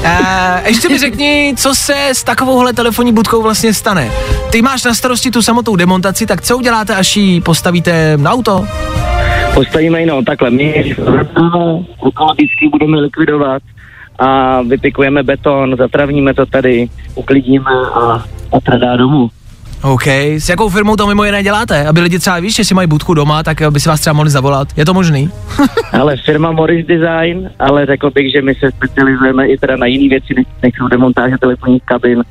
Uh, 0.05 0.66
ještě 0.66 0.88
mi 0.88 0.99
řekni, 0.99 1.55
co 1.57 1.74
se 1.74 2.09
s 2.09 2.24
takovouhle 2.24 2.72
telefonní 2.72 3.12
budkou 3.12 3.42
vlastně 3.42 3.74
stane. 3.74 4.11
Ty 4.51 4.62
máš 4.62 4.84
na 4.84 4.94
starosti 4.94 5.30
tu 5.30 5.42
samotnou 5.42 5.76
demontaci, 5.76 6.26
tak 6.26 6.42
co 6.42 6.57
uděláte, 6.57 6.94
až 6.94 7.16
ji 7.16 7.40
postavíte 7.40 8.16
na 8.16 8.30
auto? 8.32 8.66
Postavíme 9.57 10.00
ji, 10.00 10.07
no 10.07 10.22
takhle, 10.22 10.50
my 10.50 10.94
ekologicky 12.09 12.68
budeme 12.72 13.00
likvidovat 13.00 13.62
a 14.18 14.62
vypikujeme 14.62 15.22
beton, 15.22 15.76
zatravníme 15.78 16.34
to 16.34 16.46
tady, 16.46 16.88
uklidíme 17.14 17.70
a, 17.94 18.24
a 18.52 18.61
tradá 18.62 18.96
domů. 18.96 19.30
OK, 19.82 20.07
s 20.07 20.48
jakou 20.48 20.68
firmou 20.68 20.96
to 20.96 21.07
mimo 21.07 21.24
jiné 21.24 21.42
děláte? 21.42 21.86
Aby 21.86 22.00
lidi 22.00 22.18
třeba 22.18 22.38
víš, 22.38 22.54
že 22.54 22.64
si 22.64 22.74
mají 22.74 22.88
budku 22.88 23.14
doma, 23.14 23.42
tak 23.42 23.62
by 23.70 23.80
si 23.80 23.88
vás 23.88 24.00
třeba 24.00 24.14
mohli 24.14 24.30
zavolat. 24.30 24.68
Je 24.76 24.84
to 24.84 24.94
možný? 24.94 25.30
ale 25.92 26.16
firma 26.16 26.52
Morris 26.52 26.86
Design, 26.86 27.50
ale 27.59 27.86
řekl 27.86 28.11
bych, 28.11 28.32
že 28.32 28.42
my 28.42 28.54
se 28.54 28.70
specializujeme 28.70 29.48
i 29.48 29.59
teda 29.59 29.76
na 29.76 29.86
jiné 29.86 30.09
věci, 30.09 30.34
než, 30.36 30.46
než 30.62 30.74
jsou 30.74 30.88
demontáže 30.88 31.36
telefonních 31.40 31.82
kabin, 31.84 32.22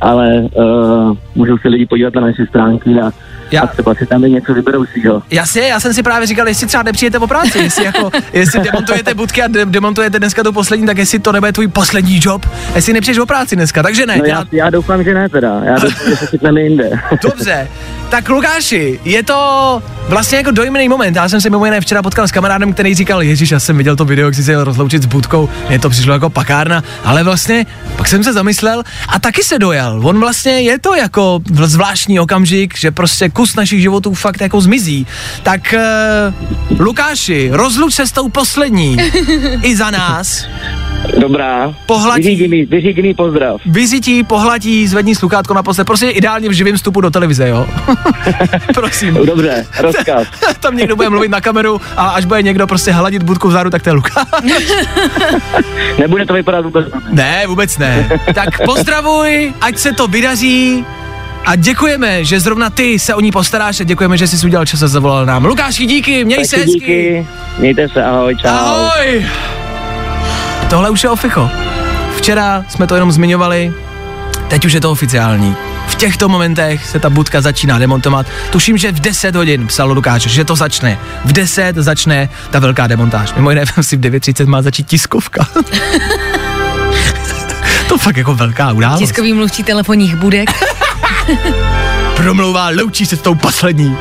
ale 0.00 0.40
uh, 0.40 1.16
můžou 1.34 1.58
se 1.58 1.68
lidi 1.68 1.86
podívat 1.86 2.14
na 2.14 2.20
naše 2.20 2.46
stránky 2.46 2.90
a 2.90 3.10
já. 3.50 3.62
A 3.62 3.66
třeba 3.66 3.94
si 3.94 4.06
tam 4.06 4.22
něco 4.22 4.54
vyberou 4.54 4.84
si, 4.84 5.00
jo. 5.06 5.22
Jasně, 5.30 5.62
já 5.62 5.80
jsem 5.80 5.94
si 5.94 6.02
právě 6.02 6.26
říkal, 6.26 6.48
jestli 6.48 6.66
třeba 6.66 6.82
nepřijete 6.82 7.18
po 7.18 7.26
práci, 7.26 7.58
jestli 7.58 7.84
jako, 7.84 8.10
jestli 8.32 8.60
demontujete 8.60 9.14
budky 9.14 9.42
a 9.42 9.46
de- 9.48 9.64
demontujete 9.66 10.18
dneska 10.18 10.42
tu 10.42 10.52
poslední, 10.52 10.86
tak 10.86 10.98
jestli 10.98 11.18
to 11.18 11.32
nebude 11.32 11.52
tvůj 11.52 11.68
poslední 11.68 12.20
job, 12.22 12.46
jestli 12.74 12.92
nepřiješ 12.92 13.18
o 13.18 13.26
práci 13.26 13.56
dneska, 13.56 13.82
takže 13.82 14.06
ne. 14.06 14.16
No 14.18 14.24
já, 14.24 14.44
já 14.52 14.70
doufám, 14.70 15.04
že 15.04 15.14
ne 15.14 15.28
teda, 15.28 15.60
já 15.64 15.78
doufám, 15.78 16.08
že 16.10 16.16
se 16.16 16.26
chytneme 16.26 16.60
jinde. 16.62 16.90
Dobře, 17.22 17.68
tak 18.08 18.28
Lukáši, 18.28 19.00
je 19.04 19.22
to 19.22 19.82
vlastně 20.08 20.38
jako 20.38 20.50
dojemný 20.50 20.88
moment. 20.88 21.16
Já 21.16 21.28
jsem 21.28 21.40
se 21.40 21.50
mimo 21.50 21.64
jiné 21.64 21.80
včera 21.80 22.02
potkal 22.02 22.28
s 22.28 22.32
kamarádem, 22.32 22.72
který 22.72 22.94
říkal, 22.94 23.22
Ježíš, 23.22 23.50
já 23.50 23.60
jsem 23.60 23.76
viděl 23.76 23.96
to 23.96 24.04
video, 24.04 24.26
jak 24.26 24.34
jsi 24.34 24.42
se 24.44 24.52
jel 24.52 24.64
rozloučit 24.64 25.02
s 25.02 25.06
budkou, 25.06 25.48
mě 25.68 25.78
to 25.78 25.90
přišlo 25.90 26.12
jako 26.12 26.30
pakárna, 26.30 26.82
ale 27.04 27.24
vlastně 27.24 27.66
pak 27.96 28.08
jsem 28.08 28.24
se 28.24 28.32
zamyslel 28.32 28.82
a 29.08 29.18
taky 29.18 29.42
se 29.42 29.58
dojel. 29.58 30.00
On 30.04 30.20
vlastně 30.20 30.60
je 30.60 30.78
to 30.78 30.94
jako 30.94 31.40
zvláštní 31.64 32.20
okamžik, 32.20 32.78
že 32.78 32.90
prostě 32.90 33.28
kus 33.38 33.54
našich 33.54 33.80
životů 33.80 34.14
fakt 34.14 34.40
jako 34.40 34.60
zmizí. 34.60 35.06
Tak 35.42 35.74
uh, 36.70 36.80
Lukáši, 36.80 37.50
rozluč 37.52 37.94
se 37.94 38.06
s 38.06 38.12
tou 38.12 38.28
poslední 38.28 38.96
i 39.62 39.76
za 39.76 39.90
nás. 39.90 40.46
Dobrá. 41.18 41.74
Pohladí. 41.86 42.28
Vyřídí 42.28 42.64
vyřídí 42.64 43.14
pozdrav. 43.14 43.60
Vyřítí, 43.66 44.24
pohladí, 44.24 44.86
zvedni 44.86 45.14
sluchátko 45.14 45.54
na 45.54 45.62
posled. 45.62 45.84
Prostě 45.84 46.10
ideálně 46.10 46.48
v 46.48 46.52
živém 46.52 46.76
vstupu 46.76 47.00
do 47.00 47.10
televize, 47.10 47.48
jo? 47.48 47.66
Prosím. 48.74 49.14
Dobře, 49.14 49.66
rozkaz. 49.80 50.26
Tam 50.60 50.76
někdo 50.76 50.96
bude 50.96 51.10
mluvit 51.10 51.30
na 51.30 51.40
kameru 51.40 51.80
a 51.96 52.08
až 52.08 52.24
bude 52.24 52.42
někdo 52.42 52.66
prostě 52.66 52.92
hladit 52.92 53.22
budku 53.22 53.48
vzadu, 53.48 53.70
tak 53.70 53.82
to 53.82 53.88
je 53.88 53.92
Lukáš. 53.92 54.26
Nebude 55.98 56.26
to 56.26 56.34
vypadat 56.34 56.64
vůbec. 56.64 56.86
Ne, 57.10 57.46
vůbec 57.46 57.78
ne. 57.78 58.20
Tak 58.34 58.64
pozdravuj, 58.64 59.52
ať 59.60 59.78
se 59.78 59.92
to 59.92 60.06
vydaří. 60.06 60.84
A 61.46 61.56
děkujeme, 61.56 62.24
že 62.24 62.40
zrovna 62.40 62.70
ty 62.70 62.98
se 62.98 63.14
o 63.14 63.20
ní 63.20 63.32
postaráš 63.32 63.80
a 63.80 63.84
děkujeme, 63.84 64.18
že 64.18 64.26
jsi 64.26 64.46
udělal 64.46 64.66
čas 64.66 64.82
a 64.82 64.88
zavolal 64.88 65.26
nám. 65.26 65.44
Lukáši, 65.44 65.86
díky, 65.86 66.24
měj 66.24 66.36
Taky 66.36 66.48
se 66.48 66.56
hezky. 66.56 66.72
díky. 66.72 67.26
Mějte 67.58 67.88
se, 67.88 68.04
ahoj, 68.04 68.36
čau. 68.36 68.48
Ahoj. 68.48 69.26
Tohle 70.70 70.90
už 70.90 71.04
je 71.04 71.10
oficho. 71.10 71.50
včera 72.16 72.64
jsme 72.68 72.86
to 72.86 72.94
jenom 72.94 73.12
zmiňovali, 73.12 73.72
teď 74.48 74.64
už 74.64 74.72
je 74.72 74.80
to 74.80 74.90
oficiální. 74.90 75.56
V 75.88 75.94
těchto 75.94 76.28
momentech 76.28 76.86
se 76.86 76.98
ta 76.98 77.10
budka 77.10 77.40
začíná 77.40 77.78
demontovat. 77.78 78.26
Tuším, 78.50 78.78
že 78.78 78.92
v 78.92 79.00
10 79.00 79.36
hodin 79.36 79.66
psal 79.66 79.92
Lukáš, 79.92 80.22
že 80.22 80.44
to 80.44 80.56
začne. 80.56 80.98
V 81.24 81.32
10 81.32 81.76
začne 81.76 82.28
ta 82.50 82.58
velká 82.58 82.86
demontáž. 82.86 83.34
Mimo 83.34 83.50
jiné, 83.50 83.64
si 83.80 83.96
v 83.96 84.00
9.30 84.00 84.46
má 84.46 84.62
začít 84.62 84.86
tiskovka. 84.86 85.46
to 87.88 87.98
fakt 87.98 88.16
jako 88.16 88.34
velká 88.34 88.72
událost. 88.72 89.00
Tiskový 89.00 89.32
mluvčí 89.32 89.62
telefonních 89.62 90.16
budek. 90.16 90.50
Promlouvá, 92.16 92.68
loučí 92.68 93.06
se 93.06 93.16
s 93.16 93.20
tou 93.20 93.34
poslední. 93.34 93.96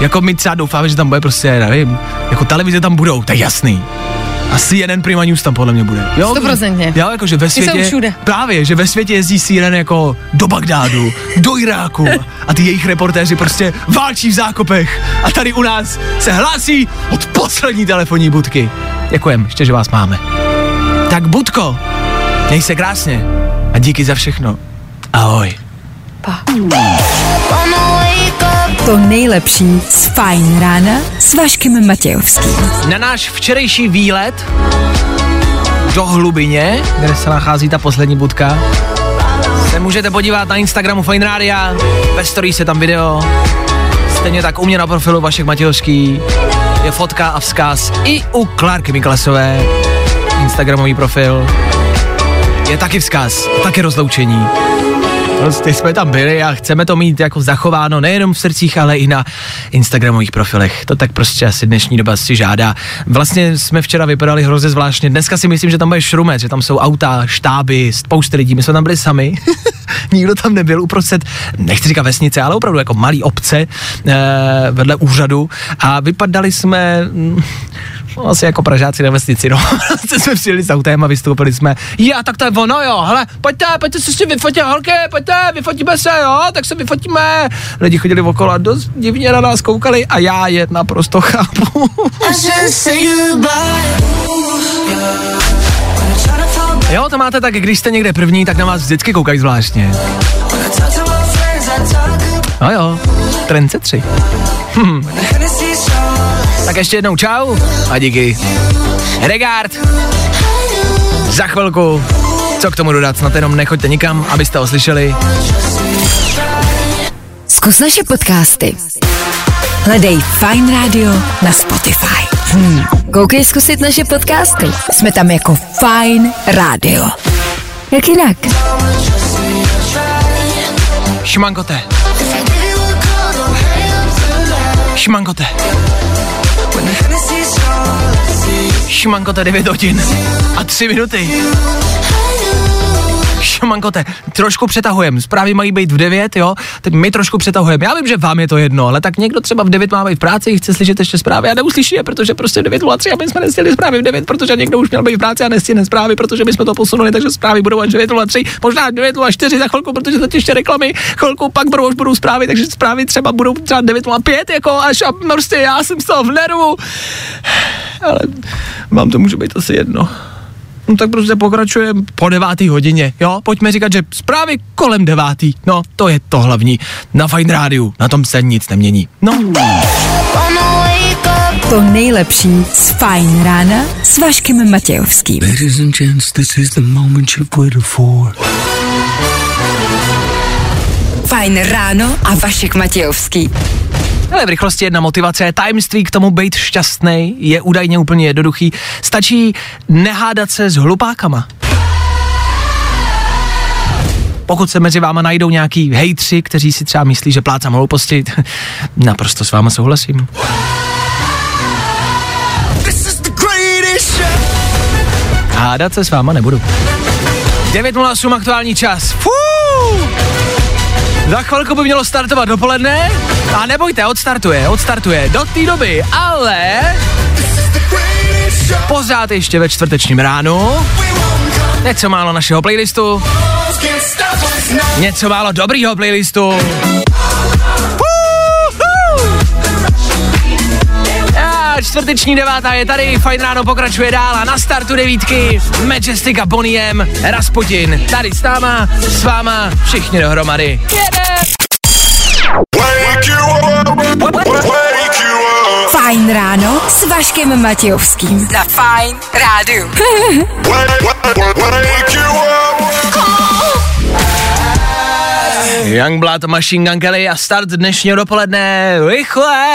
Jako 0.00 0.20
my 0.20 0.34
třeba 0.34 0.54
doufáme, 0.54 0.88
že 0.88 0.96
tam 0.96 1.08
bude 1.08 1.20
prostě, 1.20 1.58
nevím, 1.58 1.98
jako 2.30 2.44
televize 2.44 2.80
tam 2.80 2.96
budou, 2.96 3.22
to 3.22 3.32
je 3.32 3.38
jasný. 3.38 3.82
A 4.52 4.58
CNN 4.58 5.02
Prima 5.02 5.24
News 5.24 5.42
tam 5.42 5.54
podle 5.54 5.72
mě 5.72 5.84
bude. 5.84 6.08
Jo, 6.16 6.30
Stoprocentně. 6.30 6.92
Jo, 6.96 7.10
jakože 7.10 7.36
ve 7.36 7.50
světě, 7.50 7.84
všude. 7.84 8.14
právě, 8.24 8.64
že 8.64 8.74
ve 8.74 8.86
světě 8.86 9.14
jezdí 9.14 9.40
CNN 9.40 9.74
jako 9.74 10.16
do 10.32 10.48
Bagdádu, 10.48 11.12
do 11.36 11.58
Iráku 11.58 12.06
a 12.48 12.54
ty 12.54 12.62
jejich 12.62 12.86
reportéři 12.86 13.36
prostě 13.36 13.72
válčí 13.88 14.28
v 14.28 14.34
zákopech 14.34 15.00
a 15.22 15.30
tady 15.30 15.52
u 15.52 15.62
nás 15.62 15.98
se 16.18 16.32
hlásí 16.32 16.88
od 17.10 17.26
poslední 17.26 17.86
telefonní 17.86 18.30
budky. 18.30 18.70
Děkujem, 19.10 19.44
ještě, 19.44 19.64
že 19.64 19.72
vás 19.72 19.90
máme. 19.90 20.18
Tak 21.10 21.28
Budko, 21.28 21.76
měj 22.48 22.62
se 22.62 22.74
krásně 22.74 23.24
a 23.72 23.78
díky 23.78 24.04
za 24.04 24.14
všechno. 24.14 24.58
Ahoj. 25.12 25.63
To 28.84 28.96
nejlepší 28.96 29.82
z 29.88 30.06
Fajn 30.06 30.60
rána 30.60 30.92
s 31.18 31.34
Vaškem 31.34 31.86
Matějovským. 31.86 32.70
Na 32.88 32.98
náš 32.98 33.30
včerejší 33.30 33.88
výlet 33.88 34.46
do 35.94 36.06
hlubině, 36.06 36.82
kde 36.98 37.14
se 37.14 37.30
nachází 37.30 37.68
ta 37.68 37.78
poslední 37.78 38.16
budka, 38.16 38.58
se 39.70 39.80
můžete 39.80 40.10
podívat 40.10 40.48
na 40.48 40.56
Instagramu 40.56 41.02
Fine 41.02 41.26
Rádia, 41.26 41.74
ve 42.16 42.24
story 42.24 42.52
se 42.52 42.64
tam 42.64 42.80
video, 42.80 43.24
stejně 44.16 44.42
tak 44.42 44.58
u 44.58 44.66
mě 44.66 44.78
na 44.78 44.86
profilu 44.86 45.20
Vašek 45.20 45.46
Matějovský, 45.46 46.20
je 46.84 46.90
fotka 46.90 47.28
a 47.28 47.40
vzkaz 47.40 47.92
i 48.04 48.22
u 48.32 48.44
Klárky 48.44 48.92
Miklasové, 48.92 49.62
Instagramový 50.42 50.94
profil, 50.94 51.46
je 52.70 52.78
taky 52.78 53.00
vzkaz, 53.00 53.48
taky 53.62 53.82
rozloučení. 53.82 54.46
Prostě 55.38 55.74
jsme 55.74 55.92
tam 55.92 56.10
byli 56.10 56.42
a 56.42 56.54
chceme 56.54 56.86
to 56.86 56.96
mít 56.96 57.20
jako 57.20 57.42
zachováno 57.42 58.00
nejenom 58.00 58.34
v 58.34 58.38
srdcích, 58.38 58.78
ale 58.78 58.98
i 58.98 59.06
na 59.06 59.24
Instagramových 59.70 60.30
profilech. 60.30 60.84
To 60.84 60.96
tak 60.96 61.12
prostě 61.12 61.46
asi 61.46 61.66
dnešní 61.66 61.96
doba 61.96 62.16
si 62.16 62.36
žádá. 62.36 62.74
Vlastně 63.06 63.58
jsme 63.58 63.82
včera 63.82 64.04
vypadali 64.04 64.42
hrozně 64.42 64.68
zvláštně. 64.68 65.10
Dneska 65.10 65.36
si 65.36 65.48
myslím, 65.48 65.70
že 65.70 65.78
tam 65.78 65.88
bude 65.88 66.02
šrumec, 66.02 66.42
že 66.42 66.48
tam 66.48 66.62
jsou 66.62 66.78
auta, 66.78 67.26
štáby, 67.26 67.92
spousty 67.92 68.36
lidí. 68.36 68.54
My 68.54 68.62
jsme 68.62 68.72
tam 68.72 68.84
byli 68.84 68.96
sami. 68.96 69.34
Nikdo 70.12 70.34
tam 70.34 70.54
nebyl 70.54 70.82
uprostřed, 70.82 71.24
nechci 71.58 71.88
říkat 71.88 72.02
vesnice, 72.02 72.42
ale 72.42 72.54
opravdu 72.54 72.78
jako 72.78 72.94
malý 72.94 73.22
obce 73.22 73.66
eh, 74.06 74.14
vedle 74.70 74.96
úřadu 74.96 75.50
a 75.78 76.00
vypadali 76.00 76.52
jsme 76.52 77.02
mm, 77.12 77.42
no, 78.16 78.26
asi 78.28 78.44
jako 78.44 78.62
Pražáci 78.62 79.02
na 79.02 79.10
vesnici, 79.10 79.48
no. 79.48 79.60
Prostě 79.88 80.20
jsme 80.20 80.34
přijeli 80.34 80.62
s 80.62 80.70
autem 80.70 81.04
a 81.04 81.06
vystoupili 81.06 81.52
jsme. 81.52 81.74
Já, 81.98 82.22
tak 82.22 82.36
to 82.36 82.44
je 82.44 82.50
ono, 82.50 82.80
jo, 82.80 83.02
hele, 83.06 83.26
pojďte, 83.40 83.66
pojďte 83.80 84.00
se 84.00 84.12
s 84.12 84.16
tím 84.16 84.28
vyfotit, 84.28 84.62
holky, 84.62 84.90
pojďte, 85.10 85.34
vyfotíme 85.54 85.98
se, 85.98 86.10
jo, 86.22 86.40
tak 86.52 86.64
se 86.64 86.74
vyfotíme. 86.74 87.48
Lidi 87.80 87.98
chodili 87.98 88.20
okolo 88.20 88.50
a 88.50 88.58
dost 88.58 88.90
divně 88.96 89.32
na 89.32 89.40
nás 89.40 89.62
koukali 89.62 90.06
a 90.06 90.18
já 90.18 90.46
je 90.46 90.66
naprosto 90.70 91.20
chápu. 91.20 91.90
Jo, 96.90 97.08
to 97.10 97.18
máte 97.18 97.40
tak, 97.40 97.54
když 97.54 97.78
jste 97.78 97.90
někde 97.90 98.12
první, 98.12 98.44
tak 98.44 98.56
na 98.56 98.64
vás 98.64 98.82
vždycky 98.82 99.12
koukají 99.12 99.38
zvláštně. 99.38 99.94
No 102.60 102.70
jo, 102.70 102.98
trend 103.48 103.74
3. 103.80 104.02
Hm. 104.76 105.02
Tak 106.64 106.76
ještě 106.76 106.96
jednou 106.96 107.16
čau 107.16 107.56
a 107.90 107.98
díky. 107.98 108.38
Regard. 109.20 109.72
Za 111.30 111.46
chvilku. 111.46 112.04
Co 112.58 112.70
k 112.70 112.76
tomu 112.76 112.92
dodat? 112.92 113.18
Snad 113.18 113.34
jenom 113.34 113.56
nechoďte 113.56 113.88
nikam, 113.88 114.26
abyste 114.28 114.58
ho 114.58 114.66
slyšeli. 114.66 115.14
Zkus 117.48 117.78
naše 117.78 118.04
podcasty. 118.08 118.76
Hledej 119.84 120.20
Fine 120.20 120.72
Radio 120.82 121.12
na 121.42 121.52
Spotify. 121.52 122.36
Hmm. 122.52 122.84
Koukej 123.12 123.44
zkusit 123.44 123.80
naše 123.80 124.04
podcasty. 124.04 124.66
Jsme 124.92 125.12
tam 125.12 125.30
jako 125.30 125.58
Fine 125.78 126.32
Radio. 126.46 127.04
Jak 127.90 128.08
jinak? 128.08 128.36
Šmankote. 131.24 131.80
Šmankote. 134.96 135.46
Šmankote 139.04 139.44
9 139.44 139.68
hodin 139.68 140.00
a 140.56 140.64
3 140.64 140.88
minuty. 140.88 141.28
Šmankote, 143.44 144.04
trošku 144.32 144.66
přetahujeme. 144.66 145.20
Zprávy 145.20 145.54
mají 145.54 145.72
být 145.72 145.92
v 145.92 145.96
9, 145.96 146.36
jo? 146.36 146.54
Teď 146.80 146.94
my 146.94 147.10
trošku 147.10 147.38
přetahujeme. 147.38 147.84
Já 147.84 147.94
vím, 147.94 148.06
že 148.06 148.16
vám 148.16 148.40
je 148.40 148.48
to 148.48 148.56
jedno, 148.56 148.88
ale 148.88 149.00
tak 149.00 149.16
někdo 149.16 149.40
třeba 149.40 149.64
v 149.64 149.70
9 149.70 149.92
má 149.92 150.04
být 150.04 150.14
v 150.14 150.18
práci, 150.18 150.56
chce 150.56 150.74
slyšet 150.74 150.98
ještě 150.98 151.18
zprávy 151.18 151.50
a 151.50 151.54
neuslyší 151.54 151.94
je, 151.94 152.02
protože 152.02 152.34
prostě 152.34 152.62
9.03 152.62 153.12
a 153.12 153.16
my 153.16 153.28
jsme 153.28 153.40
nestihli 153.40 153.72
zprávy 153.72 153.98
v 153.98 154.02
9, 154.02 154.26
protože 154.26 154.56
někdo 154.56 154.78
už 154.78 154.90
měl 154.90 155.02
být 155.02 155.14
v 155.14 155.18
práci 155.18 155.44
a 155.44 155.48
nestihne 155.48 155.84
zprávy, 155.84 156.16
protože 156.16 156.44
my 156.44 156.52
jsme 156.52 156.64
to 156.64 156.74
posunuli, 156.74 157.12
takže 157.12 157.30
zprávy 157.30 157.62
budou 157.62 157.80
až 157.80 157.88
9.03, 157.88 158.46
možná 158.62 158.90
9.04 158.90 159.58
za 159.58 159.68
chvilku, 159.68 159.92
protože 159.92 160.18
zatím 160.18 160.38
ještě 160.38 160.54
reklamy, 160.54 160.92
chvilku 160.94 161.50
pak 161.50 161.70
budou, 161.70 161.88
už 161.88 161.94
budou 161.94 162.14
zprávy, 162.14 162.46
takže 162.46 162.66
zprávy 162.66 163.06
třeba 163.06 163.32
budou 163.32 163.54
třeba 163.54 163.82
9.05, 163.82 164.52
jako 164.52 164.70
až 164.70 165.02
a 165.02 165.12
prostě 165.12 165.56
já 165.56 165.84
jsem 165.84 166.00
z 166.00 166.04
toho 166.04 166.24
v 166.24 166.32
nervu. 166.32 166.76
Ale 168.02 168.18
vám 168.90 169.10
to 169.10 169.18
může 169.18 169.36
být 169.36 169.56
asi 169.56 169.74
jedno. 169.74 170.08
No 170.88 170.96
tak 170.96 171.10
prostě 171.10 171.36
pokračujeme 171.36 172.02
po 172.14 172.28
devátý 172.28 172.68
hodině, 172.68 173.12
jo? 173.20 173.40
Pojďme 173.44 173.72
říkat, 173.72 173.92
že 173.92 174.02
zprávy 174.14 174.58
kolem 174.74 175.04
devátý, 175.04 175.52
no 175.66 175.82
to 175.96 176.08
je 176.08 176.20
to 176.28 176.40
hlavní. 176.40 176.78
Na 177.14 177.28
Fine 177.28 177.52
Rádiu, 177.52 177.94
na 178.00 178.08
tom 178.08 178.24
se 178.24 178.42
nic 178.42 178.68
nemění. 178.68 179.08
No. 179.22 179.38
To 181.70 181.80
nejlepší 181.80 182.64
z 182.72 182.90
Fajn 182.90 183.42
rána 183.42 183.84
s 184.02 184.18
Vaškem 184.18 184.70
Matějovským. 184.70 185.42
Ladies 185.42 185.80
and 185.80 185.96
gents, 185.96 186.32
this 186.32 186.58
is 186.58 186.70
the 186.70 186.80
moment 186.80 187.30
you've 187.36 187.56
waited 187.56 187.82
for. 187.82 188.34
Fajn 191.26 191.58
ráno 191.62 192.16
a 192.24 192.34
Vašek 192.34 192.74
Matějovský. 192.74 193.50
Ale 194.32 194.46
v 194.46 194.48
rychlosti 194.48 194.84
jedna 194.84 195.00
motivace, 195.00 195.52
tajemství 195.52 196.04
k 196.04 196.10
tomu 196.10 196.30
být 196.30 196.54
šťastný 196.54 197.36
je 197.38 197.60
údajně 197.60 197.98
úplně 197.98 198.26
jednoduchý. 198.26 198.72
Stačí 199.02 199.52
nehádat 199.88 200.50
se 200.50 200.70
s 200.70 200.74
hlupákama. 200.74 201.48
Pokud 204.46 204.70
se 204.70 204.80
mezi 204.80 205.00
váma 205.00 205.22
najdou 205.22 205.50
nějaký 205.50 205.94
hejtři, 205.94 206.42
kteří 206.42 206.72
si 206.72 206.84
třeba 206.84 207.04
myslí, 207.04 207.32
že 207.32 207.42
plácám 207.42 207.72
hlouposti, 207.72 208.24
naprosto 208.96 209.44
s 209.44 209.52
váma 209.52 209.70
souhlasím. 209.70 210.26
Hádat 215.54 215.94
se 215.94 216.04
s 216.04 216.10
váma 216.10 216.32
nebudu. 216.32 216.62
9.08 217.72 218.34
aktuální 218.34 218.74
čas. 218.74 219.12
Fuu! 219.12 220.33
Za 221.34 221.42
chvilku 221.42 221.74
by 221.74 221.82
mělo 221.82 222.04
startovat 222.04 222.48
dopoledne. 222.48 223.12
A 223.56 223.66
nebojte, 223.66 224.06
odstartuje, 224.06 224.68
odstartuje 224.68 225.28
do 225.28 225.44
té 225.44 225.66
doby, 225.66 226.02
ale 226.12 226.80
pořád 228.88 229.30
ještě 229.30 229.58
ve 229.58 229.68
čtvrtečním 229.68 230.18
ránu. 230.18 230.86
Něco 231.82 232.08
málo 232.08 232.32
našeho 232.32 232.62
playlistu, 232.62 233.22
něco 234.98 235.28
málo 235.28 235.52
dobrýho 235.52 235.96
playlistu. 235.96 236.52
Čtvrteční 241.94 242.36
devátá 242.36 242.74
je 242.74 242.86
tady, 242.86 243.18
fajn 243.18 243.40
ráno 243.40 243.64
pokračuje 243.64 244.10
dál 244.10 244.34
a 244.34 244.44
na 244.44 244.58
startu 244.58 244.96
devítky 244.96 245.60
Majestic 245.86 246.38
a 246.38 246.46
Bonnie 246.46 246.82
M, 246.82 247.08
Rasputin, 247.22 248.06
tady 248.10 248.30
s 248.30 248.42
náma, 248.42 248.88
s 249.00 249.24
váma, 249.24 249.70
všichni 249.84 250.20
dohromady. 250.20 250.80
Fajn 255.90 256.32
ráno 256.32 256.80
s 256.88 257.06
Vaškem 257.06 257.62
Matějovským. 257.62 258.48
Za 258.52 258.64
Fajn 258.64 259.16
rádu. 259.34 259.90
Youngblood, 265.84 266.44
Machine 266.44 266.90
Gun 266.90 267.00
Kelly 267.00 267.28
a 267.28 267.36
start 267.36 267.68
dnešního 267.68 268.16
dopoledne, 268.16 268.98
rychle! 269.08 269.72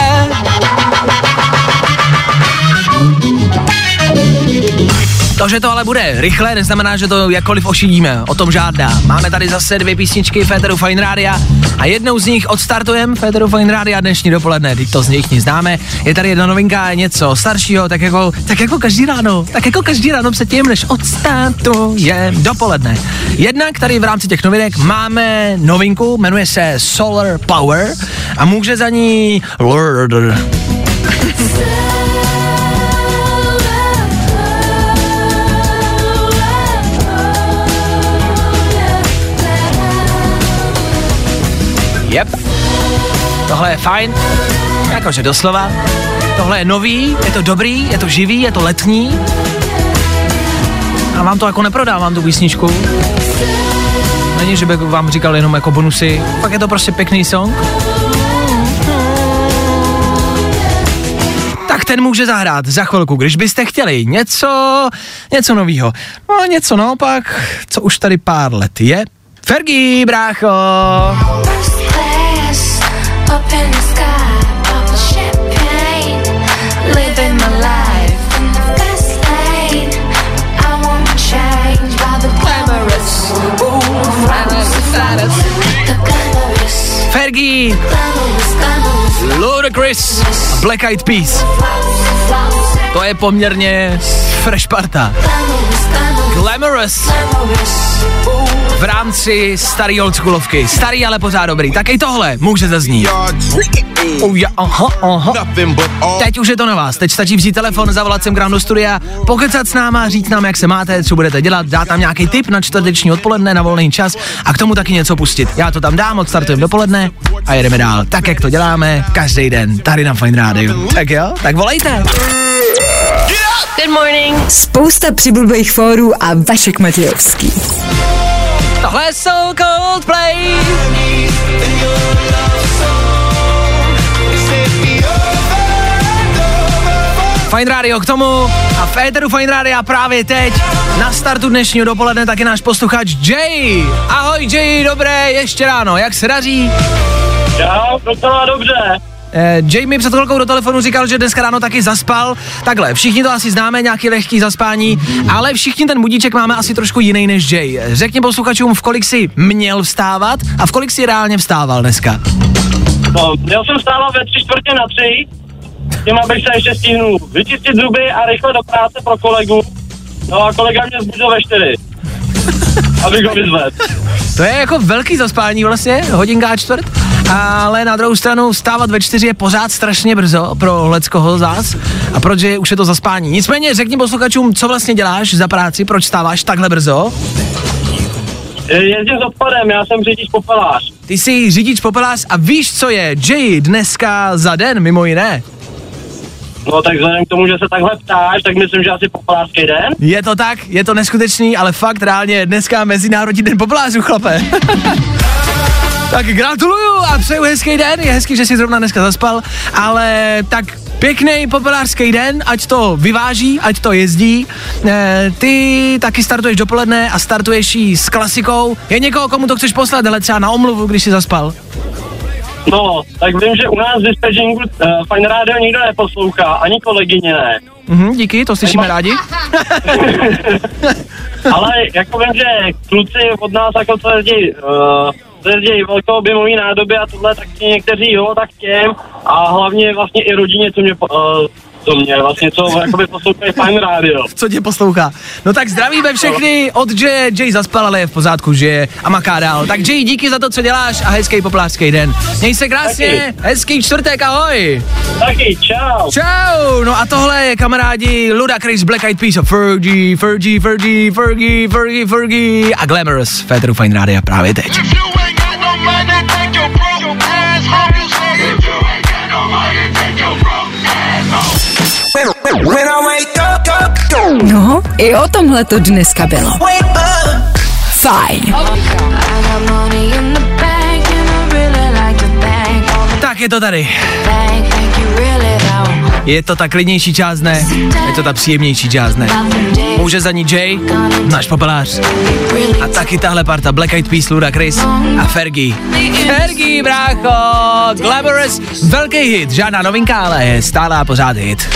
To, 5.40 5.48
že 5.48 5.60
to 5.60 5.70
ale 5.70 5.84
bude 5.84 6.14
rychle, 6.16 6.54
neznamená, 6.54 6.96
že 6.96 7.08
to 7.08 7.30
jakkoliv 7.30 7.66
ošidíme. 7.66 8.22
O 8.28 8.34
tom 8.34 8.52
žádná. 8.52 9.00
Máme 9.06 9.30
tady 9.30 9.48
zase 9.48 9.78
dvě 9.78 9.96
písničky 9.96 10.44
Féteru 10.44 10.76
Fine 10.76 11.00
Rádia 11.00 11.40
a 11.78 11.86
jednou 11.86 12.18
z 12.18 12.26
nich 12.26 12.46
odstartujeme 12.48 13.16
Féteru 13.16 13.48
Fine 13.48 13.72
Rádia 13.72 14.00
dnešní 14.00 14.30
dopoledne. 14.30 14.76
Teď 14.76 14.90
to 14.90 15.02
z 15.02 15.08
nich 15.08 15.30
nic 15.30 15.42
známe. 15.42 15.78
Je 16.04 16.14
tady 16.14 16.28
jedna 16.28 16.46
novinka, 16.46 16.94
něco 16.94 17.36
staršího, 17.36 17.88
tak 17.88 18.00
jako, 18.00 18.32
tak 18.46 18.60
jako 18.60 18.78
každý 18.78 19.06
ráno. 19.06 19.44
Tak 19.52 19.66
jako 19.66 19.82
každý 19.82 20.12
ráno 20.12 20.32
se 20.32 20.46
tím, 20.46 20.66
než 20.66 20.84
odstartuje 20.88 22.32
dopoledne. 22.36 22.98
Jednak 23.28 23.78
tady 23.78 23.98
v 23.98 24.04
rámci 24.04 24.28
těch 24.28 24.44
novinek 24.44 24.76
máme 24.76 25.56
novinku, 25.56 26.18
jmenuje 26.18 26.46
se 26.46 26.74
Solar 26.76 27.38
Power 27.38 27.94
a 28.36 28.44
může 28.44 28.76
za 28.76 28.88
ní 28.88 29.42
Yep. 42.10 42.28
Tohle 43.48 43.70
je 43.70 43.76
fajn, 43.76 44.14
jakože 44.90 45.22
doslova. 45.22 45.70
Tohle 46.36 46.58
je 46.58 46.64
nový, 46.64 47.16
je 47.24 47.30
to 47.30 47.42
dobrý, 47.42 47.90
je 47.90 47.98
to 47.98 48.08
živý, 48.08 48.42
je 48.42 48.52
to 48.52 48.60
letní. 48.60 49.20
A 51.18 51.22
vám 51.22 51.38
to 51.38 51.46
jako 51.46 51.62
neprodávám, 51.62 52.14
tu 52.14 52.22
písničku. 52.22 52.70
Není, 54.38 54.56
že 54.56 54.66
bych 54.66 54.80
vám 54.80 55.10
říkal 55.10 55.36
jenom 55.36 55.54
jako 55.54 55.70
bonusy, 55.70 56.22
pak 56.40 56.52
je 56.52 56.58
to 56.58 56.68
prostě 56.68 56.92
pěkný 56.92 57.24
song. 57.24 57.54
Tak 61.68 61.84
ten 61.84 62.02
může 62.02 62.26
zahrát 62.26 62.66
za 62.66 62.84
chvilku, 62.84 63.16
když 63.16 63.36
byste 63.36 63.64
chtěli 63.64 64.06
něco, 64.06 64.88
něco 65.32 65.54
novýho. 65.54 65.92
No 66.28 66.46
něco 66.46 66.76
naopak, 66.76 67.40
co 67.68 67.80
už 67.80 67.98
tady 67.98 68.18
pár 68.18 68.54
let 68.54 68.80
je. 68.80 69.04
Fergie, 69.46 70.06
brácho! 70.06 70.48
Fergie, 87.12 87.78
Ludacris, 89.36 90.22
Black 90.62 90.84
Eyed 90.84 91.02
Peas. 91.02 91.44
To 92.92 93.02
je 93.02 93.14
poměrně 93.14 94.00
fresh 94.44 94.66
parta. 94.66 95.12
Glamorous 96.34 97.10
v 98.80 98.84
rámci 98.84 99.52
starý 99.58 100.00
oldschoolovky. 100.00 100.68
Starý, 100.68 101.06
ale 101.06 101.18
pořád 101.18 101.46
dobrý. 101.46 101.72
Tak 101.72 101.88
i 101.88 101.98
tohle 101.98 102.36
může 102.40 102.68
zaznít. 102.68 103.08
Oh, 104.22 104.36
ja, 104.36 104.48
aha, 104.56 104.88
aha. 105.02 105.32
Teď 106.24 106.38
už 106.38 106.48
je 106.48 106.56
to 106.56 106.66
na 106.66 106.74
vás. 106.74 106.96
Teď 106.96 107.10
stačí 107.12 107.36
vzít 107.36 107.52
telefon, 107.52 107.92
zavolat 107.92 108.22
sem 108.22 108.34
k 108.34 108.38
nám 108.38 108.50
do 108.50 108.60
studia, 108.60 109.00
pokecat 109.26 109.68
s 109.68 109.74
náma, 109.74 110.08
říct 110.08 110.28
nám, 110.28 110.44
jak 110.44 110.56
se 110.56 110.66
máte, 110.66 111.04
co 111.04 111.16
budete 111.16 111.42
dělat, 111.42 111.66
dát 111.66 111.88
tam 111.88 112.00
nějaký 112.00 112.26
tip 112.26 112.48
na 112.48 112.60
čtvrteční 112.60 113.12
odpoledne, 113.12 113.54
na 113.54 113.62
volný 113.62 113.90
čas 113.90 114.16
a 114.44 114.52
k 114.52 114.58
tomu 114.58 114.74
taky 114.74 114.92
něco 114.92 115.16
pustit. 115.16 115.48
Já 115.56 115.70
to 115.70 115.80
tam 115.80 115.96
dám, 115.96 116.18
odstartujeme 116.18 116.60
dopoledne 116.60 117.10
a 117.46 117.54
jedeme 117.54 117.78
dál. 117.78 118.04
Tak, 118.08 118.28
jak 118.28 118.40
to 118.40 118.50
děláme 118.50 119.04
každý 119.12 119.50
den 119.50 119.78
tady 119.78 120.04
na 120.04 120.14
Fine 120.14 120.42
Radio. 120.42 120.88
Tak 120.94 121.10
jo, 121.10 121.34
tak 121.42 121.56
volejte. 121.56 122.04
Good 123.76 123.90
morning. 123.90 124.50
Spousta 124.50 125.12
přibulbých 125.14 125.72
fórů 125.72 126.22
a 126.22 126.26
Vašek 126.48 126.78
Matějovský. 126.78 127.52
Tohle 128.82 129.04
je 129.04 129.12
So 129.12 129.54
Coldplay. 129.54 130.36
Fine 137.56 137.70
Radio 137.70 138.00
k 138.00 138.06
tomu 138.06 138.50
a 138.82 138.86
v 138.86 138.96
éteru 138.96 139.28
Fine 139.28 139.52
Radio 139.52 139.82
právě 139.82 140.24
teď 140.24 140.54
na 140.98 141.12
startu 141.12 141.48
dnešního 141.48 141.86
dopoledne 141.86 142.26
taky 142.26 142.44
náš 142.44 142.60
posluchač 142.60 143.08
Jay. 143.28 143.84
Ahoj 144.08 144.48
Jay, 144.52 144.84
dobré, 144.84 145.32
ještě 145.32 145.66
ráno, 145.66 145.96
jak 145.96 146.14
se 146.14 146.28
daří? 146.28 146.70
Čau, 147.56 147.98
docela 148.04 148.46
dobře. 148.46 148.98
Eh, 149.32 149.62
Jay 149.66 149.86
mi 149.86 149.98
před 149.98 150.12
chvilkou 150.12 150.38
do 150.38 150.46
telefonu 150.46 150.80
říkal, 150.80 151.06
že 151.06 151.18
dneska 151.18 151.42
ráno 151.42 151.60
taky 151.60 151.82
zaspal. 151.82 152.34
Takhle, 152.64 152.94
všichni 152.94 153.22
to 153.22 153.30
asi 153.30 153.50
známe, 153.50 153.82
nějaký 153.82 154.10
lehký 154.10 154.40
zaspání, 154.40 154.98
ale 155.32 155.54
všichni 155.54 155.86
ten 155.86 156.00
budíček 156.00 156.34
máme 156.34 156.56
asi 156.56 156.74
trošku 156.74 157.00
jiný 157.00 157.26
než 157.26 157.52
Jay. 157.52 157.80
Řekni 157.92 158.20
posluchačům, 158.20 158.74
v 158.74 158.82
kolik 158.82 159.04
si 159.04 159.30
měl 159.36 159.82
vstávat 159.82 160.40
a 160.58 160.66
v 160.66 160.72
kolik 160.72 160.90
si 160.90 161.06
reálně 161.06 161.38
vstával 161.38 161.80
dneska. 161.80 162.20
No, 163.12 163.34
měl 163.38 163.64
jsem 163.64 163.78
stávat 163.80 164.14
ve 164.14 164.24
tři 164.24 164.44
čtvrtě 164.44 164.74
na 164.74 164.84
tři, 164.88 165.26
tím 166.04 166.18
abych 166.24 166.44
se 166.44 166.50
ještě 166.54 166.74
stihnul 166.74 167.18
vyčistit 167.32 167.76
zuby 167.76 168.10
a 168.10 168.26
rychle 168.26 168.52
do 168.52 168.62
práce 168.62 168.98
pro 169.04 169.18
kolegu. 169.18 169.62
No 170.28 170.42
a 170.42 170.52
kolega 170.52 170.80
mě 170.86 170.98
zbudil 171.00 171.30
ve 171.30 171.42
čtyři. 171.42 171.89
Abych 173.06 173.24
ho 173.24 173.34
vyzvedl. 173.34 173.70
To 174.36 174.42
je 174.42 174.52
jako 174.52 174.78
velký 174.78 175.16
zaspání 175.16 175.64
vlastně, 175.64 176.02
hodinka 176.12 176.48
a 176.48 176.56
čtvrt, 176.56 176.86
ale 177.34 177.84
na 177.84 177.96
druhou 177.96 178.16
stranu 178.16 178.52
vstávat 178.52 178.90
ve 178.90 179.00
čtyři 179.00 179.26
je 179.26 179.34
pořád 179.34 179.72
strašně 179.72 180.16
brzo 180.16 180.54
pro 180.58 180.88
leckoho 180.88 181.38
z 181.38 181.40
vás 181.40 181.76
a 182.14 182.20
proč 182.20 182.42
je, 182.42 182.58
už 182.58 182.70
je 182.70 182.76
to 182.76 182.84
zaspání. 182.84 183.30
Nicméně 183.30 183.74
řekni 183.74 183.96
posluchačům, 183.96 184.54
co 184.54 184.68
vlastně 184.68 184.94
děláš 184.94 185.34
za 185.34 185.48
práci, 185.48 185.84
proč 185.84 186.04
stáváš 186.04 186.44
takhle 186.44 186.68
brzo? 186.68 187.12
Jezdím 188.68 189.18
s 189.18 189.24
odpadem, 189.26 189.70
já 189.70 189.86
jsem 189.86 190.04
řidič 190.04 190.30
popelář. 190.30 190.92
Ty 191.06 191.18
jsi 191.18 191.50
řidič 191.50 191.80
popelář 191.80 192.26
a 192.28 192.36
víš, 192.36 192.72
co 192.74 192.90
je 192.90 193.16
Jay 193.28 193.60
dneska 193.60 194.36
za 194.36 194.56
den, 194.56 194.80
mimo 194.80 195.04
jiné? 195.04 195.42
No 196.66 196.82
tak 196.82 196.94
vzhledem 196.96 197.24
k 197.24 197.28
tomu, 197.28 197.46
že 197.46 197.52
se 197.52 197.68
takhle 197.70 197.90
ptáš, 198.04 198.42
tak 198.42 198.56
myslím, 198.56 198.82
že 198.82 198.90
asi 198.90 199.08
popelářský 199.08 199.66
den. 199.66 199.92
Je 199.98 200.22
to 200.22 200.36
tak, 200.36 200.58
je 200.68 200.84
to 200.84 200.94
neskutečný, 200.94 201.56
ale 201.56 201.72
fakt 201.72 202.02
reálně 202.02 202.46
dneska 202.46 202.84
Mezinárodní 202.84 203.42
den 203.42 203.58
popelářů, 203.58 204.02
chlape. 204.02 204.42
tak 206.10 206.26
gratuluju 206.26 206.96
a 206.96 207.18
přeju 207.18 207.42
hezký 207.42 207.76
den, 207.76 208.00
je 208.00 208.12
hezký, 208.12 208.36
že 208.36 208.46
jsi 208.46 208.56
zrovna 208.56 208.78
dneska 208.78 209.02
zaspal, 209.02 209.42
ale 209.74 210.38
tak 210.48 210.64
Pěkný 211.00 211.46
popelářský 211.46 212.12
den, 212.12 212.42
ať 212.46 212.66
to 212.66 212.96
vyváží, 212.96 213.60
ať 213.60 213.80
to 213.80 213.92
jezdí. 213.92 214.46
E, 214.84 215.32
ty 215.38 215.98
taky 216.00 216.22
startuješ 216.22 216.56
dopoledne 216.56 217.10
a 217.10 217.18
startuješ 217.18 217.74
jí 217.74 217.96
s 217.96 218.08
klasikou. 218.08 218.76
Je 218.90 219.00
někoho, 219.00 219.28
komu 219.28 219.46
to 219.46 219.56
chceš 219.56 219.72
poslat, 219.72 220.06
ale 220.06 220.20
třeba 220.20 220.38
na 220.38 220.50
omluvu, 220.50 220.86
když 220.86 221.02
jsi 221.02 221.10
zaspal? 221.10 221.52
No, 222.66 223.02
tak 223.20 223.44
vím, 223.44 223.56
že 223.56 223.68
u 223.68 223.76
nás 223.76 223.96
v 223.98 224.02
dispečingu 224.06 224.60
uh, 224.60 224.64
Fine 225.14 225.28
Radio 225.28 225.58
nikdo 225.58 225.78
neposlouchá, 225.80 226.44
ani 226.44 226.80
kolegyně 226.80 227.32
ne. 227.32 227.58
Mhm, 227.88 228.16
díky, 228.16 228.44
to 228.44 228.56
slyšíme 228.56 228.88
rádi. 228.88 229.10
Ale 231.52 231.72
jako 231.94 232.18
vím, 232.18 232.34
že 232.34 232.44
kluci 232.88 233.18
od 233.40 233.52
nás 233.52 233.70
jako 233.78 233.98
co 233.98 234.10
jezdí, 234.16 234.52
uh, 234.52 235.10
co 235.42 235.48
jezdí 235.48 235.82
velkoobjemový 235.88 236.56
nádoby 236.56 236.96
a 236.96 237.06
tohle, 237.06 237.34
tak 237.34 237.48
ti 237.58 237.64
někteří 237.64 238.12
jo, 238.12 238.34
tak 238.34 238.50
těm 238.58 238.92
a 239.26 239.50
hlavně 239.50 239.94
vlastně 239.94 240.22
i 240.22 240.34
rodině, 240.34 240.72
co 240.72 240.80
mě, 240.80 240.94
uh, 241.00 241.46
co 241.84 241.96
mě 241.96 242.16
vlastně, 242.22 242.50
co 242.50 242.80
jakoby 242.84 243.06
poslouchají 243.06 243.52
Fine 243.52 243.80
Radio. 243.80 244.24
Co 244.34 244.48
tě 244.48 244.60
poslouchá? 244.60 245.10
No 245.44 245.52
tak 245.52 245.68
zdravíme 245.68 246.14
všechny 246.14 246.70
od 246.72 247.00
Jay. 247.00 247.30
Jay 247.38 247.52
zaspal, 247.52 247.86
ale 247.86 248.00
je 248.00 248.06
v 248.06 248.10
pořádku, 248.10 248.52
že 248.52 248.66
je 248.66 248.88
a 249.04 249.10
maká 249.10 249.40
dál. 249.40 249.66
Tak 249.66 249.88
Jay, 249.88 250.04
díky 250.04 250.30
za 250.30 250.38
to, 250.38 250.50
co 250.50 250.62
děláš 250.62 251.00
a 251.00 251.10
hezký 251.10 251.42
poplářský 251.42 251.90
den. 251.90 252.14
Měj 252.40 252.54
se 252.54 252.68
krásně, 252.68 253.32
Taky. 253.36 253.48
hezký 253.48 253.82
čtvrtek, 253.82 254.22
ahoj. 254.22 254.82
Taky, 255.18 255.56
čau. 255.60 256.10
Čau, 256.10 256.84
no 256.84 256.96
a 256.98 257.06
tohle 257.06 257.44
je 257.46 257.56
kamarádi 257.56 258.32
Luda 258.32 258.54
Chris 258.62 258.82
Black 258.82 259.04
Eyed 259.04 259.20
Peas 259.20 259.36
a 259.36 259.42
Fergie, 259.42 260.16
Fergie, 260.16 260.60
Fergie, 260.60 261.12
Fergie, 261.12 261.68
Fergie, 261.68 262.06
Fergie 262.06 262.74
a 262.76 262.86
Glamorous 262.86 263.40
Féteru 263.40 263.74
Fine 263.74 263.94
Radio 263.94 264.22
právě 264.22 264.54
teď. 264.54 264.78
No, 264.94 265.10
i 274.98 275.14
o 275.14 275.28
tomhle 275.28 275.64
to 275.64 275.78
dneska 275.78 276.26
bylo. 276.26 276.50
Fajn. 278.00 278.54
Tak 283.20 283.40
je 283.40 283.48
to 283.48 283.60
tady. 283.60 283.88
Je 286.30 286.42
to 286.42 286.56
ta 286.56 286.68
klidnější 286.68 287.14
část, 287.14 287.40
ne? 287.40 287.66
Je 288.06 288.12
to 288.14 288.22
ta 288.22 288.32
příjemnější 288.32 288.88
část, 288.88 289.16
ne? 289.16 289.26
Může 289.96 290.20
za 290.20 290.30
ní 290.30 290.46
Jay, 290.50 290.78
náš 291.24 291.46
popelář. 291.46 292.00
A 292.84 292.88
taky 292.88 293.18
tahle 293.18 293.44
parta 293.44 293.72
Black 293.72 293.92
Eyed 293.92 294.08
Peas, 294.08 294.30
Luda 294.30 294.50
Chris 294.50 294.78
a 295.20 295.24
Fergie. 295.24 295.74
Fergie, 296.26 296.82
brácho! 296.82 297.94
Glamorous, 297.94 298.60
velký 298.82 299.18
hit, 299.18 299.50
žádná 299.50 299.82
novinka, 299.82 300.16
ale 300.16 300.44
je 300.44 300.62
stále 300.62 300.96
a 300.96 301.04
pořád 301.04 301.36
hit. 301.36 301.68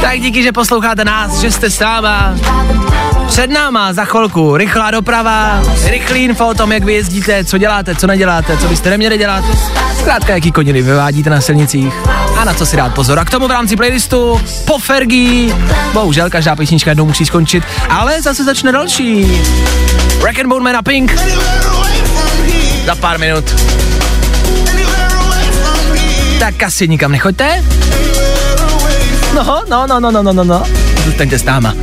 Tak 0.00 0.20
díky, 0.20 0.42
že 0.42 0.52
posloucháte 0.52 1.04
nás, 1.04 1.40
že 1.40 1.50
jste 1.50 1.70
s 1.70 1.78
náma. 1.78 2.34
Před 3.30 3.50
náma 3.50 3.92
za 3.92 4.04
chvilku 4.04 4.56
rychlá 4.56 4.90
doprava, 4.90 5.62
rychlý 5.84 6.24
info 6.24 6.46
o 6.46 6.54
tom, 6.54 6.72
jak 6.72 6.84
vy 6.84 6.92
jezdíte, 6.92 7.44
co 7.44 7.58
děláte, 7.58 7.94
co 7.94 8.06
neděláte, 8.06 8.56
co 8.56 8.68
byste 8.68 8.90
neměli 8.90 9.18
dělat. 9.18 9.44
Zkrátka, 9.98 10.34
jaký 10.34 10.52
koniny 10.52 10.82
vyvádíte 10.82 11.30
na 11.30 11.40
silnicích 11.40 11.94
a 12.38 12.44
na 12.44 12.54
co 12.54 12.66
si 12.66 12.76
dát 12.76 12.94
pozor. 12.94 13.18
A 13.18 13.24
k 13.24 13.30
tomu 13.30 13.48
v 13.48 13.50
rámci 13.50 13.76
playlistu 13.76 14.40
po 14.64 14.78
Fergie. 14.78 15.54
Bohužel, 15.92 16.30
každá 16.30 16.56
písnička 16.56 16.90
jednou 16.90 17.06
musí 17.06 17.26
skončit, 17.26 17.64
ale 17.88 18.22
zase 18.22 18.44
začne 18.44 18.72
další. 18.72 19.42
Rack 20.24 20.38
and 20.38 20.48
Bone 20.48 20.64
Man 20.64 20.76
a 20.76 20.82
Pink. 20.82 21.14
Za 22.86 22.94
pár 22.94 23.18
minut. 23.18 23.54
Tak 26.38 26.62
asi 26.62 26.88
nikam 26.88 27.12
nechoďte. 27.12 27.64
No, 29.34 29.62
no, 29.68 29.86
no, 29.86 30.00
no, 30.00 30.10
no, 30.10 30.22
no, 30.22 30.32
no, 30.32 30.44
no. 30.44 30.62
Zůstaňte 31.04 31.38
s 31.38 31.44
náma. 31.44 31.74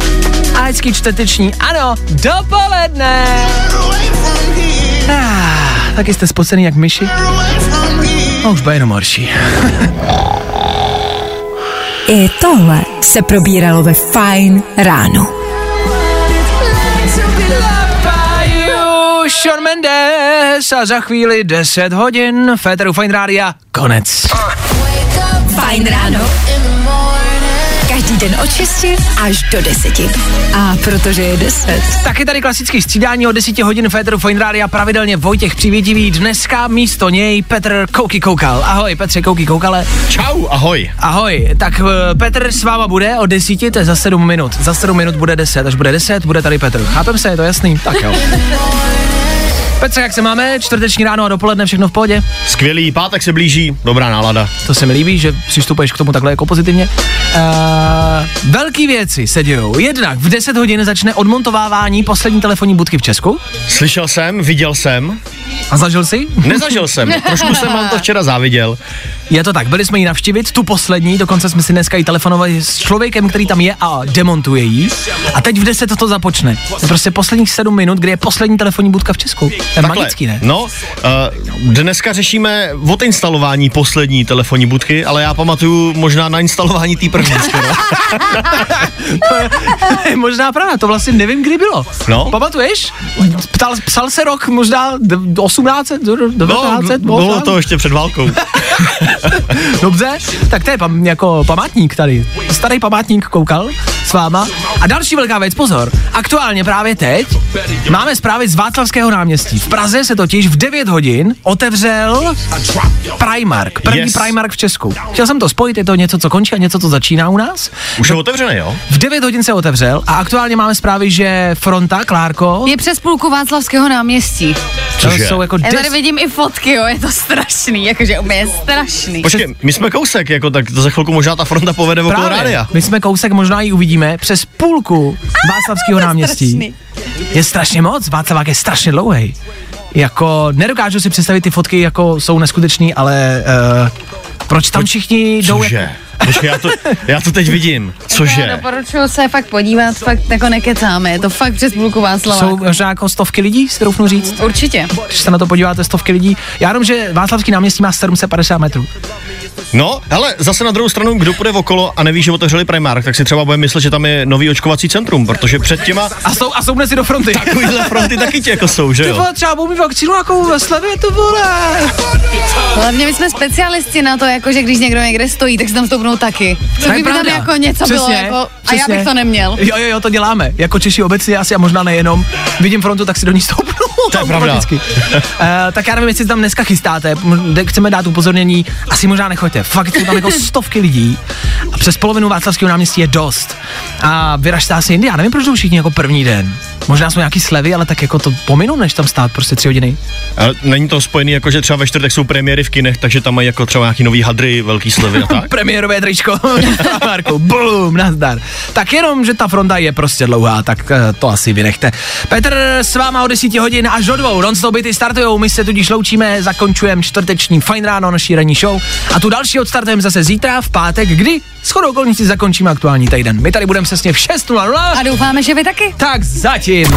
A 0.57 0.61
hezký 0.61 0.93
čtvrteční, 0.93 1.51
ano, 1.55 1.95
dopoledne. 2.09 3.25
Ah, 5.09 5.95
taky 5.95 6.13
jste 6.13 6.27
spocený 6.27 6.63
jak 6.63 6.75
myši? 6.75 7.07
No 8.43 8.51
už 8.51 8.61
bude 8.61 8.75
jenom 8.75 8.89
horší. 8.89 9.29
I 12.07 12.29
tohle 12.41 12.81
se 13.01 13.21
probíralo 13.21 13.83
ve 13.83 13.93
Fine 13.93 14.61
ráno. 14.77 15.27
Sean 19.29 19.63
Mendes 19.63 20.71
a 20.71 20.85
za 20.85 20.99
chvíli 20.99 21.43
10 21.43 21.93
hodin 21.93 22.51
Féteru 22.55 22.93
Fine 22.93 23.13
Rádia, 23.13 23.53
konec. 23.71 24.27
Fajn 25.55 25.87
ráno. 25.87 26.19
Každý 28.07 28.27
den 28.29 28.39
od 28.43 28.53
6 28.53 28.85
až 29.21 29.43
do 29.51 29.61
10. 29.61 29.99
A 30.53 30.75
protože 30.83 31.23
je 31.23 31.37
10. 31.37 31.83
Taky 32.03 32.25
tady 32.25 32.41
klasický 32.41 32.81
střídání 32.81 33.27
od 33.27 33.31
10 33.31 33.59
hodin 33.59 33.89
Féteru 33.89 34.17
Fine 34.19 34.39
Rádia, 34.39 34.67
pravidelně 34.67 35.17
Vojtěch 35.17 35.55
Přivědivý, 35.55 36.11
dneska 36.11 36.67
místo 36.67 37.09
něj 37.09 37.41
Petr 37.41 37.85
Kouky 37.91 38.19
Koukal. 38.19 38.63
Ahoj 38.65 38.95
Petře 38.95 39.21
Kouky 39.21 39.45
Koukale. 39.45 39.87
Čau, 40.09 40.47
ahoj. 40.49 40.91
Ahoj, 40.99 41.49
tak 41.57 41.81
eh, 41.81 42.15
Petr 42.15 42.51
s 42.51 42.63
váma 42.63 42.87
bude 42.87 43.19
od 43.19 43.25
10, 43.25 43.71
to 43.71 43.79
je 43.79 43.85
za 43.85 43.95
7 43.95 44.27
minut. 44.27 44.53
Za 44.53 44.73
7 44.73 44.97
minut 44.97 45.15
bude 45.15 45.35
10, 45.35 45.67
až 45.67 45.75
bude 45.75 45.91
10, 45.91 46.25
bude 46.25 46.41
tady 46.41 46.57
Petr. 46.57 46.85
Chápem 46.85 47.17
se, 47.17 47.29
je 47.29 47.37
to 47.37 47.43
jasný? 47.43 47.79
Tak 47.79 48.01
jo. 48.03 48.15
Petře, 49.79 50.01
jak 50.01 50.13
se 50.13 50.21
máme? 50.21 50.59
Čtvrteční 50.59 51.03
ráno 51.03 51.25
a 51.25 51.27
dopoledne, 51.27 51.65
všechno 51.65 51.87
v 51.87 51.91
pohodě? 51.91 52.23
Skvělý, 52.47 52.91
pátek 52.91 53.23
se 53.23 53.33
blíží, 53.33 53.77
dobrá 53.83 54.09
nálada. 54.09 54.49
To 54.67 54.73
se 54.73 54.85
mi 54.85 54.93
líbí, 54.93 55.19
že 55.19 55.35
přistupuješ 55.47 55.91
k 55.91 55.97
tomu 55.97 56.11
takhle 56.11 56.31
jako 56.31 56.45
pozitivně. 56.45 56.89
Uh, 57.35 58.51
velký 58.51 58.87
věci 58.87 59.27
se 59.27 59.43
dějou. 59.43 59.79
Jednak 59.79 60.19
v 60.19 60.29
10 60.29 60.57
hodin 60.57 60.85
začne 60.85 61.13
odmontovávání 61.13 62.03
poslední 62.03 62.41
telefonní 62.41 62.75
budky 62.75 62.97
v 62.97 63.01
Česku. 63.01 63.39
Slyšel 63.67 64.07
jsem, 64.07 64.41
viděl 64.41 64.75
jsem. 64.75 65.19
A 65.71 65.77
zažil 65.77 66.05
jsi? 66.05 66.27
Nezažil 66.45 66.87
jsem, 66.87 67.13
trošku 67.27 67.55
jsem 67.55 67.73
vám 67.73 67.89
to 67.89 67.97
včera 67.97 68.23
záviděl. 68.23 68.77
Je 69.29 69.43
to 69.43 69.53
tak, 69.53 69.67
byli 69.67 69.85
jsme 69.85 69.99
ji 69.99 70.05
navštívit, 70.05 70.51
tu 70.51 70.63
poslední, 70.63 71.17
dokonce 71.17 71.49
jsme 71.49 71.63
si 71.63 71.73
dneska 71.73 71.97
i 71.97 72.03
telefonovali 72.03 72.61
s 72.61 72.77
člověkem, 72.77 73.29
který 73.29 73.47
tam 73.47 73.61
je 73.61 73.75
a 73.79 74.01
demontuje 74.05 74.63
ji. 74.63 74.89
A 75.33 75.41
teď 75.41 75.57
v 75.57 75.63
10 75.63 75.97
to 75.99 76.07
započne. 76.07 76.57
To 76.69 76.77
je 76.81 76.87
prostě 76.87 77.11
posledních 77.11 77.51
7 77.51 77.75
minut, 77.75 77.97
kdy 77.97 78.09
je 78.09 78.17
poslední 78.17 78.57
telefonní 78.57 78.91
budka 78.91 79.13
v 79.13 79.17
Česku. 79.17 79.51
To 79.73 79.79
je 79.79 79.81
Takhle, 79.81 79.95
magický, 80.03 80.27
ne? 80.27 80.39
No, 80.43 80.63
uh, 80.63 80.69
dneska 81.73 82.13
řešíme 82.13 82.69
odinstalování 82.89 83.69
poslední 83.69 84.25
telefonní 84.25 84.65
budky, 84.65 85.05
ale 85.05 85.21
já 85.21 85.33
pamatuju 85.33 85.93
možná 85.93 86.29
na 86.29 86.39
instalování 86.39 86.95
té 86.95 87.09
první. 87.09 87.33
skoro. 87.49 87.67
to 89.29 89.35
je, 90.09 90.15
možná 90.15 90.51
pravda, 90.51 90.77
to 90.77 90.87
vlastně 90.87 91.13
nevím, 91.13 91.43
kdy 91.43 91.57
bylo. 91.57 91.85
No. 92.07 92.31
Pamatuješ? 92.31 92.93
Ptal, 93.51 93.73
psal 93.85 94.09
se 94.09 94.23
rok 94.23 94.47
možná 94.47 94.93
d- 95.01 95.41
18, 95.41 95.87
d- 95.87 95.95
19, 96.35 96.83
No, 96.89 96.97
bylo 96.97 97.41
to 97.41 97.57
ještě 97.57 97.77
před 97.77 97.91
válkou. 97.91 98.29
Dobře, 99.81 100.17
tak 100.49 100.63
to 100.63 100.71
je 100.71 100.77
pam, 100.77 101.05
jako 101.05 101.43
památník 101.47 101.95
tady. 101.95 102.27
Starý 102.51 102.79
památník 102.79 103.25
koukal 103.25 103.69
s 104.07 104.13
váma. 104.13 104.47
A 104.81 104.87
další 104.87 105.15
velká 105.15 105.39
věc, 105.39 105.53
pozor. 105.55 105.91
Aktuálně 106.13 106.63
právě 106.63 106.95
teď 106.95 107.27
máme 107.89 108.15
zprávy 108.15 108.47
z 108.47 108.55
Václavského 108.55 109.11
náměstí. 109.11 109.59
V 109.59 109.67
Praze 109.67 110.03
se 110.03 110.15
totiž 110.15 110.47
v 110.47 110.55
9 110.57 110.87
hodin 110.89 111.35
otevřel 111.43 112.33
Primark. 113.17 113.81
První 113.81 113.99
Yes. 113.99 114.13
Primark 114.13 114.51
v 114.51 114.57
Česku. 114.57 114.93
Chtěl 115.11 115.27
jsem 115.27 115.39
to 115.39 115.49
spojit, 115.49 115.77
je 115.77 115.85
to 115.85 115.95
něco, 115.95 116.17
co 116.19 116.29
končí 116.29 116.55
a 116.55 116.57
něco, 116.57 116.79
co 116.79 116.89
začíná 116.89 117.29
u 117.29 117.37
nás. 117.37 117.71
Už 117.99 118.09
je 118.09 118.15
otevřený, 118.15 118.55
jo? 118.57 118.75
V 118.91 118.97
9 118.97 119.23
hodin 119.23 119.43
se 119.43 119.53
otevřel 119.53 120.03
a 120.07 120.13
aktuálně 120.13 120.55
máme 120.55 120.75
zprávy, 120.75 121.11
že 121.11 121.51
fronta, 121.59 122.05
Klárko, 122.05 122.63
Je 122.67 122.77
přes 122.77 122.99
půlku 122.99 123.29
Václavského 123.29 123.89
náměstí. 123.89 124.55
to 125.01 125.11
jsou 125.11 125.41
jako 125.41 125.57
Já 125.57 125.69
tady 125.69 125.83
des, 125.83 125.91
vidím 125.93 126.17
i 126.19 126.27
fotky, 126.27 126.71
jo, 126.73 126.85
je 126.85 126.99
to 126.99 127.09
strašný, 127.11 127.85
jakože 127.85 128.19
úplně 128.19 128.47
strašný. 128.47 129.21
Počkej, 129.21 129.55
my 129.63 129.73
jsme 129.73 129.89
kousek, 129.89 130.29
jako 130.29 130.49
tak 130.49 130.71
za 130.71 130.89
chvilku 130.89 131.11
možná 131.13 131.35
ta 131.35 131.45
fronta 131.45 131.73
povede 131.73 132.03
okolo 132.03 132.29
rádia. 132.29 132.67
My 132.73 132.81
jsme 132.81 132.99
kousek, 132.99 133.31
možná 133.31 133.61
ji 133.61 133.71
uvidíme, 133.71 133.96
přes 134.17 134.45
půlku 134.45 135.17
Václavského 135.49 135.99
náměstí. 135.99 136.49
strašný. 136.49 136.73
Je 137.33 137.43
strašně 137.43 137.81
moc, 137.81 138.07
Václavák 138.09 138.47
je 138.47 138.55
strašně 138.55 138.91
dlouhý. 138.91 139.35
Jako, 139.95 140.47
nedokážu 140.51 140.99
si 140.99 141.09
představit, 141.09 141.41
ty 141.41 141.51
fotky 141.51 141.79
jako 141.81 142.19
jsou 142.19 142.39
neskutečný, 142.39 142.93
ale 142.93 143.43
uh, 143.83 143.89
proč 144.47 144.69
tam 144.71 144.85
všichni 144.85 145.37
jdou 145.37 145.57
Cože? 145.57 145.89
Počkej, 146.25 146.47
já 146.47 146.57
to, 146.57 146.69
já 147.07 147.21
to 147.21 147.31
teď 147.31 147.49
vidím. 147.49 147.93
Já 148.01 148.07
Cože? 148.07 148.49
doporučuji 148.55 149.07
se 149.07 149.27
fakt 149.27 149.47
podívat, 149.49 149.97
fakt 149.97 150.29
jako 150.29 150.49
nekecáme, 150.49 151.11
je 151.11 151.19
to 151.19 151.29
fakt 151.29 151.53
přes 151.53 151.73
půlku 151.73 152.01
Václava. 152.01 152.39
Jsou 152.39 152.57
možná 152.57 152.89
jako 152.89 153.09
stovky 153.09 153.41
lidí, 153.41 153.69
si 153.69 153.79
troufnu 153.79 154.07
říct. 154.07 154.39
Určitě. 154.43 154.87
Když 155.07 155.19
se 155.19 155.31
na 155.31 155.37
to 155.37 155.47
podíváte, 155.47 155.83
stovky 155.83 156.11
lidí. 156.11 156.37
Já 156.59 156.69
jenom, 156.69 156.83
že 156.83 157.13
Václavský 157.13 157.51
náměstí 157.51 157.83
má 157.83 157.91
750 157.91 158.57
metrů. 158.57 158.85
No, 159.73 159.99
hele, 160.09 160.35
zase 160.37 160.63
na 160.63 160.71
druhou 160.71 160.89
stranu, 160.89 161.13
kdo 161.13 161.33
půjde 161.33 161.49
okolo 161.51 161.93
a 161.97 162.03
neví, 162.03 162.23
že 162.23 162.31
otevřeli 162.31 162.65
Primark, 162.65 163.05
tak 163.05 163.15
si 163.15 163.23
třeba 163.23 163.45
bude 163.45 163.57
myslet, 163.57 163.81
že 163.81 163.89
tam 163.89 164.05
je 164.05 164.25
nový 164.25 164.49
očkovací 164.49 164.89
centrum, 164.89 165.25
protože 165.25 165.59
před 165.59 165.83
těma 165.83 166.09
A 166.23 166.35
jsou, 166.35 166.53
a 166.53 166.63
jsou 166.63 166.73
dnes 166.73 166.91
i 166.91 166.95
do 166.95 167.03
fronty. 167.03 167.33
takovýhle 167.33 167.83
fronty 167.83 168.17
taky 168.17 168.41
ti 168.41 168.49
jako 168.49 168.67
jsou, 168.67 168.93
že 168.93 169.03
Ty 169.03 169.09
jo? 169.09 169.15
vole, 169.15 169.33
třeba 169.33 169.55
budou 169.55 169.69
mít 169.69 169.79
vakcínu 169.79 170.13
jako 170.13 170.43
ve 170.43 170.59
slevě, 170.59 170.97
to 171.01 171.11
vole. 171.11 171.41
Hlavně 172.75 173.05
my 173.05 173.13
jsme 173.13 173.29
specialisti 173.29 174.01
na 174.01 174.17
to, 174.17 174.25
jako 174.25 174.51
že 174.51 174.63
když 174.63 174.79
někdo 174.79 174.99
někde 174.99 175.29
stojí, 175.29 175.57
tak 175.57 175.67
si 175.67 175.73
tam 175.73 175.87
stoupnou 175.87 176.17
taky. 176.17 176.57
To 176.83 176.89
kdyby 176.89 177.13
tam 177.13 177.25
jako 177.27 177.51
něco 177.55 177.85
bylo 177.85 177.99
Přesně, 177.99 178.15
jako, 178.23 178.35
a 178.35 178.39
já 178.41 178.77
přesně. 178.77 178.95
bych 178.95 179.03
to 179.05 179.13
neměl. 179.13 179.57
Jo, 179.59 179.77
jo, 179.77 179.87
jo, 179.87 179.99
to 179.99 180.09
děláme. 180.09 180.51
Jako 180.57 180.79
Češi 180.79 181.03
obecně 181.03 181.37
asi 181.37 181.55
a 181.55 181.57
možná 181.57 181.83
nejenom. 181.83 182.25
Vidím 182.59 182.81
frontu, 182.81 183.05
tak 183.05 183.17
si 183.17 183.25
do 183.25 183.31
ní 183.31 183.41
stoupnu. 183.41 183.73
To 184.11 184.19
je 184.19 184.25
pravda. 184.25 184.59
Uh, 184.71 184.79
tak 185.71 185.87
já 185.87 185.95
nevím, 185.95 186.07
jestli 186.09 186.25
tam 186.25 186.39
dneska 186.39 186.63
chystáte, 186.63 187.15
chceme 187.67 187.89
dát 187.89 188.07
upozornění, 188.07 188.65
asi 188.89 189.07
možná 189.07 189.27
nechoďte. 189.47 189.63
Fakt 189.63 189.95
jsou 189.95 190.05
tam 190.05 190.15
jako 190.15 190.31
stovky 190.31 190.79
lidí 190.79 191.17
a 191.73 191.77
přes 191.77 191.97
polovinu 191.97 192.29
Václavského 192.29 192.69
náměstí 192.69 193.01
je 193.01 193.07
dost. 193.07 193.57
A 194.01 194.35
vyražte 194.35 194.73
asi 194.73 194.93
jindy, 194.93 195.07
já 195.07 195.15
nevím, 195.15 195.31
proč 195.31 195.45
jdou 195.45 195.55
všichni 195.55 195.77
jako 195.77 195.91
první 195.91 196.23
den. 196.23 196.55
Možná 196.87 197.09
jsou 197.09 197.19
nějaký 197.19 197.39
slevy, 197.39 197.73
ale 197.73 197.85
tak 197.85 198.01
jako 198.01 198.19
to 198.19 198.33
pominu, 198.45 198.75
než 198.75 198.93
tam 198.93 199.07
stát 199.07 199.31
prostě 199.31 199.55
tři 199.55 199.67
hodiny. 199.67 199.97
Ale 200.37 200.53
není 200.63 200.87
to 200.87 201.01
spojený 201.01 201.31
jako, 201.31 201.51
že 201.51 201.61
třeba 201.61 201.77
ve 201.77 201.87
čtvrtek 201.87 202.11
jsou 202.11 202.23
premiéry 202.23 202.63
v 202.63 202.69
kinech, 202.69 202.97
takže 202.97 203.21
tam 203.21 203.35
mají 203.35 203.45
jako 203.45 203.65
třeba 203.65 203.85
nějaký 203.85 204.03
nový 204.03 204.21
hadry, 204.21 204.61
velký 204.61 204.91
slevy 204.91 205.23
a 205.23 205.27
tak? 205.27 205.49
Premiérové 205.49 206.01
tričko, 206.01 206.39
Marku, 207.05 207.39
bum, 207.39 207.97
nazdar. 207.97 208.39
Tak 208.73 208.93
jenom, 208.93 209.25
že 209.25 209.33
ta 209.33 209.47
fronta 209.47 209.77
je 209.77 209.91
prostě 209.91 210.25
dlouhá, 210.25 210.63
tak 210.63 210.91
eh, 210.91 211.13
to 211.13 211.29
asi 211.29 211.53
vynechte. 211.53 211.91
Petr 212.29 212.53
s 212.81 212.95
váma 212.95 213.23
od 213.23 213.27
10 213.27 213.53
hodin 213.53 213.87
až 213.87 214.05
do 214.05 214.17
dvou, 214.17 214.41
non-stop 214.41 214.73
byty 214.73 214.93
startujou, 214.93 215.37
my 215.37 215.49
se 215.49 215.63
tudíž 215.63 215.89
loučíme, 215.89 216.43
zakončujeme 216.43 217.03
čtvrteční 217.03 217.61
fajn 217.61 217.85
ráno 217.85 218.11
naší 218.11 218.35
ranní 218.35 218.55
show 218.55 218.81
a 219.13 219.19
tu 219.19 219.29
další 219.37 219.59
odstartujeme 219.59 220.01
zase 220.01 220.23
zítra 220.23 220.61
v 220.61 220.69
pátek, 220.69 221.09
kdy 221.09 221.41
shodou 221.63 221.89
okolností 221.89 222.25
zakončíme 222.25 222.71
aktuální 222.71 223.07
týden. 223.07 223.41
My 223.41 223.51
tady 223.51 223.65
budeme 223.65 223.83
přesně 223.83 224.13
v 224.13 224.15
6.00. 224.15 224.99
A 224.99 225.03
doufáme, 225.03 225.43
že 225.43 225.53
vy 225.53 225.63
taky. 225.63 225.93
Tak 225.97 226.23
zatím. 226.23 226.87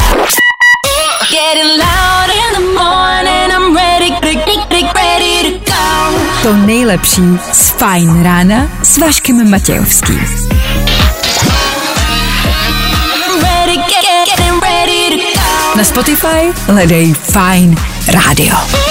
Getting 1.31 1.71
loud 1.79 2.31
in 2.35 2.55
the 2.55 2.81
morning, 2.81 3.53
I'm 3.53 3.77
ready, 3.77 4.11
ready, 4.23 4.89
ready 4.95 5.61
to 6.43 6.57
nejlepší 6.57 7.23
z 7.53 7.71
Fajn 7.71 8.23
rána 8.23 8.69
s 8.83 8.99
Vaškem 8.99 9.51
Matějovským. 9.51 10.21
Na 15.77 15.85
Spotify 15.85 16.53
hledej 16.67 17.15
Fajn 17.15 17.77
rádio. 18.09 18.90